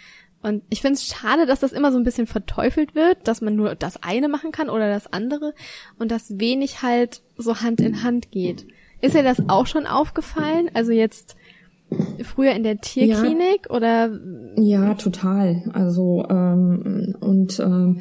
Und 0.43 0.63
ich 0.69 0.83
finde 0.83 0.95
es 0.95 1.07
schade, 1.07 1.47
dass 1.47 1.61
das 1.61 1.73
immer 1.73 1.91
so 1.91 1.97
ein 1.97 2.05
bisschen 2.05 2.27
verteufelt 2.27 2.95
wird, 2.95 3.27
dass 3.27 3.41
man 3.41 3.57
nur 3.57 3.75
das 3.77 4.03
eine 4.03 4.29
machen 4.29 4.53
kann 4.53 4.69
oder 4.69 4.91
das 4.91 5.11
andere 5.11 5.55
und 5.99 6.11
dass 6.11 6.39
wenig 6.39 6.83
halt 6.83 7.23
so 7.39 7.63
Hand 7.63 7.81
in 7.81 8.03
Hand 8.03 8.31
geht. 8.31 8.67
Ist 9.01 9.15
dir 9.15 9.23
das 9.23 9.49
auch 9.49 9.67
schon 9.67 9.87
aufgefallen? 9.87 10.71
Also 10.75 10.93
jetzt 10.93 11.37
früher 12.25 12.53
in 12.53 12.63
der 12.63 12.79
Tierklinik 12.79 13.71
oder 13.71 14.11
Ja, 14.57 14.95
total. 14.95 15.63
Also 15.73 16.27
ähm, 16.29 17.15
und 17.21 17.59
ähm, 17.61 18.01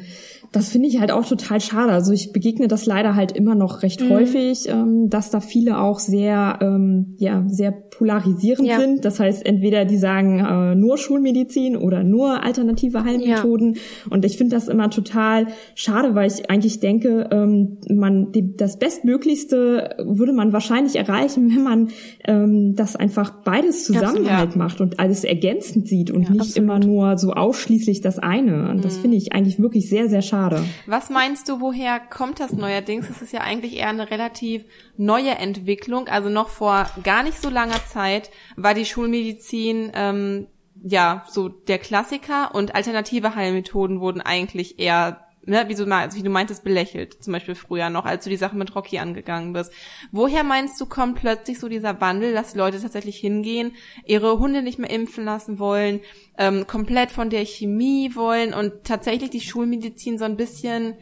das 0.54 0.68
finde 0.68 0.88
ich 0.88 1.00
halt 1.00 1.10
auch 1.10 1.26
total 1.26 1.60
schade. 1.60 1.90
Also 1.92 2.12
ich 2.12 2.32
begegne 2.32 2.68
das 2.68 2.86
leider 2.86 3.16
halt 3.16 3.32
immer 3.32 3.54
noch 3.56 3.82
recht 3.82 4.00
Mhm. 4.02 4.10
häufig, 4.10 4.68
ähm, 4.68 5.10
dass 5.10 5.30
da 5.30 5.40
viele 5.40 5.78
auch 5.80 5.98
sehr, 5.98 6.58
ähm, 6.62 7.14
ja, 7.18 7.44
sehr 7.48 7.72
polarisierend 7.72 8.66
Ja. 8.68 8.78
sind. 8.80 9.04
Das 9.04 9.18
heißt, 9.20 9.44
entweder 9.44 9.84
die 9.84 9.96
sagen 9.96 10.38
äh, 10.40 10.74
nur 10.76 10.96
Schulmedizin 10.98 11.76
oder 11.76 12.04
nur 12.04 12.42
alternative 12.44 13.04
Heilmethoden. 13.04 13.76
Und 14.10 14.24
ich 14.24 14.36
finde 14.36 14.54
das 14.56 14.68
immer 14.68 14.90
total 14.90 15.46
schade, 15.74 16.14
weil 16.14 16.28
ich 16.30 16.50
eigentlich 16.50 16.78
denke, 16.80 17.28
ähm, 17.32 17.78
man 17.90 18.30
die, 18.32 18.56
das 18.56 18.78
Bestmöglichste 18.78 19.96
würde 20.04 20.32
man 20.32 20.52
wahrscheinlich 20.52 20.96
erreichen, 20.96 21.50
wenn 21.54 21.62
man 21.62 21.88
ähm, 22.26 22.74
das 22.76 22.96
einfach 22.96 23.42
beides 23.44 23.84
zusammen 23.84 24.24
ja. 24.24 24.38
halt 24.38 24.56
macht 24.56 24.80
und 24.80 25.00
alles 25.00 25.24
ergänzend 25.24 25.88
sieht 25.88 26.10
und 26.10 26.24
Ja, 26.24 26.30
nicht 26.30 26.40
absolut. 26.40 26.56
immer 26.56 26.78
nur 26.78 27.18
so 27.18 27.32
ausschließlich 27.32 28.00
das 28.00 28.18
eine. 28.18 28.70
Und 28.70 28.84
das 28.84 28.98
finde 28.98 29.16
ich 29.16 29.32
eigentlich 29.32 29.58
wirklich 29.60 29.88
sehr, 29.88 30.08
sehr 30.08 30.22
schade. 30.22 30.43
Was 30.86 31.10
meinst 31.10 31.48
du, 31.48 31.60
woher 31.60 32.00
kommt 32.00 32.40
das 32.40 32.52
neuerdings? 32.52 33.08
Es 33.10 33.22
ist 33.22 33.32
ja 33.32 33.40
eigentlich 33.40 33.76
eher 33.76 33.88
eine 33.88 34.10
relativ 34.10 34.64
neue 34.96 35.32
Entwicklung. 35.32 36.08
Also 36.08 36.28
noch 36.28 36.48
vor 36.48 36.86
gar 37.02 37.22
nicht 37.22 37.40
so 37.40 37.50
langer 37.50 37.84
Zeit 37.86 38.30
war 38.56 38.74
die 38.74 38.84
Schulmedizin 38.84 39.92
ähm, 39.94 40.46
ja 40.82 41.24
so 41.28 41.48
der 41.48 41.78
Klassiker 41.78 42.54
und 42.54 42.74
alternative 42.74 43.34
Heilmethoden 43.34 44.00
wurden 44.00 44.20
eigentlich 44.20 44.78
eher 44.78 45.26
Ne, 45.46 45.64
wie, 45.68 45.74
du, 45.74 45.84
mal- 45.84 46.14
wie 46.14 46.22
du 46.22 46.30
meintest, 46.30 46.64
belächelt, 46.64 47.22
zum 47.22 47.32
Beispiel 47.32 47.54
früher 47.54 47.90
noch, 47.90 48.06
als 48.06 48.24
du 48.24 48.30
die 48.30 48.36
Sache 48.36 48.56
mit 48.56 48.74
Rocky 48.74 48.98
angegangen 48.98 49.52
bist. 49.52 49.72
Woher 50.10 50.42
meinst 50.42 50.80
du, 50.80 50.86
kommt 50.86 51.16
plötzlich 51.16 51.58
so 51.58 51.68
dieser 51.68 52.00
Wandel, 52.00 52.32
dass 52.32 52.54
Leute 52.54 52.80
tatsächlich 52.80 53.18
hingehen, 53.18 53.72
ihre 54.06 54.38
Hunde 54.38 54.62
nicht 54.62 54.78
mehr 54.78 54.90
impfen 54.90 55.24
lassen 55.24 55.58
wollen, 55.58 56.00
ähm, 56.38 56.66
komplett 56.66 57.10
von 57.10 57.28
der 57.28 57.44
Chemie 57.44 58.14
wollen 58.14 58.54
und 58.54 58.84
tatsächlich 58.84 59.30
die 59.30 59.40
Schulmedizin 59.40 60.18
so 60.18 60.24
ein 60.24 60.36
bisschen 60.36 60.94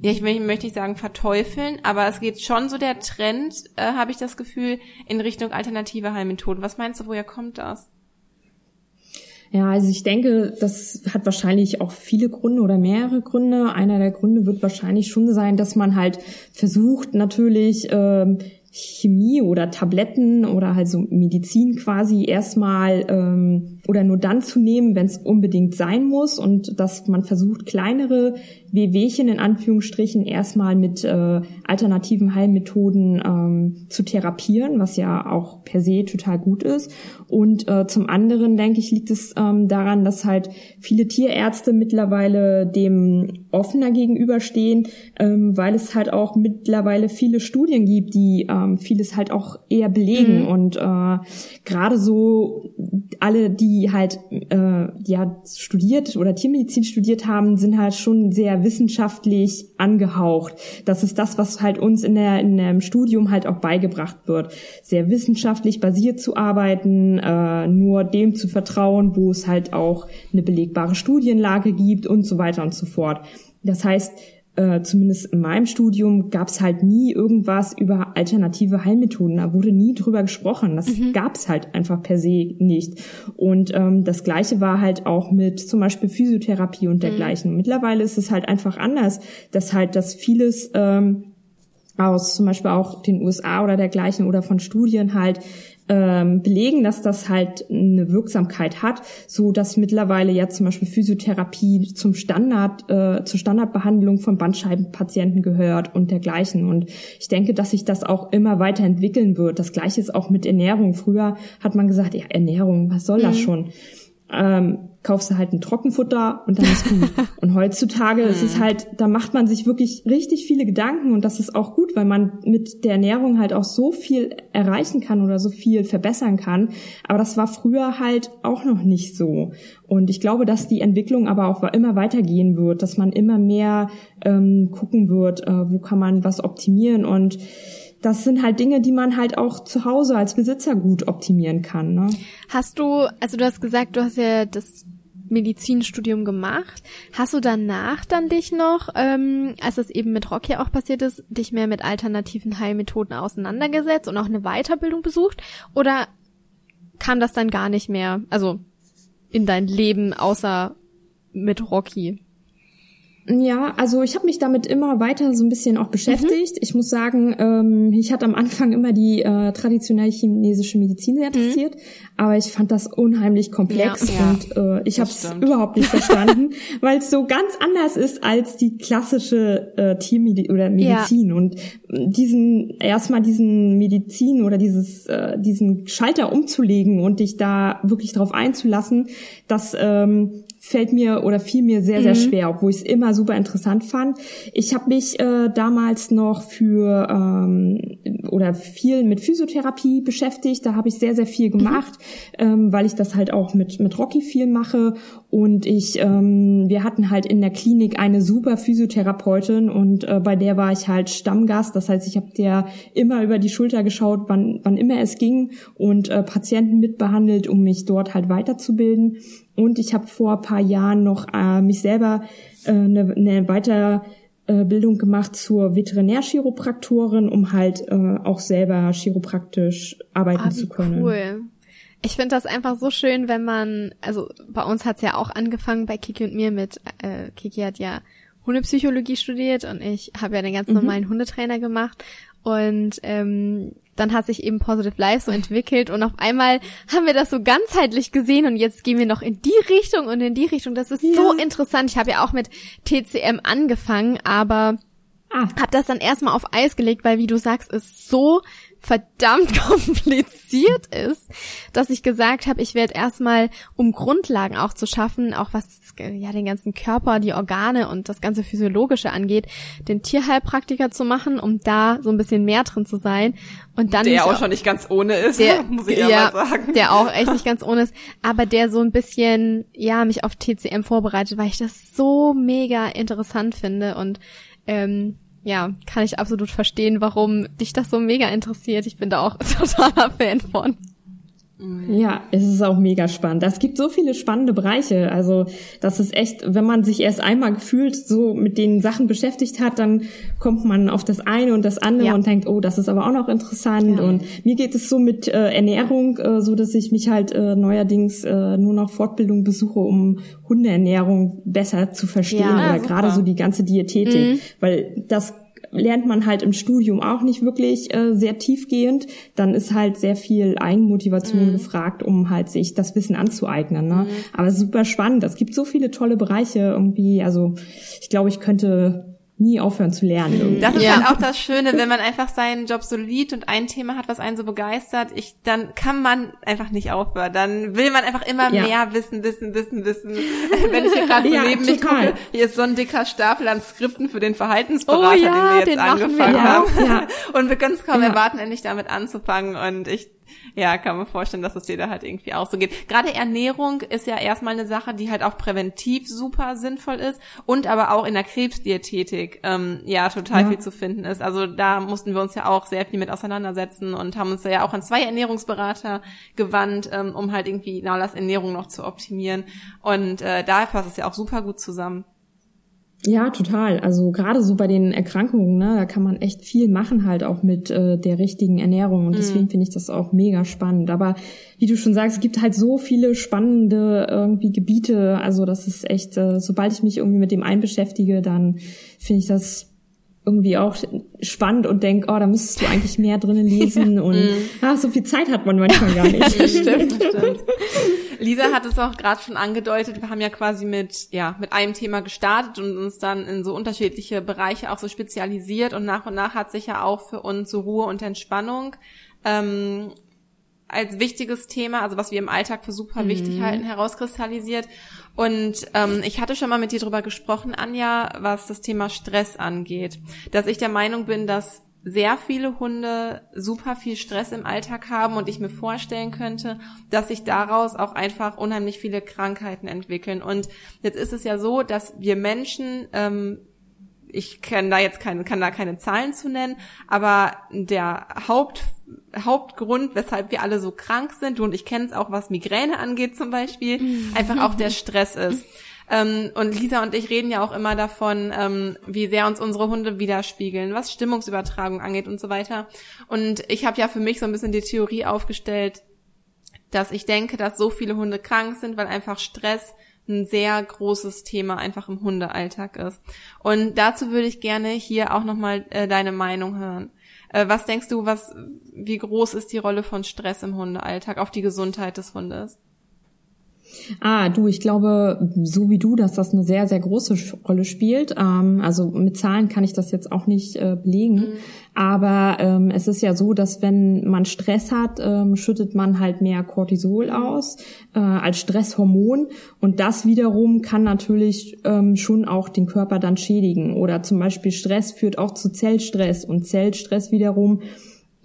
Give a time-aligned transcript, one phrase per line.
[0.00, 4.12] ja, ich möchte nicht sagen verteufeln, aber es geht schon so der Trend, äh, habe
[4.12, 4.78] ich das Gefühl,
[5.08, 6.62] in Richtung alternative Heilmethoden.
[6.62, 7.90] Was meinst du, woher kommt das?
[9.50, 13.72] Ja, also ich denke, das hat wahrscheinlich auch viele Gründe oder mehrere Gründe.
[13.72, 16.18] Einer der Gründe wird wahrscheinlich schon sein, dass man halt
[16.52, 18.38] versucht, natürlich ähm,
[18.70, 24.94] Chemie oder Tabletten oder halt so Medizin quasi erstmal ähm, oder nur dann zu nehmen,
[24.94, 28.34] wenn es unbedingt sein muss und dass man versucht, kleinere
[28.70, 35.80] Wehwehchen in Anführungsstrichen erstmal mit äh, alternativen Heilmethoden ähm, zu therapieren, was ja auch per
[35.80, 36.92] se total gut ist.
[37.28, 42.66] Und äh, zum anderen, denke ich, liegt es ähm, daran, dass halt viele Tierärzte mittlerweile
[42.66, 44.86] dem offener gegenüberstehen,
[45.18, 49.88] ähm, weil es halt auch mittlerweile viele Studien gibt, die ähm, vieles halt auch eher
[49.88, 50.42] belegen.
[50.42, 50.48] Mhm.
[50.48, 51.16] Und äh,
[51.64, 52.74] gerade so
[53.18, 58.64] alle, die die halt äh, ja studiert oder Tiermedizin studiert haben, sind halt schon sehr
[58.64, 60.54] wissenschaftlich angehaucht.
[60.84, 64.52] Das ist das, was halt uns in der in dem Studium halt auch beigebracht wird,
[64.82, 70.42] sehr wissenschaftlich basiert zu arbeiten, äh, nur dem zu vertrauen, wo es halt auch eine
[70.42, 73.20] belegbare Studienlage gibt und so weiter und so fort.
[73.62, 74.12] Das heißt,
[74.58, 79.36] äh, zumindest in meinem Studium gab es halt nie irgendwas über alternative Heilmethoden.
[79.36, 80.74] Da wurde nie drüber gesprochen.
[80.74, 81.12] Das mhm.
[81.12, 83.00] gab es halt einfach per se nicht.
[83.36, 87.52] Und ähm, das Gleiche war halt auch mit zum Beispiel Physiotherapie und dergleichen.
[87.52, 87.56] Mhm.
[87.58, 89.20] Mittlerweile ist es halt einfach anders,
[89.52, 91.34] dass halt das vieles ähm,
[91.96, 95.38] aus zum Beispiel auch den USA oder dergleichen oder von Studien halt
[95.88, 101.94] ähm, belegen, dass das halt eine Wirksamkeit hat, so dass mittlerweile ja zum Beispiel Physiotherapie
[101.94, 106.68] zum Standard, äh, zur Standardbehandlung von Bandscheibenpatienten gehört und dergleichen.
[106.68, 106.86] Und
[107.18, 109.58] ich denke, dass sich das auch immer weiterentwickeln wird.
[109.58, 110.94] Das Gleiche ist auch mit Ernährung.
[110.94, 113.40] Früher hat man gesagt, ja, Ernährung, was soll das mhm.
[113.40, 113.68] schon?
[114.30, 114.78] Ähm,
[115.08, 117.10] kaufst du halt ein Trockenfutter und dann ist gut.
[117.40, 121.40] und heutzutage ist es halt, da macht man sich wirklich richtig viele Gedanken und das
[121.40, 125.38] ist auch gut, weil man mit der Ernährung halt auch so viel erreichen kann oder
[125.38, 126.68] so viel verbessern kann.
[127.04, 129.52] Aber das war früher halt auch noch nicht so.
[129.86, 133.88] Und ich glaube, dass die Entwicklung aber auch immer weitergehen wird, dass man immer mehr
[134.26, 137.38] ähm, gucken wird, äh, wo kann man was optimieren und
[138.02, 141.94] das sind halt Dinge, die man halt auch zu Hause als Besitzer gut optimieren kann.
[141.94, 142.08] Ne?
[142.48, 144.84] Hast du, also du hast gesagt, du hast ja das
[145.30, 146.82] Medizinstudium gemacht.
[147.12, 151.24] Hast du danach dann dich noch, ähm, als das eben mit Rocky auch passiert ist,
[151.28, 155.42] dich mehr mit alternativen Heilmethoden auseinandergesetzt und auch eine Weiterbildung besucht?
[155.74, 156.08] Oder
[156.98, 158.60] kam das dann gar nicht mehr, also
[159.30, 160.76] in dein Leben außer
[161.32, 162.24] mit Rocky?
[163.30, 166.54] Ja, also ich habe mich damit immer weiter so ein bisschen auch beschäftigt.
[166.54, 166.58] Mhm.
[166.60, 171.28] Ich muss sagen, ähm, ich hatte am Anfang immer die äh, traditionelle chinesische Medizin sehr
[171.28, 171.34] mhm.
[171.34, 171.80] interessiert, mhm.
[172.16, 176.50] aber ich fand das unheimlich komplex ja, und äh, ich habe es überhaupt nicht verstanden,
[176.80, 181.34] weil es so ganz anders ist als die klassische äh, Tiermedizin oder Medizin ja.
[181.34, 181.56] und
[181.90, 188.32] diesen erstmal diesen Medizin oder dieses äh, diesen Schalter umzulegen und dich da wirklich drauf
[188.32, 189.08] einzulassen,
[189.48, 192.18] das ähm, fällt mir oder fiel mir sehr, sehr mhm.
[192.18, 194.18] schwer, obwohl ich es immer super interessant fand.
[194.52, 197.98] Ich habe mich äh, damals noch für ähm,
[198.28, 200.66] oder viel mit Physiotherapie beschäftigt.
[200.66, 201.58] Da habe ich sehr, sehr viel mhm.
[201.58, 201.98] gemacht,
[202.38, 202.46] mhm.
[202.46, 204.94] ähm, weil ich das halt auch mit, mit Rocky viel mache.
[205.30, 210.36] Und ich, ähm, wir hatten halt in der Klinik eine super Physiotherapeutin und äh, bei
[210.36, 211.74] der war ich halt Stammgast.
[211.76, 215.52] Das heißt, ich habe der immer über die Schulter geschaut, wann, wann immer es ging
[215.74, 219.16] und äh, Patienten mitbehandelt, um mich dort halt weiterzubilden.
[219.58, 222.22] Und ich habe vor paar Jahren noch äh, mich selber
[222.64, 230.50] äh, eine, eine Weiterbildung gemacht zur Veterinärchiropraktorin, um halt äh, auch selber chiropraktisch arbeiten ah,
[230.50, 231.02] zu können.
[231.02, 231.40] Cool.
[232.02, 235.86] Ich finde das einfach so schön, wenn man, also bei uns hat's ja auch angefangen
[235.86, 238.02] bei Kiki und mir mit, äh, Kiki hat ja
[238.46, 240.74] Hundepsychologie studiert und ich habe ja den ganz mhm.
[240.74, 242.04] normalen Hundetrainer gemacht
[242.44, 246.60] und ähm, dann hat sich eben Positive Life so entwickelt und auf einmal
[246.92, 250.20] haben wir das so ganzheitlich gesehen und jetzt gehen wir noch in die Richtung und
[250.20, 250.74] in die Richtung.
[250.74, 251.14] Das ist ja.
[251.14, 251.90] so interessant.
[251.90, 252.48] Ich habe ja auch mit
[252.84, 254.78] TCM angefangen, aber
[255.30, 255.48] ah.
[255.60, 258.42] habe das dann erstmal auf Eis gelegt, weil wie du sagst, ist so
[258.80, 261.28] verdammt kompliziert ist,
[261.72, 266.32] dass ich gesagt habe, ich werde erstmal, um Grundlagen auch zu schaffen, auch was ja
[266.32, 269.46] den ganzen Körper, die Organe und das ganze Physiologische angeht,
[269.86, 273.34] den Tierheilpraktiker zu machen, um da so ein bisschen mehr drin zu sein.
[273.76, 276.30] Und dann der auch, auch schon nicht ganz ohne ist, der, muss ich ja, ja
[276.32, 276.72] mal sagen.
[276.74, 280.36] Der auch echt nicht ganz ohne ist, aber der so ein bisschen, ja, mich auf
[280.36, 284.20] TCM vorbereitet, weil ich das so mega interessant finde und
[284.66, 288.86] ähm, ja, kann ich absolut verstehen, warum dich das so mega interessiert.
[288.86, 290.76] Ich bin da auch totaler Fan von.
[291.88, 293.42] Ja, es ist auch mega spannend.
[293.42, 295.10] Es gibt so viele spannende Bereiche.
[295.10, 295.46] Also
[295.80, 299.80] das ist echt, wenn man sich erst einmal gefühlt so mit den Sachen beschäftigt hat,
[299.80, 300.02] dann
[300.38, 302.14] kommt man auf das eine und das andere ja.
[302.14, 303.98] und denkt, oh, das ist aber auch noch interessant.
[303.98, 304.04] Ja.
[304.04, 307.56] Und mir geht es so mit äh, Ernährung, äh, so dass ich mich halt äh,
[307.56, 313.22] neuerdings äh, nur noch Fortbildung besuche, um Hundeernährung besser zu verstehen ja, oder gerade so
[313.22, 314.38] die ganze Diätetik, mhm.
[314.60, 315.34] weil das
[315.70, 320.16] lernt man halt im Studium auch nicht wirklich äh, sehr tiefgehend, dann ist halt sehr
[320.16, 321.52] viel Eigenmotivation mhm.
[321.52, 323.86] gefragt, um halt sich das Wissen anzueignen.
[323.86, 323.94] Ne?
[323.94, 324.08] Mhm.
[324.32, 325.24] Aber super spannend.
[325.24, 327.22] Es gibt so viele tolle Bereiche irgendwie.
[327.22, 327.54] Also
[328.00, 330.38] ich glaube, ich könnte nie aufhören zu lernen.
[330.38, 330.60] Irgendwie.
[330.60, 330.96] Das ist ja.
[330.96, 334.08] halt auch das Schöne, wenn man einfach seinen Job so liebt und ein Thema hat,
[334.08, 337.32] was einen so begeistert, ich, dann kann man einfach nicht aufhören.
[337.32, 338.62] Dann will man einfach immer ja.
[338.62, 340.10] mehr wissen, wissen, wissen, wissen.
[340.70, 343.46] wenn ich hier gerade so ja, neben mich gucke, hier ist so ein dicker Stapel
[343.48, 347.06] an Skripten für den Verhaltensberater, oh, den wir jetzt den angefangen wir, haben.
[347.34, 349.54] und wir können es kaum erwarten, endlich damit anzufangen.
[349.54, 350.10] Und ich
[350.54, 352.88] ja, kann man vorstellen, dass es dir da halt irgendwie auch so geht.
[352.88, 357.66] Gerade Ernährung ist ja erstmal eine Sache, die halt auch präventiv super sinnvoll ist und
[357.66, 360.48] aber auch in der Krebsdiätetik ähm, ja total ja.
[360.48, 361.22] viel zu finden ist.
[361.22, 364.64] Also da mussten wir uns ja auch sehr viel mit auseinandersetzen und haben uns ja
[364.64, 366.02] auch an zwei Ernährungsberater
[366.36, 369.44] gewandt, ähm, um halt irgendwie Naulas Ernährung noch zu optimieren.
[369.82, 372.04] Und äh, daher passt es ja auch super gut zusammen.
[373.06, 373.78] Ja, total.
[373.78, 377.44] Also gerade so bei den Erkrankungen, ne, da kann man echt viel machen halt auch
[377.44, 379.50] mit äh, der richtigen Ernährung und deswegen mhm.
[379.50, 380.90] finde ich das auch mega spannend.
[380.90, 381.14] Aber
[381.58, 385.18] wie du schon sagst, es gibt halt so viele spannende irgendwie Gebiete.
[385.18, 388.56] Also das ist echt, äh, sobald ich mich irgendwie mit dem einbeschäftige, dann
[388.98, 389.67] finde ich das
[390.28, 390.76] irgendwie auch
[391.22, 394.50] spannend und denk, oh, da müsstest du eigentlich mehr drinnen lesen und mhm.
[394.60, 396.32] ah, so viel Zeit hat man manchmal gar nicht.
[396.48, 397.40] stimmt, stimmt.
[398.20, 401.72] Lisa hat es auch gerade schon angedeutet, wir haben ja quasi mit, ja, mit einem
[401.72, 406.14] Thema gestartet und uns dann in so unterschiedliche Bereiche auch so spezialisiert und nach und
[406.14, 408.76] nach hat sich ja auch für uns so Ruhe und Entspannung
[409.24, 409.92] ähm,
[410.68, 413.08] als wichtiges Thema, also was wir im Alltag für super mhm.
[413.08, 414.68] wichtig halten, herauskristallisiert.
[415.16, 419.36] Und ähm, ich hatte schon mal mit dir drüber gesprochen, Anja, was das Thema Stress
[419.36, 419.98] angeht,
[420.30, 425.16] dass ich der Meinung bin, dass sehr viele Hunde super viel Stress im Alltag haben
[425.16, 426.58] und ich mir vorstellen könnte,
[426.90, 430.22] dass sich daraus auch einfach unheimlich viele Krankheiten entwickeln.
[430.22, 430.48] Und
[430.82, 433.38] jetzt ist es ja so, dass wir Menschen ähm,
[434.10, 436.56] ich kann da jetzt keine, kann da keine Zahlen zu nennen,
[436.86, 438.64] aber der Haupt,
[439.16, 442.78] Hauptgrund, weshalb wir alle so krank sind, du und ich kennen es auch, was Migräne
[442.78, 444.12] angeht zum Beispiel, mhm.
[444.14, 445.44] einfach auch der Stress ist.
[445.90, 449.68] Ähm, und Lisa und ich reden ja auch immer davon, ähm, wie sehr uns unsere
[449.68, 452.68] Hunde widerspiegeln, was Stimmungsübertragung angeht und so weiter.
[453.08, 455.82] Und ich habe ja für mich so ein bisschen die Theorie aufgestellt,
[456.70, 459.74] dass ich denke, dass so viele Hunde krank sind, weil einfach Stress
[460.08, 463.00] ein sehr großes Thema einfach im Hundealltag ist.
[463.40, 466.90] Und dazu würde ich gerne hier auch nochmal äh, deine Meinung hören.
[467.30, 468.34] Äh, was denkst du, was,
[468.72, 472.58] wie groß ist die Rolle von Stress im Hundealltag auf die Gesundheit des Hundes?
[474.00, 477.16] Ah, du, ich glaube, so wie du, dass das eine sehr, sehr große
[477.46, 478.14] Rolle spielt.
[478.18, 481.14] Ähm, also mit Zahlen kann ich das jetzt auch nicht äh, belegen.
[481.14, 481.26] Mhm.
[481.74, 486.20] Aber ähm, es ist ja so, dass wenn man Stress hat, ähm, schüttet man halt
[486.20, 487.56] mehr Cortisol aus
[487.94, 489.28] äh, als Stresshormon.
[489.60, 493.76] Und das wiederum kann natürlich ähm, schon auch den Körper dann schädigen.
[493.76, 496.24] Oder zum Beispiel Stress führt auch zu Zellstress.
[496.24, 497.60] Und Zellstress wiederum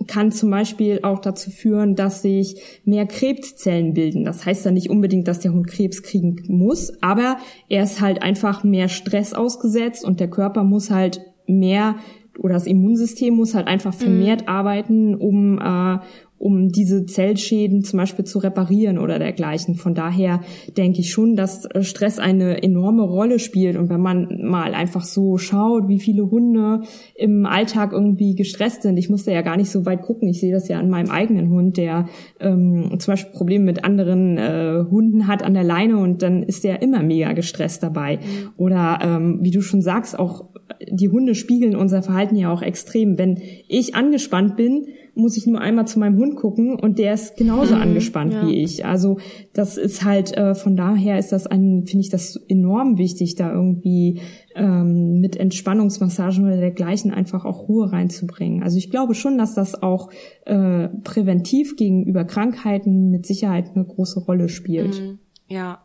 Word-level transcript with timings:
kann 0.08 0.32
zum 0.32 0.50
Beispiel 0.50 1.00
auch 1.04 1.20
dazu 1.20 1.52
führen, 1.52 1.96
dass 1.96 2.22
sich 2.22 2.62
mehr 2.86 3.06
Krebszellen 3.06 3.94
bilden. 3.94 4.24
Das 4.24 4.46
heißt 4.46 4.66
ja 4.66 4.72
nicht 4.72 4.90
unbedingt, 4.90 5.28
dass 5.28 5.40
der 5.40 5.54
Hund 5.54 5.68
Krebs 5.68 6.04
kriegen 6.04 6.44
muss, 6.48 6.94
aber 7.02 7.38
er 7.70 7.84
ist 7.84 8.02
halt 8.02 8.22
einfach 8.22 8.64
mehr 8.64 8.90
Stress 8.90 9.34
ausgesetzt 9.34 10.06
und 10.06 10.20
der 10.20 10.30
Körper 10.30 10.64
muss 10.64 10.90
halt 10.90 11.22
mehr 11.48 11.96
oder 12.40 12.56
das 12.56 12.66
Immunsystem 12.66 13.36
muss 13.36 13.54
halt 13.54 13.68
einfach 13.68 13.94
vermehrt 13.94 14.42
mhm. 14.42 14.48
arbeiten, 14.48 15.16
um, 15.16 15.60
äh, 15.60 16.00
um 16.44 16.68
diese 16.68 17.06
Zellschäden 17.06 17.84
zum 17.84 18.00
Beispiel 18.00 18.26
zu 18.26 18.38
reparieren 18.40 19.00
oder 19.00 19.18
dergleichen. 19.18 19.76
Von 19.76 19.96
daher 19.96 20.42
denke 20.76 21.00
ich 21.00 21.10
schon, 21.10 21.38
dass 21.38 21.64
äh, 21.64 21.84
Stress 21.84 22.20
eine 22.20 22.62
enorme 22.62 23.04
Rolle 23.04 23.40
spielt. 23.40 23.78
Und 23.78 23.90
wenn 23.90 24.02
man 24.02 24.42
mal 24.42 24.74
einfach 24.74 25.06
so 25.06 25.38
schaut, 25.38 25.88
wie 25.88 26.02
viele 26.02 26.30
Hunde 26.30 26.82
im 27.16 27.46
Alltag 27.46 27.94
irgendwie 27.94 28.36
gestresst 28.36 28.82
sind, 28.82 28.98
ich 28.98 29.10
musste 29.10 29.32
ja 29.32 29.42
gar 29.42 29.56
nicht 29.56 29.70
so 29.70 29.86
weit 29.86 30.02
gucken. 30.02 30.28
Ich 30.28 30.42
sehe 30.42 30.52
das 30.52 30.68
ja 30.68 30.80
an 30.80 30.90
meinem 30.90 31.12
eigenen 31.12 31.50
Hund, 31.50 31.78
der 31.78 32.10
ähm, 32.42 33.00
zum 33.00 33.14
Beispiel 33.14 33.32
Probleme 33.32 33.64
mit 33.64 33.86
anderen 33.86 34.38
äh, 34.38 34.84
Hunden 34.92 35.28
hat 35.28 35.44
an 35.44 35.54
der 35.54 35.64
Leine 35.64 35.96
und 35.96 36.24
dann 36.24 36.44
ist 36.44 36.66
der 36.66 36.82
immer 36.82 37.02
mega 37.02 37.32
gestresst 37.32 37.84
dabei. 37.84 38.18
Mhm. 38.18 38.50
Oder 38.58 39.00
ähm, 39.02 39.40
wie 39.42 39.52
du 39.52 39.62
schon 39.62 39.82
sagst, 39.82 40.20
auch 40.20 40.50
die 40.90 41.10
Hunde 41.10 41.36
spiegeln 41.36 41.76
unser 41.76 42.04
Verhalten 42.04 42.36
ja 42.36 42.52
auch 42.52 42.62
extrem. 42.62 43.18
Wenn 43.18 43.40
ich 43.68 43.96
angespannt 43.96 44.56
bin, 44.56 44.88
muss 45.16 45.38
ich 45.38 45.46
nur 45.46 45.62
einmal 45.62 45.88
zu 45.88 46.00
meinem 46.00 46.18
Hund 46.18 46.36
gucken 46.36 46.80
und 46.80 46.98
der 46.98 47.14
ist 47.14 47.38
genauso 47.38 47.76
mhm, 47.76 47.82
angespannt 47.82 48.34
ja. 48.34 48.48
wie 48.48 48.64
ich. 48.64 48.86
Also 48.86 49.18
das 49.54 49.78
ist 49.78 50.04
halt, 50.04 50.36
äh, 50.36 50.56
von 50.56 50.76
daher 50.76 51.20
ist 51.20 51.32
das 51.32 51.46
ein, 51.46 51.86
finde 51.86 52.02
ich 52.02 52.10
das 52.10 52.36
enorm 52.48 52.98
wichtig, 52.98 53.36
da 53.36 53.52
irgendwie 53.52 54.22
ähm, 54.56 55.20
mit 55.20 55.36
Entspannungsmassagen 55.36 56.46
oder 56.46 56.58
dergleichen 56.58 57.12
einfach 57.12 57.46
auch 57.46 57.68
Ruhe 57.68 57.92
reinzubringen. 57.92 58.64
Also 58.64 58.78
ich 58.78 58.90
glaube 58.90 59.14
schon, 59.14 59.38
dass 59.38 59.54
das 59.54 59.82
auch 59.84 60.10
äh, 60.46 60.88
präventiv 61.04 61.76
gegenüber 61.76 62.24
Krankheiten 62.26 63.12
mit 63.12 63.28
Sicherheit 63.28 63.72
eine 63.76 63.86
große 63.86 64.22
Rolle 64.22 64.50
spielt. 64.50 65.00
Mhm, 65.00 65.20
ja. 65.48 65.80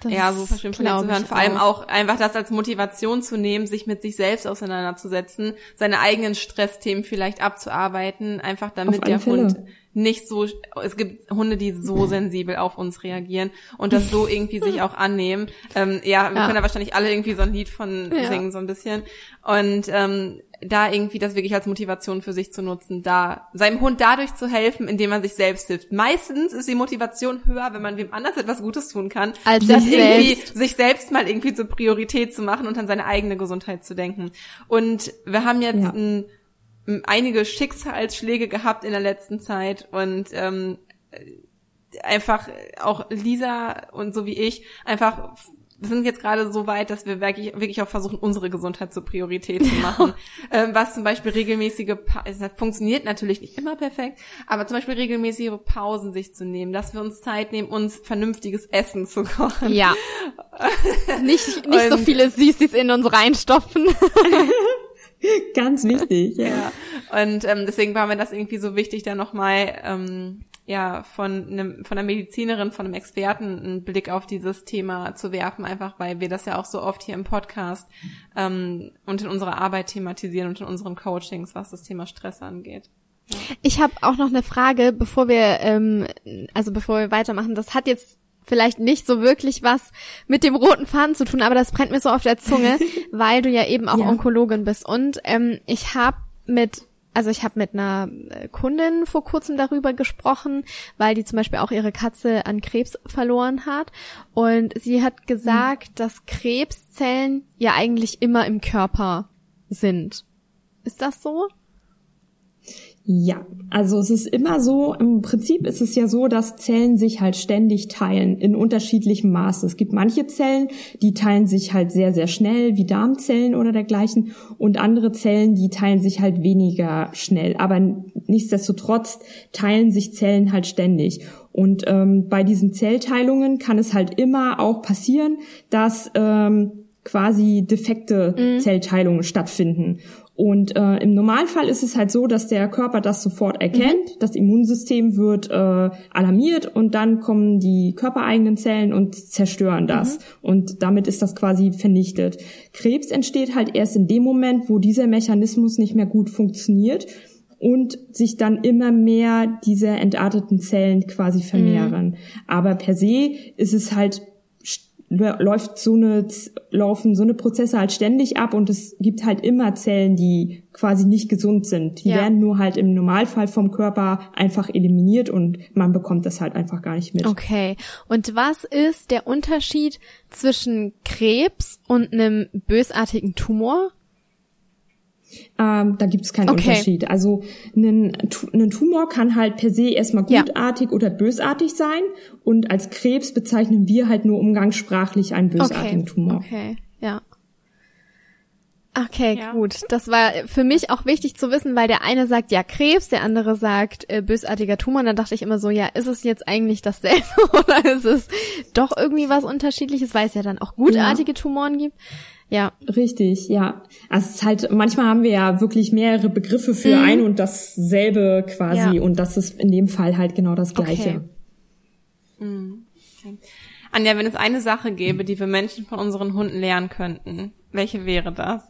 Das 0.00 0.12
ja, 0.12 0.32
so 0.32 0.46
verschwimmt 0.46 0.76
von 0.76 0.86
zu 0.86 1.06
hören. 1.06 1.26
Vor 1.26 1.36
allem 1.36 1.56
auch 1.56 1.86
einfach 1.86 2.18
das 2.18 2.34
als 2.34 2.50
Motivation 2.50 3.22
zu 3.22 3.36
nehmen, 3.36 3.66
sich 3.66 3.86
mit 3.86 4.02
sich 4.02 4.16
selbst 4.16 4.46
auseinanderzusetzen, 4.46 5.54
seine 5.76 6.00
eigenen 6.00 6.34
Stressthemen 6.34 7.04
vielleicht 7.04 7.42
abzuarbeiten, 7.42 8.40
einfach 8.40 8.70
damit 8.70 9.06
der 9.06 9.20
Fälle. 9.20 9.44
Hund 9.44 9.56
nicht 9.92 10.28
so, 10.28 10.44
es 10.44 10.96
gibt 10.96 11.30
Hunde, 11.30 11.56
die 11.56 11.72
so 11.72 12.06
sensibel 12.06 12.56
auf 12.56 12.78
uns 12.78 13.02
reagieren 13.02 13.50
und 13.76 13.92
das 13.92 14.10
so 14.10 14.26
irgendwie 14.28 14.60
sich 14.60 14.82
auch 14.82 14.94
annehmen. 14.94 15.48
Ähm, 15.74 16.00
ja, 16.04 16.30
wir 16.30 16.36
ja. 16.36 16.44
können 16.44 16.54
da 16.54 16.62
wahrscheinlich 16.62 16.94
alle 16.94 17.10
irgendwie 17.10 17.34
so 17.34 17.42
ein 17.42 17.52
Lied 17.52 17.68
von 17.68 18.12
ja. 18.14 18.28
singen, 18.28 18.52
so 18.52 18.58
ein 18.58 18.66
bisschen. 18.66 19.02
Und 19.42 19.86
ähm, 19.88 20.40
da 20.62 20.92
irgendwie 20.92 21.18
das 21.18 21.34
wirklich 21.34 21.54
als 21.54 21.66
Motivation 21.66 22.20
für 22.22 22.32
sich 22.32 22.52
zu 22.52 22.62
nutzen, 22.62 23.02
da 23.02 23.48
seinem 23.54 23.80
Hund 23.80 24.00
dadurch 24.00 24.34
zu 24.34 24.46
helfen, 24.46 24.88
indem 24.88 25.10
man 25.10 25.22
sich 25.22 25.34
selbst 25.34 25.68
hilft. 25.68 25.90
Meistens 25.90 26.52
ist 26.52 26.68
die 26.68 26.74
Motivation 26.74 27.42
höher, 27.46 27.70
wenn 27.72 27.82
man 27.82 27.96
wem 27.96 28.12
anders 28.12 28.36
etwas 28.36 28.60
Gutes 28.60 28.88
tun 28.88 29.08
kann, 29.08 29.32
als 29.44 29.66
das 29.66 29.84
sich 29.84 29.94
irgendwie 29.94 30.34
selbst. 30.34 30.56
sich 30.56 30.76
selbst 30.76 31.10
mal 31.12 31.26
irgendwie 31.28 31.54
zur 31.54 31.66
Priorität 31.66 32.34
zu 32.34 32.42
machen 32.42 32.66
und 32.66 32.76
an 32.76 32.86
seine 32.86 33.06
eigene 33.06 33.36
Gesundheit 33.36 33.84
zu 33.84 33.94
denken. 33.94 34.32
Und 34.68 35.12
wir 35.24 35.44
haben 35.44 35.62
jetzt 35.62 35.82
Ja. 35.82 35.90
ein, 35.92 36.24
einige 37.04 37.44
Schicksalsschläge 37.44 38.48
gehabt 38.48 38.84
in 38.84 38.90
der 38.90 39.00
letzten 39.00 39.40
Zeit 39.40 39.88
und 39.92 40.28
ähm, 40.32 40.78
einfach 42.02 42.48
auch 42.80 43.10
Lisa 43.10 43.88
und 43.92 44.14
so 44.14 44.26
wie 44.26 44.38
ich 44.38 44.64
einfach 44.84 45.34
wir 45.80 45.88
sind 45.88 46.04
jetzt 46.04 46.20
gerade 46.20 46.52
so 46.52 46.66
weit, 46.66 46.90
dass 46.90 47.06
wir 47.06 47.20
wirklich, 47.20 47.54
wirklich 47.54 47.80
auch 47.80 47.88
versuchen, 47.88 48.18
unsere 48.18 48.50
Gesundheit 48.50 48.92
zur 48.92 49.04
Priorität 49.04 49.64
zu 49.64 49.74
machen. 49.76 50.12
ähm, 50.52 50.70
was 50.74 50.94
zum 50.94 51.04
Beispiel 51.04 51.32
regelmäßige, 51.32 51.94
pa 52.04 52.22
es 52.26 52.38
funktioniert 52.56 53.04
natürlich 53.04 53.40
nicht 53.40 53.56
immer 53.56 53.76
perfekt, 53.76 54.18
aber 54.46 54.66
zum 54.66 54.76
Beispiel 54.76 54.94
regelmäßige 54.94 55.52
Pausen 55.64 56.12
sich 56.12 56.34
zu 56.34 56.44
nehmen, 56.44 56.72
dass 56.72 56.92
wir 56.92 57.00
uns 57.00 57.22
Zeit 57.22 57.52
nehmen, 57.52 57.68
uns 57.68 57.96
vernünftiges 57.96 58.66
Essen 58.66 59.06
zu 59.06 59.24
kochen. 59.24 59.72
Ja. 59.72 59.94
nicht 61.22 61.66
nicht 61.66 61.90
so 61.90 61.96
viele 61.96 62.30
Süßis 62.30 62.74
in 62.74 62.90
uns 62.90 63.10
reinstopfen. 63.10 63.86
Ganz 65.54 65.84
wichtig, 65.84 66.36
ja. 66.36 66.48
Ja. 66.48 66.72
Und 67.22 67.44
ähm, 67.44 67.64
deswegen 67.66 67.94
war 67.94 68.06
mir 68.06 68.16
das 68.16 68.32
irgendwie 68.32 68.58
so 68.58 68.76
wichtig, 68.76 69.02
da 69.02 69.14
nochmal 69.14 69.80
ähm, 69.84 70.44
ja 70.66 71.02
von 71.02 71.48
einem 71.48 71.84
von 71.84 71.98
einer 71.98 72.06
Medizinerin, 72.06 72.70
von 72.70 72.86
einem 72.86 72.94
Experten 72.94 73.58
einen 73.58 73.84
Blick 73.84 74.08
auf 74.08 74.26
dieses 74.26 74.64
Thema 74.64 75.14
zu 75.14 75.32
werfen, 75.32 75.64
einfach 75.64 75.98
weil 75.98 76.20
wir 76.20 76.28
das 76.28 76.44
ja 76.44 76.58
auch 76.58 76.64
so 76.64 76.82
oft 76.82 77.02
hier 77.02 77.14
im 77.14 77.24
Podcast 77.24 77.88
ähm, 78.36 78.92
und 79.06 79.22
in 79.22 79.28
unserer 79.28 79.58
Arbeit 79.58 79.88
thematisieren 79.88 80.48
und 80.48 80.60
in 80.60 80.66
unseren 80.66 80.96
Coachings, 80.96 81.54
was 81.54 81.70
das 81.70 81.82
Thema 81.82 82.06
Stress 82.06 82.42
angeht. 82.42 82.88
Ich 83.62 83.80
habe 83.80 83.92
auch 84.02 84.16
noch 84.16 84.28
eine 84.28 84.42
Frage, 84.42 84.92
bevor 84.92 85.28
wir, 85.28 85.60
ähm, 85.60 86.06
also 86.54 86.72
bevor 86.72 86.98
wir 86.98 87.10
weitermachen. 87.10 87.54
Das 87.54 87.74
hat 87.74 87.86
jetzt 87.86 88.18
vielleicht 88.42 88.78
nicht 88.78 89.06
so 89.06 89.20
wirklich 89.20 89.62
was 89.62 89.92
mit 90.26 90.42
dem 90.42 90.56
roten 90.56 90.86
Faden 90.86 91.14
zu 91.14 91.24
tun, 91.24 91.42
aber 91.42 91.54
das 91.54 91.72
brennt 91.72 91.92
mir 91.92 92.00
so 92.00 92.10
auf 92.10 92.22
der 92.22 92.38
Zunge, 92.38 92.78
weil 93.12 93.42
du 93.42 93.48
ja 93.48 93.66
eben 93.66 93.88
auch 93.88 93.98
Ja. 93.98 94.08
Onkologin 94.08 94.64
bist. 94.64 94.86
Und 94.86 95.20
ähm, 95.24 95.60
ich 95.66 95.94
habe 95.94 96.16
mit 96.46 96.82
also 97.12 97.30
ich 97.30 97.42
habe 97.42 97.58
mit 97.58 97.74
einer 97.74 98.08
äh, 98.30 98.48
Kundin 98.48 99.06
vor 99.06 99.24
kurzem 99.24 99.56
darüber 99.56 99.92
gesprochen, 99.92 100.64
weil 100.96 101.14
die 101.14 101.24
zum 101.24 101.36
Beispiel 101.36 101.58
auch 101.58 101.70
ihre 101.70 101.92
Katze 101.92 102.46
an 102.46 102.60
Krebs 102.60 102.98
verloren 103.06 103.66
hat. 103.66 103.90
Und 104.32 104.74
sie 104.80 105.02
hat 105.02 105.26
gesagt, 105.26 105.98
dass 105.98 106.24
Krebszellen 106.26 107.44
ja 107.58 107.74
eigentlich 107.74 108.22
immer 108.22 108.46
im 108.46 108.60
Körper 108.60 109.28
sind. 109.68 110.24
Ist 110.84 111.02
das 111.02 111.22
so? 111.22 111.48
Ja, 113.04 113.46
also 113.70 113.98
es 113.98 114.10
ist 114.10 114.26
immer 114.26 114.60
so, 114.60 114.94
im 114.94 115.22
Prinzip 115.22 115.66
ist 115.66 115.80
es 115.80 115.94
ja 115.94 116.06
so, 116.06 116.28
dass 116.28 116.56
Zellen 116.56 116.98
sich 116.98 117.20
halt 117.20 117.34
ständig 117.34 117.88
teilen 117.88 118.36
in 118.38 118.54
unterschiedlichem 118.54 119.32
Maße. 119.32 119.66
Es 119.66 119.76
gibt 119.76 119.92
manche 119.92 120.26
Zellen, 120.26 120.68
die 121.00 121.14
teilen 121.14 121.46
sich 121.46 121.72
halt 121.72 121.92
sehr, 121.92 122.12
sehr 122.12 122.26
schnell, 122.26 122.76
wie 122.76 122.84
Darmzellen 122.84 123.54
oder 123.54 123.72
dergleichen, 123.72 124.32
und 124.58 124.78
andere 124.78 125.12
Zellen, 125.12 125.54
die 125.54 125.70
teilen 125.70 126.00
sich 126.00 126.20
halt 126.20 126.42
weniger 126.42 127.08
schnell. 127.12 127.56
Aber 127.56 127.80
nichtsdestotrotz 128.26 129.18
teilen 129.52 129.90
sich 129.90 130.12
Zellen 130.12 130.52
halt 130.52 130.66
ständig. 130.66 131.24
Und 131.52 131.84
ähm, 131.86 132.28
bei 132.28 132.44
diesen 132.44 132.72
Zellteilungen 132.74 133.58
kann 133.58 133.78
es 133.78 133.94
halt 133.94 134.20
immer 134.20 134.60
auch 134.60 134.82
passieren, 134.82 135.38
dass 135.70 136.10
ähm, 136.14 136.72
quasi 137.02 137.64
defekte 137.68 138.58
Zellteilungen 138.60 139.22
stattfinden. 139.22 140.00
Und 140.40 140.74
äh, 140.74 140.96
im 141.02 141.12
Normalfall 141.12 141.68
ist 141.68 141.82
es 141.82 141.98
halt 141.98 142.10
so, 142.10 142.26
dass 142.26 142.48
der 142.48 142.66
Körper 142.70 143.02
das 143.02 143.22
sofort 143.22 143.60
erkennt, 143.60 144.16
das 144.20 144.34
Immunsystem 144.34 145.18
wird 145.18 145.50
äh, 145.50 145.54
alarmiert 145.54 146.74
und 146.74 146.94
dann 146.94 147.20
kommen 147.20 147.60
die 147.60 147.92
körpereigenen 147.94 148.56
Zellen 148.56 148.94
und 148.94 149.14
zerstören 149.14 149.86
das. 149.86 150.18
Und 150.40 150.82
damit 150.82 151.06
ist 151.08 151.20
das 151.20 151.36
quasi 151.36 151.72
vernichtet. 151.72 152.38
Krebs 152.72 153.10
entsteht 153.10 153.54
halt 153.54 153.76
erst 153.76 153.96
in 153.96 154.06
dem 154.06 154.22
Moment, 154.22 154.70
wo 154.70 154.78
dieser 154.78 155.06
Mechanismus 155.06 155.76
nicht 155.76 155.94
mehr 155.94 156.06
gut 156.06 156.30
funktioniert 156.30 157.06
und 157.58 157.98
sich 158.10 158.38
dann 158.38 158.64
immer 158.64 158.92
mehr 158.92 159.60
diese 159.66 159.88
entarteten 159.88 160.58
Zellen 160.58 161.06
quasi 161.06 161.42
vermehren. 161.42 162.16
Aber 162.46 162.76
per 162.76 162.94
se 162.94 163.32
ist 163.58 163.74
es 163.74 163.94
halt 163.94 164.22
läuft 165.10 165.76
so 165.78 165.94
eine 165.94 166.26
laufen 166.70 167.16
so 167.16 167.24
eine 167.24 167.34
Prozesse 167.34 167.78
halt 167.78 167.90
ständig 167.90 168.36
ab 168.36 168.54
und 168.54 168.70
es 168.70 168.96
gibt 169.00 169.24
halt 169.24 169.40
immer 169.44 169.74
Zellen, 169.74 170.14
die 170.14 170.62
quasi 170.72 171.04
nicht 171.04 171.28
gesund 171.28 171.66
sind. 171.66 172.04
Die 172.04 172.10
Ja. 172.10 172.18
werden 172.18 172.38
nur 172.38 172.58
halt 172.58 172.76
im 172.76 172.94
Normalfall 172.94 173.48
vom 173.48 173.72
Körper 173.72 174.20
einfach 174.36 174.68
eliminiert 174.72 175.28
und 175.28 175.58
man 175.74 175.92
bekommt 175.92 176.26
das 176.26 176.40
halt 176.40 176.54
einfach 176.54 176.80
gar 176.80 176.94
nicht 176.94 177.12
mit. 177.12 177.26
Okay. 177.26 177.76
Und 178.08 178.36
was 178.36 178.62
ist 178.62 179.10
der 179.10 179.26
Unterschied 179.26 179.98
zwischen 180.30 180.92
Krebs 181.04 181.80
und 181.88 182.12
einem 182.12 182.46
bösartigen 182.52 183.34
Tumor? 183.34 183.90
Ähm, 185.62 185.96
da 185.98 186.06
gibt 186.06 186.24
es 186.24 186.32
keinen 186.32 186.48
Okay. 186.48 186.68
Unterschied. 186.70 187.10
Also 187.10 187.42
ein, 187.76 188.16
ein 188.54 188.70
Tumor 188.70 189.10
kann 189.10 189.34
halt 189.36 189.56
per 189.58 189.68
se 189.68 189.90
erstmal 189.90 190.24
Ja. 190.28 190.40
gutartig 190.42 190.90
oder 190.90 191.10
bösartig 191.10 191.74
sein 191.74 192.00
und 192.44 192.70
als 192.70 192.88
Krebs 192.88 193.34
bezeichnen 193.34 193.86
wir 193.86 194.08
halt 194.08 194.24
nur 194.24 194.38
umgangssprachlich 194.40 195.34
einen 195.34 195.50
bösartigen 195.50 196.00
okay. 196.02 196.10
Tumor. 196.10 196.36
Okay, 196.36 196.76
ja. 197.00 197.20
Okay, 198.98 199.38
Ja. 199.38 199.52
gut. 199.52 199.82
Das 199.88 200.08
war 200.08 200.32
für 200.46 200.64
mich 200.64 200.90
auch 200.90 201.04
wichtig 201.06 201.36
zu 201.36 201.50
wissen, 201.52 201.76
weil 201.76 201.86
der 201.86 202.02
eine 202.02 202.26
sagt 202.26 202.50
ja 202.50 202.62
Krebs, 202.64 203.08
der 203.08 203.22
andere 203.22 203.54
sagt 203.54 204.04
äh, 204.08 204.20
bösartiger 204.20 204.78
Tumor. 204.78 205.00
Und 205.00 205.06
dann 205.06 205.14
dachte 205.16 205.34
ich 205.34 205.42
immer 205.42 205.58
so, 205.60 205.70
ja, 205.70 205.86
ist 205.94 206.08
es 206.08 206.24
jetzt 206.24 206.48
eigentlich 206.48 206.82
dasselbe 206.82 207.22
oder 207.52 207.84
ist 207.94 208.04
es 208.04 208.26
doch 208.74 208.96
irgendwie 208.96 209.28
was 209.28 209.44
Unterschiedliches, 209.44 210.12
weil 210.14 210.26
es 210.26 210.34
ja 210.34 210.42
dann 210.42 210.58
auch 210.58 210.74
gutartige 210.74 211.34
Tumoren 211.34 211.78
gibt. 211.78 211.96
Ja, 212.50 212.72
Richtig, 212.96 213.48
ja. 213.48 213.82
Also 214.08 214.26
es 214.28 214.34
ist 214.36 214.44
halt, 214.44 214.70
manchmal 214.72 215.06
haben 215.06 215.22
wir 215.22 215.30
ja 215.30 215.60
wirklich 215.60 215.92
mehrere 215.92 216.28
Begriffe 216.28 216.74
für 216.74 216.96
ein 216.98 217.22
und 217.22 217.38
dasselbe 217.38 218.44
quasi 218.48 218.88
Mhm. 218.88 218.94
Ja. 218.94 219.02
und 219.02 219.18
das 219.18 219.36
ist 219.36 219.58
in 219.60 219.70
dem 219.70 219.86
Fall 219.88 220.18
halt 220.18 220.34
genau 220.34 220.54
das 220.56 220.74
Gleiche. 220.74 221.22
Okay. 222.40 223.38
Anja, 223.92 224.16
wenn 224.16 224.26
es 224.26 224.34
eine 224.34 224.60
Sache 224.60 224.92
gäbe, 224.92 225.24
die 225.24 225.38
wir 225.38 225.46
Menschen 225.46 225.84
von 225.84 225.98
unseren 225.98 226.34
Hunden 226.34 226.58
lernen 226.58 226.88
könnten, 226.88 227.52
welche 227.72 228.04
wäre 228.06 228.32
das? 228.32 228.62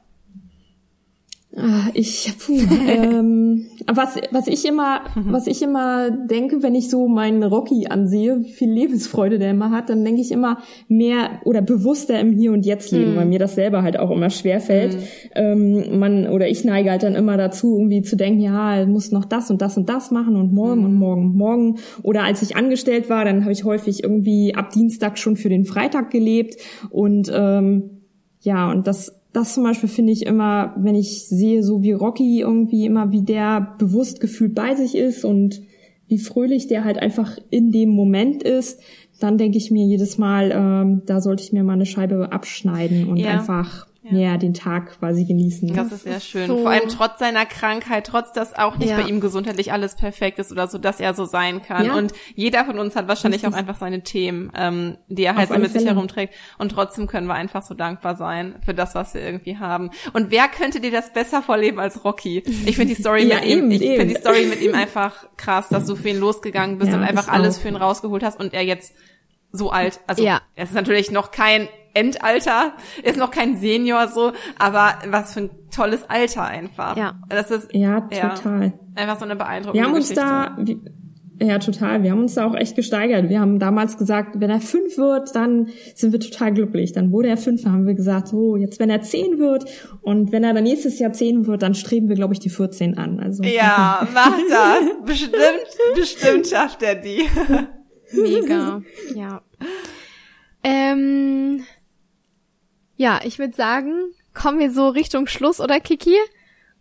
Ah, 1.56 1.88
Ich, 1.94 2.32
puh, 2.38 2.60
ähm, 2.86 3.66
was, 3.92 4.14
was 4.30 4.46
ich 4.46 4.64
immer, 4.64 5.00
was 5.16 5.48
ich 5.48 5.62
immer 5.62 6.08
denke, 6.10 6.62
wenn 6.62 6.76
ich 6.76 6.88
so 6.88 7.08
meinen 7.08 7.42
Rocky 7.42 7.88
ansehe, 7.88 8.38
wie 8.44 8.52
viel 8.52 8.70
Lebensfreude 8.70 9.40
der 9.40 9.50
immer 9.50 9.72
hat, 9.72 9.90
dann 9.90 10.04
denke 10.04 10.20
ich 10.20 10.30
immer 10.30 10.58
mehr 10.86 11.40
oder 11.44 11.60
bewusster 11.60 12.20
im 12.20 12.30
Hier 12.30 12.52
und 12.52 12.64
Jetzt 12.64 12.92
leben, 12.92 13.16
weil 13.16 13.26
mir 13.26 13.40
das 13.40 13.56
selber 13.56 13.82
halt 13.82 13.98
auch 13.98 14.12
immer 14.12 14.30
schwer 14.30 14.60
fällt. 14.60 14.96
Ähm, 15.34 15.98
man 15.98 16.28
oder 16.28 16.46
ich 16.48 16.64
neige 16.64 16.90
halt 16.92 17.02
dann 17.02 17.16
immer 17.16 17.36
dazu, 17.36 17.76
irgendwie 17.78 18.02
zu 18.02 18.16
denken, 18.16 18.40
ja, 18.40 18.86
muss 18.86 19.10
noch 19.10 19.24
das 19.24 19.50
und 19.50 19.60
das 19.60 19.76
und 19.76 19.88
das 19.88 20.12
machen 20.12 20.36
und 20.36 20.52
morgen 20.52 20.84
und 20.84 20.94
morgen 20.94 21.26
und 21.26 21.36
morgen. 21.36 21.78
Oder 22.04 22.22
als 22.22 22.42
ich 22.42 22.54
angestellt 22.54 23.10
war, 23.10 23.24
dann 23.24 23.42
habe 23.42 23.52
ich 23.52 23.64
häufig 23.64 24.04
irgendwie 24.04 24.54
ab 24.54 24.70
Dienstag 24.70 25.18
schon 25.18 25.34
für 25.34 25.48
den 25.48 25.64
Freitag 25.64 26.10
gelebt. 26.10 26.56
Und 26.90 27.28
ähm, 27.34 28.02
ja, 28.40 28.70
und 28.70 28.86
das, 28.86 29.19
das 29.32 29.54
zum 29.54 29.62
Beispiel 29.64 29.88
finde 29.88 30.12
ich 30.12 30.26
immer, 30.26 30.74
wenn 30.76 30.94
ich 30.94 31.26
sehe, 31.28 31.62
so 31.62 31.82
wie 31.82 31.92
Rocky 31.92 32.40
irgendwie 32.40 32.86
immer, 32.86 33.12
wie 33.12 33.22
der 33.22 33.76
bewusst 33.78 34.20
gefühlt 34.20 34.54
bei 34.54 34.74
sich 34.74 34.96
ist 34.96 35.24
und 35.24 35.62
wie 36.08 36.18
fröhlich 36.18 36.66
der 36.66 36.84
halt 36.84 36.98
einfach 36.98 37.38
in 37.50 37.70
dem 37.70 37.90
Moment 37.90 38.42
ist, 38.42 38.80
dann 39.20 39.38
denke 39.38 39.58
ich 39.58 39.70
mir 39.70 39.86
jedes 39.86 40.18
Mal, 40.18 40.50
ähm, 40.52 41.02
da 41.06 41.20
sollte 41.20 41.42
ich 41.44 41.52
mir 41.52 41.62
mal 41.62 41.74
eine 41.74 41.86
Scheibe 41.86 42.32
abschneiden 42.32 43.06
und 43.06 43.18
Ja. 43.18 43.30
einfach 43.38 43.86
ja. 44.02 44.36
den 44.38 44.54
Tag 44.54 44.98
quasi 44.98 45.24
genießen. 45.24 45.74
Das 45.74 45.92
ist 45.92 46.04
sehr 46.04 46.20
schön. 46.20 46.46
so- 46.46 46.58
Vor 46.62 46.70
allem 46.70 46.88
trotz 46.88 47.18
seiner 47.18 47.44
Krankheit, 47.46 48.06
trotz 48.06 48.32
dass 48.32 48.54
auch 48.58 48.76
nicht 48.78 48.90
Ja. 48.90 48.96
bei 49.00 49.08
ihm 49.08 49.20
gesundheitlich 49.20 49.72
alles 49.72 49.94
perfekt 49.94 50.38
ist 50.38 50.50
oder 50.52 50.68
so, 50.68 50.78
dass 50.78 51.00
er 51.00 51.12
so 51.14 51.26
sein 51.26 51.62
kann. 51.62 51.84
Ja. 51.86 51.94
Und 51.94 52.12
jeder 52.34 52.64
von 52.64 52.78
uns 52.78 52.96
hat 52.96 53.08
wahrscheinlich 53.08 53.46
auch 53.46 53.52
einfach 53.52 53.76
seine 53.76 54.02
Themen, 54.02 54.50
ähm, 54.56 54.96
die 55.08 55.24
er 55.24 55.36
halt 55.36 55.50
so 55.50 55.58
mit 55.58 55.72
sich 55.72 55.84
herumträgt. 55.84 56.32
Und 56.58 56.70
trotzdem 56.72 57.06
können 57.06 57.26
wir 57.26 57.34
einfach 57.34 57.62
so 57.62 57.74
dankbar 57.74 58.16
sein 58.16 58.54
für 58.64 58.72
das, 58.74 58.94
was 58.94 59.12
wir 59.14 59.20
irgendwie 59.22 59.58
haben. 59.58 59.90
Und 60.14 60.30
wer 60.30 60.48
könnte 60.48 60.80
dir 60.80 60.90
das 60.92 61.12
besser 61.12 61.42
vorleben 61.42 61.78
als 61.78 62.04
Rocky? 62.04 62.42
Ich 62.66 62.76
finde 62.76 62.94
die 62.94 63.00
Story 63.00 63.24
Ja, 63.28 63.36
mit 63.36 63.44
ihm, 63.44 63.58
eben, 63.58 63.70
ich 63.70 63.82
eben. 63.82 63.96
finde 64.00 64.14
die 64.14 64.20
Story 64.20 64.46
mit 64.46 64.62
ihm 64.62 64.74
einfach 64.74 65.26
krass, 65.36 65.68
dass 65.68 65.84
du 65.86 65.94
für 65.94 66.08
ihn 66.08 66.18
losgegangen 66.18 66.78
bist 66.78 66.90
Ja, 66.90 66.96
und 66.96 67.04
einfach 67.04 67.24
ich 67.26 67.32
alles 67.32 67.58
auch. 67.58 67.62
für 67.62 67.68
ihn 67.68 67.76
rausgeholt 67.76 68.22
hast 68.22 68.40
und 68.40 68.54
er 68.54 68.62
jetzt 68.64 68.94
so 69.52 69.70
alt, 69.70 70.00
also 70.06 70.22
Ja. 70.24 70.40
er 70.54 70.64
ist 70.64 70.74
natürlich 70.74 71.10
noch 71.10 71.32
kein 71.32 71.68
Endalter, 71.94 72.72
ist 73.02 73.18
noch 73.18 73.30
kein 73.30 73.56
Senior 73.56 74.08
so, 74.08 74.32
aber 74.58 74.94
was 75.08 75.34
für 75.34 75.40
ein 75.40 75.50
tolles 75.74 76.08
Alter 76.08 76.44
einfach. 76.44 76.96
Ja. 76.96 77.14
Das 77.28 77.50
ist 77.50 77.72
Ja, 77.74 78.08
Ja. 78.12 78.30
total. 78.30 78.72
einfach 78.94 79.18
so 79.18 79.24
eine 79.24 79.36
beeindruckende 79.36 79.78
Wir 79.80 79.84
haben 79.88 79.94
uns 79.94 80.08
Geschichte. 80.08 80.24
da, 80.24 80.56
Ja, 81.42 81.58
total. 81.58 82.02
Wir 82.02 82.10
haben 82.10 82.20
uns 82.20 82.34
da 82.34 82.44
auch 82.44 82.54
echt 82.54 82.76
gesteigert. 82.76 83.30
Wir 83.30 83.40
haben 83.40 83.58
damals 83.58 83.96
gesagt, 83.96 84.38
wenn 84.40 84.50
er 84.50 84.60
fünf 84.60 84.98
wird, 84.98 85.34
dann 85.34 85.68
sind 85.94 86.12
wir 86.12 86.20
total 86.20 86.52
glücklich. 86.52 86.92
Dann 86.92 87.12
wurde 87.12 87.28
er 87.28 87.38
fünf, 87.38 87.62
dann 87.62 87.72
haben 87.72 87.86
wir 87.86 87.94
gesagt, 87.94 88.28
so, 88.28 88.56
jetzt 88.56 88.78
wenn 88.78 88.90
er 88.90 89.00
zehn 89.00 89.38
wird 89.38 89.64
und 90.02 90.32
wenn 90.32 90.44
er 90.44 90.52
dann 90.52 90.64
nächstes 90.64 90.98
Jahr 90.98 91.14
zehn 91.14 91.46
wird, 91.46 91.62
dann 91.62 91.74
streben 91.74 92.10
wir, 92.10 92.16
glaube 92.16 92.34
ich, 92.34 92.40
die 92.40 92.50
14 92.50 92.98
an. 92.98 93.20
Also 93.20 93.42
Ja, 93.42 94.06
mach 94.14 94.36
das. 94.50 94.80
Bestimmt, 95.06 95.34
bestimmt 95.94 96.46
schafft 96.46 96.82
er 96.82 96.96
die. 96.96 97.22
Mega, 98.12 98.82
ja. 99.14 99.40
Ähm, 100.62 101.62
ja, 103.00 103.18
ich 103.24 103.38
würde 103.38 103.56
sagen, 103.56 103.94
kommen 104.34 104.58
wir 104.58 104.70
so 104.70 104.90
Richtung 104.90 105.26
Schluss, 105.26 105.58
oder 105.58 105.80
Kiki? 105.80 106.18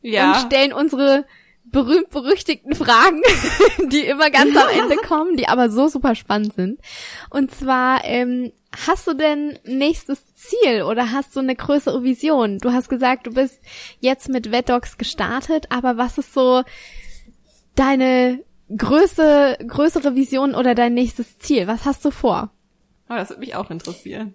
Ja. 0.01 0.33
Und 0.33 0.47
stellen 0.47 0.73
unsere 0.73 1.23
berühmt-berüchtigten 1.63 2.75
Fragen, 2.75 3.21
die 3.89 4.01
immer 4.01 4.29
ganz 4.29 4.53
am 4.57 4.67
Ende 4.67 4.97
kommen, 5.07 5.37
die 5.37 5.47
aber 5.47 5.69
so 5.69 5.87
super 5.87 6.15
spannend 6.15 6.55
sind. 6.55 6.81
Und 7.29 7.55
zwar, 7.55 8.03
ähm, 8.03 8.51
hast 8.85 9.07
du 9.07 9.13
denn 9.13 9.59
nächstes 9.63 10.21
Ziel 10.33 10.81
oder 10.81 11.13
hast 11.13 11.37
du 11.37 11.39
eine 11.39 11.55
größere 11.55 12.03
Vision? 12.03 12.57
Du 12.57 12.73
hast 12.73 12.89
gesagt, 12.89 13.27
du 13.27 13.33
bist 13.33 13.61
jetzt 14.01 14.27
mit 14.27 14.51
Vetdogs 14.51 14.97
gestartet, 14.97 15.67
aber 15.69 15.95
was 15.95 16.17
ist 16.17 16.33
so 16.33 16.63
deine 17.75 18.43
größte, 18.75 19.57
größere 19.65 20.15
Vision 20.15 20.53
oder 20.53 20.75
dein 20.75 20.95
nächstes 20.95 21.39
Ziel? 21.39 21.67
Was 21.67 21.85
hast 21.85 22.03
du 22.03 22.11
vor? 22.11 22.51
Oh, 23.09 23.15
das 23.15 23.29
würde 23.29 23.39
mich 23.39 23.55
auch 23.55 23.71
interessieren. 23.71 24.33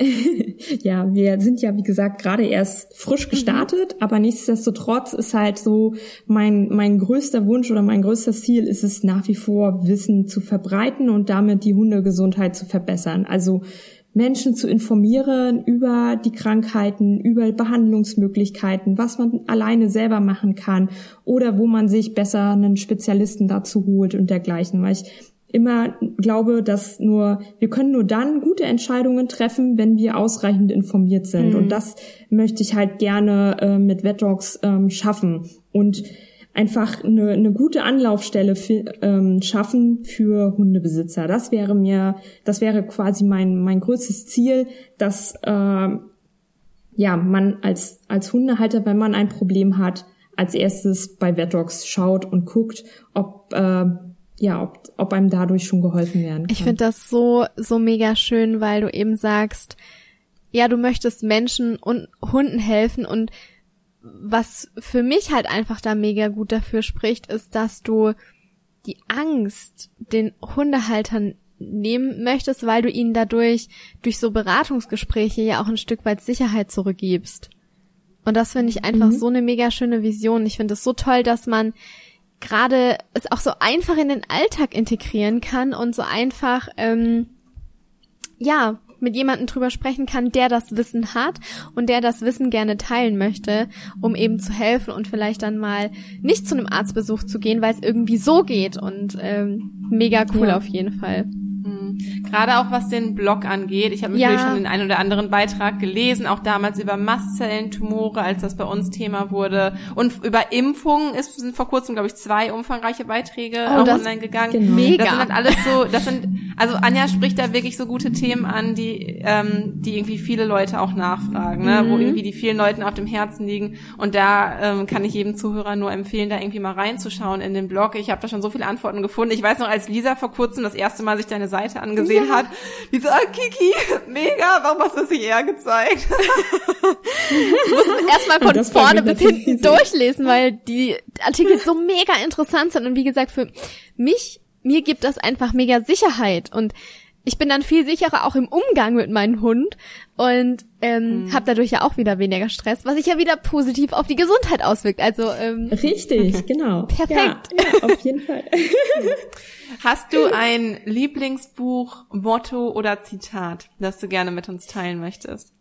ja, 0.82 1.12
wir 1.12 1.40
sind 1.40 1.60
ja, 1.60 1.76
wie 1.76 1.82
gesagt, 1.82 2.22
gerade 2.22 2.44
erst 2.44 2.96
frisch 2.96 3.26
mhm. 3.26 3.30
gestartet, 3.30 3.94
mhm. 3.94 4.02
aber 4.02 4.18
nichtsdestotrotz 4.18 5.12
ist 5.12 5.34
halt 5.34 5.58
so 5.58 5.94
mein, 6.26 6.68
mein 6.68 6.98
größter 6.98 7.46
Wunsch 7.46 7.70
oder 7.70 7.82
mein 7.82 8.02
größter 8.02 8.32
Ziel 8.32 8.66
ist 8.66 8.84
es 8.84 9.02
nach 9.02 9.28
wie 9.28 9.34
vor, 9.34 9.86
Wissen 9.86 10.26
zu 10.26 10.40
verbreiten 10.40 11.10
und 11.10 11.28
damit 11.28 11.64
die 11.64 11.74
Hundegesundheit 11.74 12.56
zu 12.56 12.64
verbessern. 12.64 13.26
Also 13.28 13.62
Menschen 14.12 14.54
zu 14.54 14.68
informieren 14.68 15.62
über 15.64 16.20
die 16.24 16.32
Krankheiten, 16.32 17.20
über 17.20 17.52
Behandlungsmöglichkeiten, 17.52 18.98
was 18.98 19.18
man 19.18 19.42
alleine 19.46 19.88
selber 19.88 20.18
machen 20.18 20.56
kann 20.56 20.88
oder 21.24 21.58
wo 21.58 21.66
man 21.66 21.88
sich 21.88 22.14
besser 22.14 22.50
einen 22.50 22.76
Spezialisten 22.76 23.46
dazu 23.46 23.86
holt 23.86 24.16
und 24.16 24.28
dergleichen. 24.28 24.82
Weil 24.82 24.92
ich 24.92 25.29
immer 25.52 25.94
glaube, 26.16 26.62
dass 26.62 27.00
nur, 27.00 27.40
wir 27.58 27.70
können 27.70 27.92
nur 27.92 28.04
dann 28.04 28.40
gute 28.40 28.64
Entscheidungen 28.64 29.28
treffen, 29.28 29.78
wenn 29.78 29.96
wir 29.96 30.16
ausreichend 30.16 30.70
informiert 30.70 31.26
sind. 31.26 31.50
Mhm. 31.50 31.56
Und 31.56 31.68
das 31.70 31.96
möchte 32.28 32.62
ich 32.62 32.74
halt 32.74 32.98
gerne 32.98 33.56
äh, 33.60 33.78
mit 33.78 34.02
Vetdogs 34.02 34.58
ähm, 34.62 34.90
schaffen. 34.90 35.48
Und 35.72 36.02
einfach 36.52 37.04
eine, 37.04 37.30
eine 37.30 37.52
gute 37.52 37.82
Anlaufstelle 37.82 38.56
für, 38.56 38.84
ähm, 39.02 39.40
schaffen 39.42 40.04
für 40.04 40.56
Hundebesitzer. 40.56 41.26
Das 41.26 41.52
wäre 41.52 41.74
mir, 41.74 42.16
das 42.44 42.60
wäre 42.60 42.84
quasi 42.84 43.24
mein, 43.24 43.62
mein 43.62 43.80
größtes 43.80 44.26
Ziel, 44.26 44.66
dass 44.98 45.34
äh, 45.42 45.88
ja, 46.96 47.16
man 47.16 47.58
als, 47.62 48.00
als 48.08 48.32
Hundehalter, 48.32 48.84
wenn 48.84 48.98
man 48.98 49.14
ein 49.14 49.28
Problem 49.28 49.78
hat, 49.78 50.06
als 50.36 50.54
erstes 50.54 51.16
bei 51.16 51.36
Vetdogs 51.36 51.86
schaut 51.86 52.24
und 52.24 52.46
guckt, 52.46 52.84
ob 53.14 53.52
äh, 53.52 53.84
ja, 54.40 54.62
ob, 54.62 54.88
ob 54.96 55.12
einem 55.12 55.28
dadurch 55.28 55.66
schon 55.66 55.82
geholfen 55.82 56.22
werden 56.22 56.46
kann. 56.46 56.50
Ich 56.50 56.64
finde 56.64 56.84
das 56.84 57.10
so, 57.10 57.44
so 57.56 57.78
mega 57.78 58.16
schön, 58.16 58.60
weil 58.60 58.80
du 58.80 58.88
eben 58.88 59.16
sagst, 59.16 59.76
ja, 60.50 60.66
du 60.66 60.78
möchtest 60.78 61.22
Menschen 61.22 61.76
und 61.76 62.08
Hunden 62.32 62.58
helfen 62.58 63.04
und 63.04 63.30
was 64.02 64.70
für 64.78 65.02
mich 65.02 65.30
halt 65.30 65.46
einfach 65.46 65.82
da 65.82 65.94
mega 65.94 66.28
gut 66.28 66.52
dafür 66.52 66.80
spricht, 66.80 67.26
ist, 67.26 67.54
dass 67.54 67.82
du 67.82 68.14
die 68.86 68.96
Angst 69.08 69.90
den 69.98 70.32
Hundehaltern 70.40 71.34
nehmen 71.58 72.24
möchtest, 72.24 72.64
weil 72.64 72.80
du 72.80 72.88
ihnen 72.88 73.12
dadurch 73.12 73.68
durch 74.00 74.18
so 74.18 74.30
Beratungsgespräche 74.30 75.42
ja 75.42 75.62
auch 75.62 75.68
ein 75.68 75.76
Stück 75.76 76.06
weit 76.06 76.22
Sicherheit 76.22 76.70
zurückgibst. 76.70 77.50
Und 78.24 78.38
das 78.38 78.52
finde 78.52 78.70
ich 78.70 78.84
einfach 78.84 79.08
mhm. 79.08 79.18
so 79.18 79.26
eine 79.26 79.42
mega 79.42 79.70
schöne 79.70 80.02
Vision. 80.02 80.46
Ich 80.46 80.56
finde 80.56 80.72
es 80.72 80.82
so 80.82 80.94
toll, 80.94 81.22
dass 81.22 81.46
man 81.46 81.74
gerade 82.40 82.98
es 83.14 83.30
auch 83.30 83.40
so 83.40 83.52
einfach 83.60 83.96
in 83.96 84.08
den 84.08 84.22
Alltag 84.28 84.74
integrieren 84.74 85.40
kann 85.40 85.74
und 85.74 85.94
so 85.94 86.02
einfach, 86.02 86.68
ähm, 86.76 87.26
ja, 88.38 88.78
mit 89.00 89.16
jemandem 89.16 89.46
drüber 89.46 89.70
sprechen 89.70 90.06
kann, 90.06 90.30
der 90.30 90.48
das 90.48 90.76
Wissen 90.76 91.14
hat 91.14 91.40
und 91.74 91.88
der 91.88 92.00
das 92.00 92.20
Wissen 92.20 92.50
gerne 92.50 92.76
teilen 92.76 93.16
möchte, 93.16 93.68
um 94.00 94.14
eben 94.14 94.38
zu 94.38 94.52
helfen 94.52 94.92
und 94.92 95.08
vielleicht 95.08 95.42
dann 95.42 95.58
mal 95.58 95.90
nicht 96.20 96.46
zu 96.46 96.54
einem 96.54 96.66
Arztbesuch 96.66 97.24
zu 97.24 97.38
gehen, 97.38 97.62
weil 97.62 97.74
es 97.74 97.80
irgendwie 97.80 98.18
so 98.18 98.42
geht 98.42 98.76
und 98.76 99.16
ähm, 99.20 99.88
mega 99.90 100.24
cool 100.34 100.48
ja. 100.48 100.56
auf 100.56 100.66
jeden 100.66 100.92
Fall. 100.92 101.26
Gerade 102.24 102.58
auch 102.58 102.70
was 102.70 102.88
den 102.88 103.14
Blog 103.14 103.44
angeht. 103.44 103.92
Ich 103.92 104.04
habe 104.04 104.14
natürlich 104.14 104.40
ja. 104.40 104.46
schon 104.46 104.56
den 104.56 104.66
einen 104.66 104.84
oder 104.84 104.98
anderen 104.98 105.30
Beitrag 105.30 105.78
gelesen, 105.78 106.26
auch 106.26 106.40
damals 106.40 106.78
über 106.78 106.96
Mastzellentumore, 106.96 108.22
als 108.22 108.42
das 108.42 108.56
bei 108.56 108.64
uns 108.64 108.90
Thema 108.90 109.30
wurde. 109.30 109.74
Und 109.94 110.24
über 110.24 110.52
Impfungen 110.52 111.14
ist, 111.14 111.38
sind 111.38 111.54
vor 111.54 111.68
kurzem, 111.68 111.94
glaube 111.94 112.08
ich, 112.08 112.14
zwei 112.14 112.52
umfangreiche 112.52 113.04
Beiträge 113.04 113.58
oh, 113.68 113.80
auch 113.80 113.88
online 113.88 114.18
gegangen. 114.18 114.52
Genau. 114.52 114.72
Mega. 114.72 115.04
Das 115.04 115.10
sind 115.10 115.18
halt 115.18 115.30
alles 115.30 115.56
so, 115.64 115.84
das 115.84 116.04
sind, 116.04 116.52
also 116.56 116.76
Anja 116.76 117.08
spricht 117.08 117.38
da 117.38 117.52
wirklich 117.52 117.76
so 117.76 117.86
gute 117.86 118.12
Themen 118.12 118.44
an, 118.44 118.74
die, 118.74 119.20
ähm, 119.24 119.74
die 119.76 119.98
irgendwie 119.98 120.18
viele 120.18 120.44
Leute 120.44 120.80
auch 120.80 120.94
nachfragen, 120.94 121.64
ne? 121.64 121.82
Mhm. 121.82 121.90
wo 121.90 121.98
irgendwie 121.98 122.22
die 122.22 122.32
vielen 122.32 122.56
Leuten 122.56 122.82
auf 122.82 122.94
dem 122.94 123.06
Herzen 123.06 123.46
liegen. 123.46 123.76
Und 123.98 124.14
da 124.14 124.58
ähm, 124.60 124.86
kann 124.86 125.04
ich 125.04 125.14
jedem 125.14 125.36
Zuhörer 125.36 125.76
nur 125.76 125.92
empfehlen, 125.92 126.30
da 126.30 126.38
irgendwie 126.38 126.60
mal 126.60 126.72
reinzuschauen 126.72 127.40
in 127.40 127.54
den 127.54 127.68
Blog. 127.68 127.94
Ich 127.96 128.10
habe 128.10 128.20
da 128.20 128.28
schon 128.28 128.42
so 128.42 128.50
viele 128.50 128.66
Antworten 128.66 129.02
gefunden. 129.02 129.34
Ich 129.34 129.42
weiß 129.42 129.58
noch, 129.58 129.68
als 129.68 129.88
Lisa 129.88 130.16
vor 130.16 130.32
kurzem 130.32 130.62
das 130.62 130.74
erste 130.74 131.02
Mal 131.02 131.16
sich 131.16 131.26
deine 131.26 131.48
Seite 131.50 131.82
angesehen 131.82 132.28
ja. 132.28 132.36
hat, 132.36 132.46
die 132.92 133.00
so, 133.00 133.08
ah, 133.08 133.20
Kiki, 133.30 133.74
mega, 134.08 134.60
warum 134.62 134.82
hast 134.82 134.96
du 134.96 135.00
das 135.00 135.10
nicht 135.10 135.22
eher 135.22 135.42
gezeigt? 135.42 136.08
du 136.80 137.74
musst 137.74 138.08
erstmal 138.08 138.40
von 138.54 138.64
vorne 138.64 139.02
bis 139.02 139.18
hinten 139.18 139.60
durchlesen, 139.60 140.26
weil 140.26 140.52
die 140.52 140.96
Artikel 141.22 141.58
so 141.58 141.74
mega 141.74 142.14
interessant 142.24 142.72
sind 142.72 142.86
und 142.86 142.96
wie 142.96 143.04
gesagt, 143.04 143.30
für 143.30 143.48
mich, 143.96 144.40
mir 144.62 144.82
gibt 144.82 145.04
das 145.04 145.18
einfach 145.18 145.52
mega 145.52 145.82
Sicherheit 145.82 146.54
und 146.54 146.72
ich 147.24 147.36
bin 147.36 147.48
dann 147.48 147.62
viel 147.62 147.84
sicherer 147.84 148.26
auch 148.26 148.34
im 148.34 148.48
Umgang 148.48 148.94
mit 148.94 149.10
meinem 149.10 149.42
Hund 149.42 149.76
und 150.20 150.66
ähm, 150.82 151.24
mhm. 151.24 151.32
habe 151.32 151.46
dadurch 151.46 151.70
ja 151.70 151.80
auch 151.80 151.96
wieder 151.96 152.18
weniger 152.18 152.50
Stress, 152.50 152.84
was 152.84 152.96
sich 152.96 153.06
ja 153.06 153.16
wieder 153.16 153.36
positiv 153.36 153.94
auf 153.94 154.06
die 154.06 154.16
Gesundheit 154.16 154.62
auswirkt. 154.62 155.00
Also 155.00 155.30
ähm, 155.32 155.70
richtig, 155.72 156.44
genau. 156.44 156.82
Perfekt. 156.82 157.48
Ja, 157.56 157.64
ja, 157.72 157.82
auf 157.84 158.00
jeden 158.00 158.20
Fall. 158.20 158.44
Hast 159.82 160.12
du 160.12 160.26
ein 160.26 160.78
Lieblingsbuch, 160.84 162.04
Motto 162.12 162.68
oder 162.68 163.02
Zitat, 163.02 163.70
das 163.78 163.96
du 163.96 164.08
gerne 164.08 164.30
mit 164.30 164.50
uns 164.50 164.66
teilen 164.66 165.00
möchtest? 165.00 165.54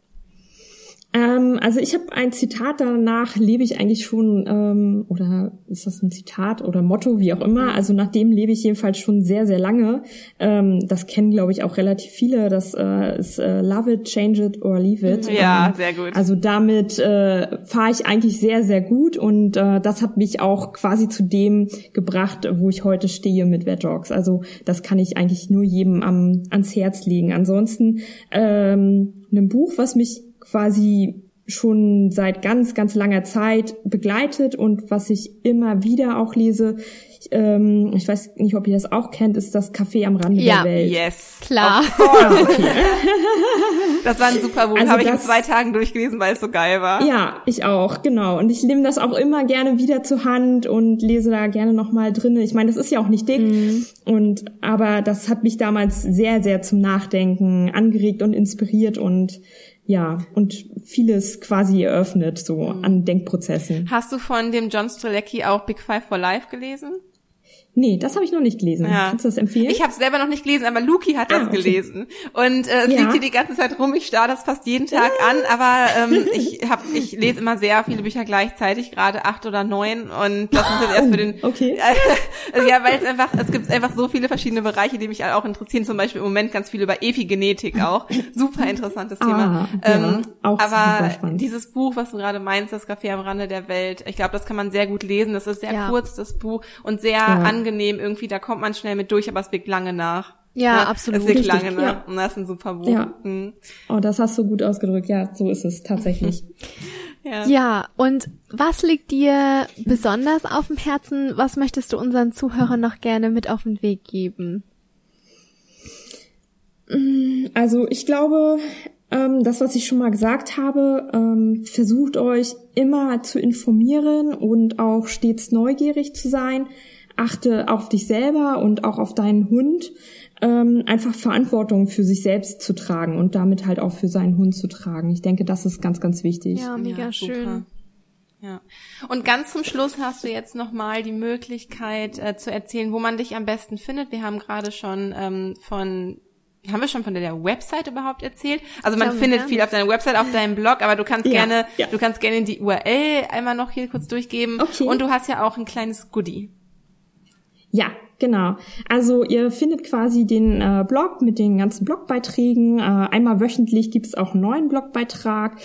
Ähm, 1.12 1.58
also 1.60 1.80
ich 1.80 1.96
habe 1.96 2.12
ein 2.12 2.32
Zitat, 2.32 2.82
danach 2.82 3.36
lebe 3.36 3.64
ich 3.64 3.80
eigentlich 3.80 4.06
schon, 4.06 4.46
ähm, 4.48 5.06
oder 5.08 5.54
ist 5.68 5.88
das 5.88 6.04
ein 6.04 6.12
Zitat 6.12 6.64
oder 6.64 6.84
Motto, 6.84 7.20
wie 7.20 7.34
auch 7.34 7.42
immer. 7.42 7.74
Also 7.74 7.94
nach 7.94 8.12
dem 8.12 8.32
lebe 8.32 8.52
ich 8.52 8.64
jedenfalls 8.64 9.00
schon 9.00 9.24
sehr, 9.24 9.48
sehr 9.48 9.58
lange. 9.58 10.04
Ähm, 10.40 10.88
das 10.88 11.08
kennen, 11.08 11.32
glaube 11.32 11.52
ich, 11.52 11.64
auch 11.64 11.78
relativ 11.78 12.12
viele. 12.12 12.50
Das 12.50 12.76
äh, 12.76 13.18
ist 13.18 13.40
äh, 13.40 13.62
Love 13.62 13.94
it, 13.94 14.04
change 14.04 14.44
it 14.44 14.62
or 14.62 14.80
leave 14.80 15.08
it. 15.08 15.32
Ja, 15.32 15.70
ähm, 15.70 15.74
sehr 15.76 15.94
gut. 15.94 16.16
Also 16.16 16.36
damit 16.36 17.00
äh, 17.00 17.66
fahre 17.66 17.90
ich 17.90 18.06
eigentlich 18.06 18.40
sehr, 18.40 18.64
sehr 18.64 18.82
gut 18.82 19.18
und 19.18 19.58
äh, 19.58 19.82
das 19.82 20.04
hat 20.04 20.16
mich 20.16 20.42
auch 20.42 20.74
quasi 20.74 21.10
zu 21.10 21.24
dem 21.24 21.70
gebracht, 21.94 22.48
wo 22.54 22.70
ich 22.70 22.84
heute 22.84 23.08
stehe 23.08 23.48
mit 23.48 23.66
Vet 23.66 23.84
Dogs. 23.84 24.12
Also 24.12 24.44
das 24.66 24.84
kann 24.84 25.00
ich 25.00 25.18
eigentlich 25.18 25.50
nur 25.50 25.64
jedem 25.64 26.04
am, 26.04 26.44
ans 26.52 26.76
Herz 26.76 27.08
legen. 27.08 27.34
Ansonsten 27.34 28.02
ähm, 28.30 29.26
ein 29.32 29.50
Buch, 29.50 29.74
was 29.78 29.96
mich 29.96 30.29
quasi 30.40 31.30
schon 31.50 32.12
seit 32.12 32.42
ganz, 32.42 32.74
ganz 32.74 32.96
langer 32.96 33.24
Zeit 33.24 33.76
begleitet 33.84 34.56
und 34.56 34.92
was 34.92 35.10
ich 35.10 35.44
immer 35.44 35.84
wieder 35.84 36.20
auch 36.20 36.36
lese, 36.36 36.78
ich, 37.20 37.30
ähm, 37.32 37.92
ich 37.96 38.08
weiß 38.08 38.36
nicht, 38.38 38.56
ob 38.56 38.68
ihr 38.68 38.74
das 38.74 38.92
auch 38.92 39.12
kennt, 39.12 39.36
ist 39.36 39.54
das 39.56 39.74
Café 39.74 40.06
am 40.06 40.16
Rande 40.16 40.42
ja, 40.42 40.64
der 40.64 40.72
Welt. 40.72 40.92
Yes, 40.92 41.38
klar. 41.42 41.84
okay. 41.98 42.64
das 44.04 44.20
war 44.20 44.28
ein 44.28 44.42
super 44.42 44.68
Buch, 44.68 44.78
also 44.78 44.92
habe 44.92 45.02
ich 45.02 45.10
in 45.10 45.18
zwei 45.18 45.42
Tagen 45.42 45.74
durchgelesen, 45.74 46.20
weil 46.20 46.34
es 46.34 46.40
so 46.40 46.50
geil 46.50 46.82
war. 46.82 47.06
Ja, 47.06 47.42
ich 47.46 47.66
auch, 47.66 48.04
genau. 48.04 48.38
Und 48.38 48.50
ich 48.50 48.64
nehme 48.64 48.84
das 48.84 48.98
auch 48.98 49.18
immer 49.18 49.44
gerne 49.44 49.80
wieder 49.80 50.04
zur 50.04 50.24
Hand 50.24 50.68
und 50.68 51.02
lese 51.02 51.32
da 51.32 51.48
gerne 51.48 51.74
nochmal 51.74 52.14
drin. 52.14 52.38
Ich 52.38 52.54
meine, 52.54 52.72
das 52.72 52.78
ist 52.78 52.92
ja 52.92 53.00
auch 53.00 53.10
nicht 53.10 53.28
dick. 53.28 53.42
Mhm. 53.42 53.86
Und 54.06 54.46
aber 54.62 55.02
das 55.02 55.30
hat 55.30 55.44
mich 55.44 55.58
damals 55.58 56.04
sehr, 56.04 56.44
sehr 56.44 56.62
zum 56.62 56.80
Nachdenken 56.80 57.72
angeregt 57.74 58.22
und 58.22 58.34
inspiriert 58.34 58.98
und 58.98 59.42
ja, 59.90 60.20
und 60.36 60.68
vieles 60.86 61.42
quasi 61.42 61.82
eröffnet, 61.82 62.38
so 62.38 62.74
mhm. 62.74 62.86
an 62.86 63.06
Denkprozessen. 63.06 63.90
Hast 63.90 64.12
du 64.12 64.20
von 64.20 64.52
dem 64.52 64.70
John 64.70 64.88
Strzelecki 64.88 65.46
auch 65.46 65.66
Big 65.66 65.80
Five 65.80 66.04
for 66.04 66.20
Life 66.20 66.50
gelesen? 66.52 67.00
Nee, 67.76 67.98
das 67.98 68.16
habe 68.16 68.26
ich 68.26 68.32
noch 68.32 68.42
nicht 68.42 68.60
gelesen. 68.60 68.88
Ja. 68.88 69.10
Kannst 69.10 69.24
du 69.24 69.30
das 69.30 69.38
empfehlen? 69.38 69.70
Ich 69.70 69.82
habe 69.82 69.92
es 69.92 69.98
selber 69.98 70.18
noch 70.18 70.28
nicht 70.28 70.44
gelesen, 70.44 70.66
aber 70.66 70.82
Luki 70.82 71.14
hat 71.14 71.32
das 71.32 71.44
ah, 71.44 71.48
okay. 71.48 71.58
gelesen. 71.58 72.08
Und 72.34 72.68
äh, 72.68 72.86
es 72.86 72.92
ja. 72.92 73.00
liegt 73.00 73.12
hier 73.12 73.22
die 73.22 73.32
ganze 73.32 73.56
Zeit 73.56 73.80
rum. 73.80 73.94
Ich 73.94 74.08
starre 74.08 74.28
das 74.28 74.44
fast 74.44 74.66
jeden 74.66 74.88
Tag 74.88 75.12
an, 75.30 75.38
aber 75.50 75.88
ähm, 75.98 76.28
ich 76.34 76.68
hab, 76.68 76.84
ich 76.94 77.14
lese 77.14 77.40
immer 77.40 77.58
sehr 77.58 77.84
viele 77.84 78.02
Bücher 78.02 78.26
gleichzeitig, 78.26 78.92
gerade 78.92 79.24
acht 79.24 79.46
oder 79.46 79.64
neun. 79.64 80.10
Und 80.10 80.50
das 80.54 80.62
ist 80.62 80.82
jetzt 80.82 80.96
erst 80.96 81.10
für 81.10 81.18
den. 81.18 81.36
Okay. 81.42 81.80
also, 82.54 82.68
ja, 82.68 82.84
weil 82.84 83.00
es 83.02 83.06
einfach, 83.06 83.30
es 83.38 83.52
gibt 83.52 83.72
einfach 83.72 83.92
so 83.96 84.10
viele 84.10 84.28
verschiedene 84.28 84.62
Bereiche, 84.62 84.98
die 84.98 85.08
mich 85.08 85.24
auch 85.24 85.46
interessieren. 85.46 85.86
Zum 85.86 85.96
Beispiel 85.96 86.20
im 86.20 86.26
Moment 86.28 86.52
ganz 86.52 86.72
viel 86.72 86.82
über 86.82 87.02
Epigenetik 87.02 87.82
auch. 87.82 88.08
Super 88.36 88.68
interessantes 88.68 89.20
Thema. 89.20 89.70
Ah, 89.82 89.90
ähm, 89.90 90.02
ja, 90.02 90.22
auch 90.42 90.60
aber 90.60 91.18
dieses 91.32 91.72
Buch, 91.72 91.96
was 91.96 92.12
du 92.12 92.18
gerade 92.18 92.40
meinst, 92.40 92.74
das 92.74 92.90
Café 92.90 93.14
am 93.14 93.22
Rande 93.22 93.48
der 93.48 93.70
Welt, 93.70 94.04
ich 94.06 94.16
glaube, 94.16 94.32
das 94.32 94.46
kann 94.46 94.58
man 94.58 94.72
sehr 94.72 94.88
gut 94.88 95.04
lesen. 95.04 95.34
Das 95.34 95.48
ist 95.48 95.62
sehr 95.62 95.74
ja. 95.74 95.90
kurz, 95.90 96.16
das 96.16 96.38
Buch, 96.38 96.62
und 96.84 97.00
sehr 97.00 97.26
angenehm 97.26 97.59
angenehm 97.60 98.00
irgendwie, 98.00 98.28
da 98.28 98.40
kommt 98.40 98.62
man 98.62 98.74
schnell 98.74 98.96
mit 98.96 99.12
durch, 99.12 99.30
aber 99.30 99.40
es 99.40 99.52
wirkt 99.52 99.68
lange 99.68 99.94
nach. 99.94 100.36
Ja, 100.54 100.78
ja 100.78 100.84
absolut. 100.84 101.22
Es 101.22 101.28
wirkt 101.28 101.40
Richtig, 101.40 101.54
lange 101.54 101.76
nach. 101.76 101.82
Ja. 101.82 102.04
Und 102.08 102.16
das 102.16 102.32
ist 102.32 102.38
ein 102.38 102.48
super 102.48 102.74
Buch. 102.74 102.90
Ja. 102.90 103.14
Mhm. 103.24 103.54
Oh, 103.88 104.00
das 104.00 104.20
hast 104.20 104.38
du 104.38 104.46
gut 104.46 104.64
ausgedrückt. 104.64 105.08
Ja, 105.08 105.34
so 105.34 105.50
ist 105.50 105.66
es 105.66 105.84
tatsächlich. 105.84 106.44
ja. 107.24 107.46
ja, 107.46 107.88
und 107.96 108.30
was 108.50 108.82
liegt 108.82 109.12
dir 109.12 109.68
besonders 109.86 110.46
auf 110.46 110.68
dem 110.68 110.78
Herzen? 110.78 111.34
Was 111.36 111.56
möchtest 111.56 111.94
du 111.94 111.98
unseren 111.98 112.32
Zuhörern 112.32 112.80
noch 112.80 113.00
gerne 113.00 113.30
mit 113.30 113.50
auf 113.50 113.64
den 113.64 113.82
Weg 113.82 114.04
geben? 114.04 114.64
Mm, 116.90 117.46
also 117.54 117.88
ich 117.88 118.06
glaube, 118.06 118.58
ähm, 119.12 119.44
das, 119.44 119.62
was 119.62 119.76
ich 119.76 119.86
schon 119.86 120.00
mal 120.00 120.12
gesagt 120.12 120.58
habe, 120.58 121.10
ähm, 121.14 121.64
versucht 121.66 122.18
euch 122.18 122.56
immer 122.76 123.24
zu 123.24 123.40
informieren 123.40 124.34
und 124.34 124.80
auch 124.80 125.08
stets 125.08 125.52
neugierig 125.52 126.16
zu 126.16 126.28
sein 126.28 126.68
achte 127.20 127.68
auf 127.68 127.90
dich 127.90 128.08
selber 128.08 128.60
und 128.60 128.84
auch 128.84 128.98
auf 128.98 129.14
deinen 129.14 129.50
Hund, 129.50 129.92
ähm, 130.42 130.84
einfach 130.86 131.14
Verantwortung 131.14 131.88
für 131.88 132.04
sich 132.04 132.24
selbst 132.24 132.62
zu 132.62 132.74
tragen 132.74 133.18
und 133.18 133.36
damit 133.36 133.66
halt 133.66 133.80
auch 133.80 133.92
für 133.92 134.08
seinen 134.08 134.38
Hund 134.38 134.56
zu 134.56 134.68
tragen. 134.68 135.10
Ich 135.10 135.22
denke, 135.22 135.44
das 135.44 135.66
ist 135.66 135.82
ganz, 135.82 136.00
ganz 136.00 136.24
wichtig. 136.24 136.60
Ja, 136.60 136.78
mega 136.78 137.06
ja, 137.06 137.12
schön. 137.12 137.66
Ja. 138.42 138.62
Und 139.10 139.26
ganz 139.26 139.52
zum 139.52 139.66
Schluss 139.66 139.98
hast 139.98 140.24
du 140.24 140.30
jetzt 140.30 140.56
nochmal 140.56 141.04
die 141.04 141.12
Möglichkeit 141.12 142.18
äh, 142.20 142.38
zu 142.38 142.52
erzählen, 142.52 142.94
wo 142.94 143.00
man 143.00 143.18
dich 143.18 143.36
am 143.36 143.46
besten 143.46 143.78
findet. 143.78 144.14
Wir 144.14 144.24
haben 144.24 144.40
gerade 144.40 144.72
schon 144.72 145.14
ähm, 145.16 145.56
von 145.62 146.22
haben 146.70 146.82
wir 146.82 146.88
schon 146.90 147.04
von 147.04 147.14
der 147.14 147.44
Website 147.44 147.88
überhaupt 147.88 148.22
erzählt? 148.22 148.62
Also 148.84 148.98
man 148.98 149.10
glaube, 149.10 149.20
findet 149.22 149.42
ja. 149.42 149.48
viel 149.48 149.62
auf 149.62 149.70
deiner 149.70 149.88
Website, 149.88 150.18
auf 150.18 150.32
deinem 150.32 150.56
Blog, 150.56 150.82
aber 150.82 150.98
du 150.98 151.06
kannst 151.06 151.26
ja, 151.26 151.32
gerne, 151.32 151.66
ja. 151.78 151.88
du 151.88 151.98
kannst 151.98 152.20
gerne 152.20 152.44
die 152.44 152.60
URL 152.60 153.28
einmal 153.30 153.56
noch 153.56 153.72
hier 153.72 153.88
kurz 153.88 154.08
durchgeben. 154.08 154.62
Okay. 154.62 154.84
Und 154.84 155.02
du 155.02 155.10
hast 155.10 155.30
ja 155.30 155.44
auch 155.44 155.58
ein 155.58 155.66
kleines 155.66 156.12
Goodie. 156.12 156.50
Ja, 157.72 157.92
genau. 158.18 158.56
Also 158.88 159.24
ihr 159.24 159.52
findet 159.52 159.84
quasi 159.84 160.26
den 160.26 160.60
äh, 160.62 160.84
Blog 160.88 161.22
mit 161.22 161.38
den 161.40 161.58
ganzen 161.58 161.84
Blogbeiträgen. 161.86 162.80
Äh, 162.80 162.82
einmal 162.82 163.40
wöchentlich 163.40 163.92
gibt's 163.92 164.16
auch 164.16 164.34
einen 164.34 164.42
neuen 164.42 164.68
Blogbeitrag 164.70 165.58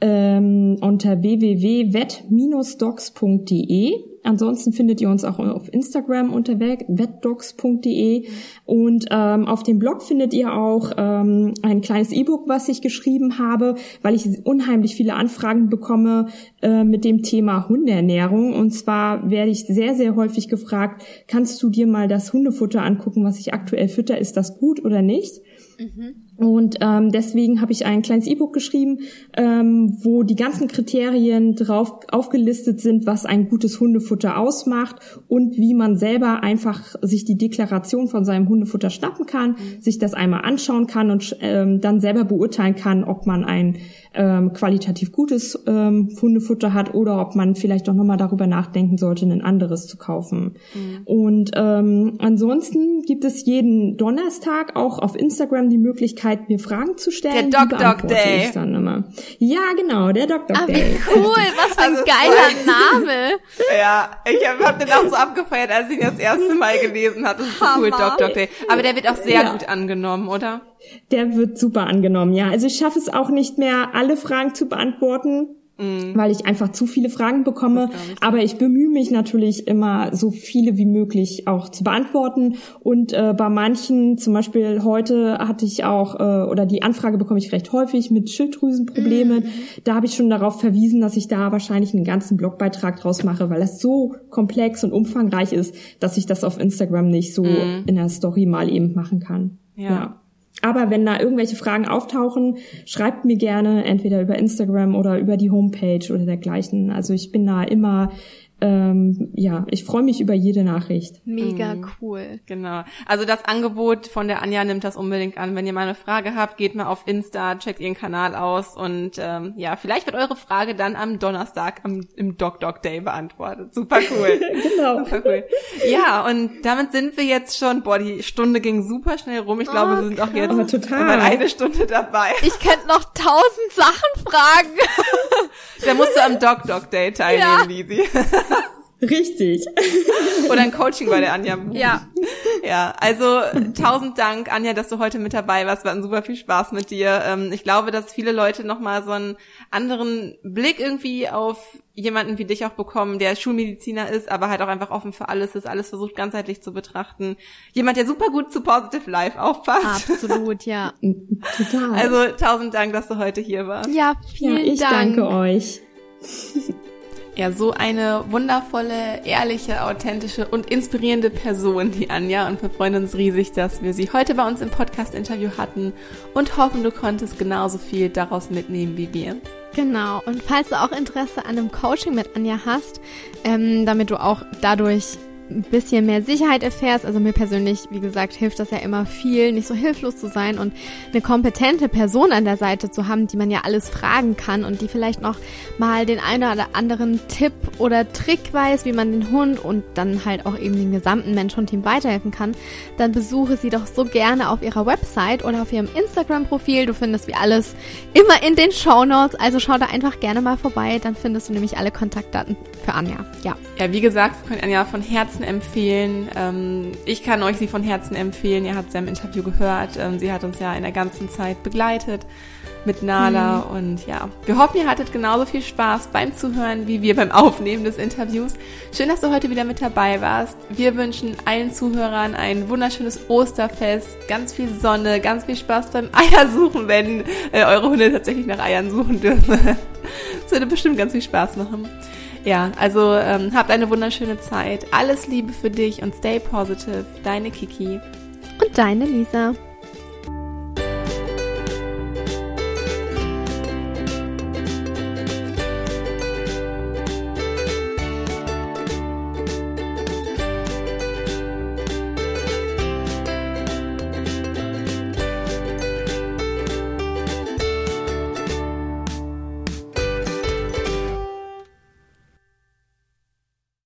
ähm, 0.00 0.78
unter 0.80 1.22
www.vet-docs.de. 1.22 4.09
Ansonsten 4.22 4.72
findet 4.72 5.00
ihr 5.00 5.08
uns 5.08 5.24
auch 5.24 5.38
auf 5.38 5.72
Instagram 5.72 6.32
unter 6.32 6.60
vetdocs.de 6.60 8.26
und 8.66 9.06
ähm, 9.10 9.46
auf 9.46 9.62
dem 9.62 9.78
Blog 9.78 10.02
findet 10.02 10.34
ihr 10.34 10.52
auch 10.52 10.92
ähm, 10.98 11.54
ein 11.62 11.80
kleines 11.80 12.12
E-Book, 12.12 12.46
was 12.46 12.68
ich 12.68 12.82
geschrieben 12.82 13.38
habe, 13.38 13.76
weil 14.02 14.14
ich 14.14 14.26
unheimlich 14.44 14.94
viele 14.94 15.14
Anfragen 15.14 15.70
bekomme 15.70 16.26
äh, 16.60 16.84
mit 16.84 17.04
dem 17.04 17.22
Thema 17.22 17.68
Hundeernährung. 17.68 18.52
Und 18.52 18.72
zwar 18.72 19.30
werde 19.30 19.50
ich 19.50 19.64
sehr, 19.64 19.94
sehr 19.94 20.16
häufig 20.16 20.48
gefragt, 20.48 21.02
kannst 21.26 21.62
du 21.62 21.70
dir 21.70 21.86
mal 21.86 22.06
das 22.06 22.34
Hundefutter 22.34 22.82
angucken, 22.82 23.24
was 23.24 23.38
ich 23.38 23.54
aktuell 23.54 23.88
fütter, 23.88 24.18
ist 24.18 24.36
das 24.36 24.58
gut 24.58 24.84
oder 24.84 25.00
nicht? 25.00 25.40
Mhm. 25.78 26.26
Und 26.40 26.76
ähm, 26.80 27.10
deswegen 27.10 27.60
habe 27.60 27.72
ich 27.72 27.84
ein 27.84 28.00
kleines 28.00 28.26
E-Book 28.26 28.54
geschrieben, 28.54 29.00
ähm, 29.36 29.98
wo 30.02 30.22
die 30.22 30.36
ganzen 30.36 30.68
Kriterien 30.68 31.54
drauf 31.54 32.00
aufgelistet 32.10 32.80
sind, 32.80 33.06
was 33.06 33.26
ein 33.26 33.50
gutes 33.50 33.78
Hundefutter 33.78 34.38
ausmacht 34.38 34.96
und 35.28 35.58
wie 35.58 35.74
man 35.74 35.98
selber 35.98 36.42
einfach 36.42 36.94
sich 37.02 37.26
die 37.26 37.36
Deklaration 37.36 38.08
von 38.08 38.24
seinem 38.24 38.48
Hundefutter 38.48 38.88
schnappen 38.88 39.26
kann, 39.26 39.56
sich 39.80 39.98
das 39.98 40.14
einmal 40.14 40.40
anschauen 40.46 40.86
kann 40.86 41.10
und 41.10 41.36
ähm, 41.42 41.82
dann 41.82 42.00
selber 42.00 42.24
beurteilen 42.24 42.74
kann, 42.74 43.04
ob 43.04 43.26
man 43.26 43.44
ein 43.44 43.76
ähm, 44.14 44.54
qualitativ 44.54 45.12
gutes 45.12 45.62
ähm, 45.66 46.08
Hundefutter 46.20 46.72
hat 46.72 46.94
oder 46.94 47.20
ob 47.20 47.36
man 47.36 47.54
vielleicht 47.54 47.86
doch 47.86 47.94
nochmal 47.94 48.16
darüber 48.16 48.46
nachdenken 48.46 48.96
sollte, 48.96 49.26
ein 49.26 49.42
anderes 49.42 49.86
zu 49.86 49.98
kaufen. 49.98 50.54
Mhm. 50.74 51.02
Und 51.04 51.50
ähm, 51.54 52.14
ansonsten 52.18 53.02
gibt 53.02 53.24
es 53.24 53.44
jeden 53.44 53.98
Donnerstag 53.98 54.74
auch 54.74 54.98
auf 54.98 55.16
Instagram 55.16 55.68
die 55.68 55.78
Möglichkeit, 55.78 56.29
mir 56.48 56.58
Fragen 56.58 56.96
zu 56.96 57.10
stellen. 57.10 57.50
Der 57.50 57.66
Doc 57.66 57.78
Doc 57.78 58.08
Day. 58.08 58.50
dann 58.54 58.74
immer. 58.74 59.04
Ja, 59.38 59.72
genau, 59.76 60.12
der 60.12 60.26
Doc 60.26 60.46
Doc 60.46 60.58
ah, 60.58 60.66
Day. 60.66 60.98
Cool, 61.14 61.24
was 61.24 61.74
für 61.74 61.82
ein 61.82 61.90
also 61.96 62.04
geiler 62.04 62.64
Name. 62.66 63.38
ja, 63.76 64.10
ich 64.24 64.48
habe 64.48 64.64
hab 64.64 64.78
den 64.78 64.90
auch 64.92 65.08
so 65.08 65.14
abgefeiert, 65.14 65.70
als 65.70 65.90
ich 65.90 65.98
ihn 65.98 66.06
das 66.06 66.18
erste 66.18 66.54
Mal 66.54 66.78
gelesen 66.78 67.26
hatte. 67.26 67.42
Das 67.42 67.48
ist 67.48 67.58
so 67.58 67.66
cool, 67.78 67.90
Doc 67.90 68.18
Doc 68.18 68.34
Day. 68.34 68.48
Aber 68.68 68.82
der 68.82 68.94
wird 68.94 69.08
auch 69.08 69.16
sehr 69.16 69.42
ja. 69.42 69.52
gut 69.52 69.68
angenommen, 69.68 70.28
oder? 70.28 70.62
Der 71.10 71.36
wird 71.36 71.58
super 71.58 71.86
angenommen, 71.86 72.32
ja. 72.32 72.48
Also 72.48 72.66
ich 72.66 72.76
schaffe 72.76 72.98
es 72.98 73.08
auch 73.08 73.28
nicht 73.28 73.58
mehr, 73.58 73.90
alle 73.94 74.16
Fragen 74.16 74.54
zu 74.54 74.68
beantworten, 74.68 75.59
mm. 75.80 76.16
weil 76.16 76.30
ich 76.30 76.46
einfach 76.46 76.72
zu 76.72 76.86
viele 76.86 77.08
Fragen 77.08 77.44
bekomme. 77.44 77.90
Aber 78.20 78.38
ich 78.38 78.56
bemühe 78.56 78.88
mich 78.88 79.10
natürlich 79.10 79.66
immer, 79.66 80.14
so 80.14 80.30
viele 80.30 80.76
wie 80.76 80.86
möglich 80.86 81.46
auch 81.46 81.68
zu 81.68 81.84
beantworten. 81.84 82.56
Und 82.80 83.12
äh, 83.12 83.34
bei 83.36 83.48
manchen, 83.48 84.18
zum 84.18 84.34
Beispiel 84.34 84.82
heute 84.84 85.38
hatte 85.38 85.64
ich 85.64 85.84
auch, 85.84 86.18
äh, 86.18 86.50
oder 86.50 86.66
die 86.66 86.82
Anfrage 86.82 87.18
bekomme 87.18 87.38
ich 87.38 87.52
recht 87.52 87.72
häufig 87.72 88.10
mit 88.10 88.30
Schilddrüsenproblemen. 88.30 89.40
Mm. 89.40 89.48
Da 89.84 89.94
habe 89.94 90.06
ich 90.06 90.14
schon 90.14 90.30
darauf 90.30 90.60
verwiesen, 90.60 91.00
dass 91.00 91.16
ich 91.16 91.28
da 91.28 91.52
wahrscheinlich 91.52 91.94
einen 91.94 92.04
ganzen 92.04 92.36
Blogbeitrag 92.36 93.00
draus 93.00 93.24
mache, 93.24 93.50
weil 93.50 93.60
das 93.60 93.80
so 93.80 94.14
komplex 94.30 94.84
und 94.84 94.92
umfangreich 94.92 95.52
ist, 95.52 95.74
dass 96.00 96.16
ich 96.16 96.26
das 96.26 96.44
auf 96.44 96.60
Instagram 96.60 97.08
nicht 97.08 97.34
so 97.34 97.44
mm. 97.44 97.84
in 97.86 97.94
der 97.94 98.08
Story 98.08 98.46
mal 98.46 98.70
eben 98.70 98.94
machen 98.94 99.20
kann. 99.20 99.58
ja. 99.76 99.90
ja. 99.90 100.19
Aber 100.62 100.90
wenn 100.90 101.06
da 101.06 101.18
irgendwelche 101.18 101.56
Fragen 101.56 101.86
auftauchen, 101.86 102.58
schreibt 102.84 103.24
mir 103.24 103.36
gerne 103.36 103.84
entweder 103.84 104.20
über 104.20 104.38
Instagram 104.38 104.94
oder 104.94 105.18
über 105.18 105.36
die 105.36 105.50
Homepage 105.50 106.12
oder 106.12 106.24
dergleichen. 106.24 106.90
Also 106.90 107.14
ich 107.14 107.32
bin 107.32 107.46
da 107.46 107.62
immer 107.62 108.12
ähm, 108.60 109.30
ja, 109.34 109.66
ich 109.70 109.84
freue 109.84 110.02
mich 110.02 110.20
über 110.20 110.34
jede 110.34 110.64
Nachricht. 110.64 111.22
Mega 111.24 111.74
mhm. 111.74 111.86
cool. 112.00 112.40
Genau. 112.46 112.82
Also 113.06 113.24
das 113.24 113.44
Angebot 113.44 114.06
von 114.06 114.28
der 114.28 114.42
Anja 114.42 114.64
nimmt 114.64 114.84
das 114.84 114.96
unbedingt 114.96 115.38
an. 115.38 115.56
Wenn 115.56 115.66
ihr 115.66 115.72
mal 115.72 115.82
eine 115.82 115.94
Frage 115.94 116.34
habt, 116.34 116.56
geht 116.56 116.74
mal 116.74 116.86
auf 116.86 117.02
Insta, 117.06 117.56
checkt 117.56 117.80
ihren 117.80 117.94
Kanal 117.94 118.34
aus 118.34 118.76
und 118.76 119.12
ähm, 119.18 119.54
ja, 119.56 119.76
vielleicht 119.76 120.06
wird 120.06 120.16
eure 120.16 120.36
Frage 120.36 120.74
dann 120.74 120.96
am 120.96 121.18
Donnerstag 121.18 121.80
am, 121.84 122.06
im 122.16 122.36
Doc 122.36 122.60
Doc 122.60 122.82
Day 122.82 123.00
beantwortet. 123.00 123.74
Super 123.74 124.00
cool. 124.10 124.40
genau. 124.76 125.04
Super 125.04 125.22
cool. 125.24 125.44
Ja, 125.88 126.26
und 126.26 126.62
damit 126.62 126.92
sind 126.92 127.16
wir 127.16 127.24
jetzt 127.24 127.58
schon, 127.58 127.82
boah, 127.82 127.98
die 127.98 128.22
Stunde 128.22 128.60
ging 128.60 128.86
super 128.86 129.16
schnell 129.16 129.40
rum. 129.40 129.60
Ich 129.60 129.68
oh, 129.68 129.72
glaube, 129.72 129.96
wir 129.96 130.08
sind 130.08 130.20
auch 130.20 130.32
jetzt 130.32 130.70
total. 130.70 131.20
eine 131.20 131.48
Stunde 131.48 131.86
dabei. 131.86 132.32
Ich 132.42 132.58
könnte 132.58 132.86
noch 132.86 133.04
tausend 133.14 133.72
Sachen 133.72 134.24
fragen. 134.26 134.68
da 135.86 135.94
musst 135.94 136.14
du 136.14 136.22
am 136.22 136.38
Doc 136.38 136.64
Doc 136.64 136.90
Day 136.90 137.12
teilnehmen, 137.12 137.48
ja. 137.48 137.64
Lisi. 137.66 138.08
Richtig. 139.02 139.66
Oder 140.50 140.60
ein 140.60 140.72
Coaching 140.72 141.08
bei 141.08 141.20
der 141.20 141.32
Anja. 141.32 141.58
Ja. 141.72 142.06
Ja, 142.62 142.92
also 143.00 143.40
tausend 143.72 144.18
Dank, 144.18 144.52
Anja, 144.52 144.74
dass 144.74 144.88
du 144.88 144.98
heute 144.98 145.18
mit 145.18 145.32
dabei 145.32 145.66
warst. 145.66 145.84
Wir 145.84 145.90
hatten 145.90 146.02
super 146.02 146.22
viel 146.22 146.36
Spaß 146.36 146.72
mit 146.72 146.90
dir. 146.90 147.22
Ähm, 147.26 147.50
ich 147.52 147.62
glaube, 147.62 147.90
dass 147.90 148.12
viele 148.12 148.32
Leute 148.32 148.64
nochmal 148.64 149.02
so 149.02 149.12
einen 149.12 149.36
anderen 149.70 150.36
Blick 150.42 150.78
irgendwie 150.78 151.30
auf 151.30 151.78
jemanden 151.94 152.38
wie 152.38 152.44
dich 152.44 152.64
auch 152.66 152.70
bekommen, 152.70 153.18
der 153.18 153.36
Schulmediziner 153.36 154.10
ist, 154.10 154.30
aber 154.30 154.48
halt 154.48 154.60
auch 154.62 154.68
einfach 154.68 154.90
offen 154.90 155.12
für 155.12 155.28
alles 155.28 155.54
ist, 155.54 155.66
alles 155.66 155.88
versucht 155.88 156.14
ganzheitlich 156.14 156.62
zu 156.62 156.72
betrachten. 156.72 157.36
Jemand, 157.72 157.96
der 157.96 158.06
super 158.06 158.26
gut 158.26 158.52
zu 158.52 158.60
Positive 158.62 159.10
Life 159.10 159.40
aufpasst. 159.40 160.10
Absolut, 160.10 160.64
ja. 160.64 160.92
Total. 161.56 161.94
Also 161.94 162.36
tausend 162.36 162.74
Dank, 162.74 162.92
dass 162.92 163.08
du 163.08 163.16
heute 163.16 163.40
hier 163.40 163.66
warst. 163.66 163.90
Ja, 163.90 164.14
vielen 164.34 164.58
ja, 164.58 164.72
ich 164.72 164.80
Dank. 164.80 165.10
Ich 165.10 165.16
danke 165.16 165.28
euch. 165.28 165.80
Ja, 167.36 167.52
so 167.52 167.70
eine 167.72 168.24
wundervolle, 168.28 169.24
ehrliche, 169.24 169.84
authentische 169.84 170.48
und 170.48 170.70
inspirierende 170.70 171.30
Person, 171.30 171.92
die 171.92 172.10
Anja. 172.10 172.48
Und 172.48 172.60
wir 172.60 172.70
freuen 172.70 172.96
uns 172.96 173.14
riesig, 173.14 173.52
dass 173.52 173.82
wir 173.82 173.94
sie 173.94 174.10
heute 174.12 174.34
bei 174.34 174.46
uns 174.46 174.60
im 174.60 174.68
Podcast-Interview 174.68 175.50
hatten 175.56 175.92
und 176.34 176.56
hoffen, 176.56 176.82
du 176.82 176.90
konntest 176.90 177.38
genauso 177.38 177.78
viel 177.78 178.08
daraus 178.08 178.50
mitnehmen 178.50 178.96
wie 178.96 179.14
wir. 179.14 179.36
Genau. 179.74 180.20
Und 180.26 180.42
falls 180.42 180.70
du 180.70 180.80
auch 180.80 180.90
Interesse 180.90 181.44
an 181.44 181.56
einem 181.56 181.70
Coaching 181.70 182.14
mit 182.14 182.34
Anja 182.34 182.60
hast, 182.66 183.00
ähm, 183.44 183.86
damit 183.86 184.10
du 184.10 184.20
auch 184.20 184.42
dadurch 184.60 185.16
ein 185.50 185.62
bisschen 185.62 186.06
mehr 186.06 186.22
Sicherheit 186.22 186.62
erfährst. 186.62 187.04
Also 187.04 187.20
mir 187.20 187.32
persönlich, 187.32 187.80
wie 187.90 188.00
gesagt, 188.00 188.34
hilft 188.34 188.58
das 188.58 188.70
ja 188.70 188.78
immer 188.78 189.06
viel, 189.06 189.52
nicht 189.52 189.66
so 189.66 189.74
hilflos 189.74 190.16
zu 190.16 190.28
sein 190.28 190.58
und 190.58 190.72
eine 191.12 191.20
kompetente 191.20 191.88
Person 191.88 192.32
an 192.32 192.44
der 192.44 192.56
Seite 192.56 192.90
zu 192.90 193.08
haben, 193.08 193.26
die 193.26 193.36
man 193.36 193.50
ja 193.50 193.60
alles 193.64 193.88
fragen 193.88 194.36
kann 194.36 194.64
und 194.64 194.80
die 194.80 194.88
vielleicht 194.88 195.20
noch 195.20 195.36
mal 195.78 196.06
den 196.06 196.20
einen 196.20 196.50
oder 196.50 196.68
anderen 196.72 197.20
Tipp 197.28 197.52
oder 197.78 198.10
Trick 198.12 198.52
weiß, 198.52 198.84
wie 198.84 198.92
man 198.92 199.12
den 199.12 199.30
Hund 199.30 199.62
und 199.62 199.84
dann 199.94 200.24
halt 200.24 200.46
auch 200.46 200.58
eben 200.58 200.76
den 200.76 200.92
gesamten 200.92 201.34
Mensch-Hund-Team 201.34 201.84
weiterhelfen 201.84 202.30
kann, 202.30 202.54
dann 202.96 203.12
besuche 203.12 203.56
sie 203.56 203.70
doch 203.70 203.86
so 203.86 204.04
gerne 204.04 204.50
auf 204.50 204.62
ihrer 204.62 204.86
Website 204.86 205.44
oder 205.44 205.62
auf 205.62 205.72
ihrem 205.72 205.88
Instagram-Profil. 205.94 206.86
Du 206.86 206.94
findest 206.94 207.26
wie 207.26 207.34
alles 207.34 207.74
immer 208.14 208.42
in 208.46 208.56
den 208.56 208.72
Show 208.72 209.04
Notes, 209.04 209.38
also 209.38 209.60
schau 209.60 209.78
da 209.78 209.86
einfach 209.86 210.20
gerne 210.20 210.40
mal 210.40 210.56
vorbei, 210.56 211.00
dann 211.02 211.14
findest 211.14 211.48
du 211.48 211.52
nämlich 211.52 211.76
alle 211.76 211.90
Kontaktdaten 211.90 212.56
für 212.84 212.94
Anja. 212.94 213.24
Ja. 213.42 213.56
Ja, 213.78 213.92
wie 213.92 214.00
gesagt, 214.00 214.36
wir 214.42 214.48
können 214.48 214.62
Anja 214.62 214.84
von 214.84 215.02
Herzen 215.02 215.39
empfehlen. 215.42 216.28
Ähm, 216.36 216.92
ich 217.04 217.22
kann 217.22 217.42
euch 217.42 217.56
sie 217.56 217.68
von 217.68 217.82
Herzen 217.82 218.14
empfehlen. 218.14 218.64
Ihr 218.64 218.76
habt 218.76 218.92
sie 218.92 218.98
im 218.98 219.08
Interview 219.08 219.42
gehört. 219.42 219.96
Ähm, 219.98 220.18
sie 220.18 220.32
hat 220.32 220.44
uns 220.44 220.58
ja 220.58 220.74
in 220.74 220.82
der 220.82 220.92
ganzen 220.92 221.28
Zeit 221.28 221.62
begleitet 221.62 222.26
mit 222.84 223.02
Nala. 223.02 223.66
Mhm. 223.68 223.76
Und 223.76 224.06
ja, 224.06 224.28
wir 224.46 224.58
hoffen, 224.58 224.78
ihr 224.78 224.88
hattet 224.88 225.12
genauso 225.12 225.46
viel 225.46 225.62
Spaß 225.62 226.08
beim 226.08 226.34
Zuhören 226.34 226.86
wie 226.86 227.02
wir 227.02 227.14
beim 227.14 227.30
Aufnehmen 227.30 227.84
des 227.84 227.98
Interviews. 227.98 228.54
Schön, 228.92 229.08
dass 229.08 229.20
du 229.20 229.32
heute 229.32 229.50
wieder 229.50 229.64
mit 229.64 229.82
dabei 229.82 230.20
warst. 230.20 230.56
Wir 230.70 230.96
wünschen 230.96 231.36
allen 231.44 231.72
Zuhörern 231.72 232.34
ein 232.34 232.68
wunderschönes 232.68 233.28
Osterfest, 233.28 234.28
ganz 234.28 234.52
viel 234.52 234.68
Sonne, 234.80 235.20
ganz 235.20 235.44
viel 235.44 235.56
Spaß 235.56 235.90
beim 235.90 236.08
Eiersuchen, 236.12 236.88
wenn 236.88 237.24
äh, 237.52 237.64
eure 237.64 237.90
Hunde 237.90 238.12
tatsächlich 238.12 238.46
nach 238.46 238.58
Eiern 238.58 238.90
suchen 238.90 239.20
dürfen. 239.20 239.58
das 240.42 240.52
würde 240.52 240.66
bestimmt 240.66 240.96
ganz 240.96 241.12
viel 241.12 241.22
Spaß 241.22 241.56
machen. 241.56 241.88
Ja, 242.44 242.72
also 242.78 243.14
ähm, 243.14 243.52
habt 243.54 243.70
eine 243.70 243.90
wunderschöne 243.90 244.40
Zeit. 244.40 244.86
Alles 244.92 245.26
Liebe 245.26 245.52
für 245.52 245.70
dich 245.70 246.02
und 246.02 246.14
stay 246.14 246.40
positive. 246.40 247.04
Deine 247.22 247.50
Kiki. 247.50 248.00
Und 248.62 248.78
deine 248.78 249.04
Lisa. 249.04 249.54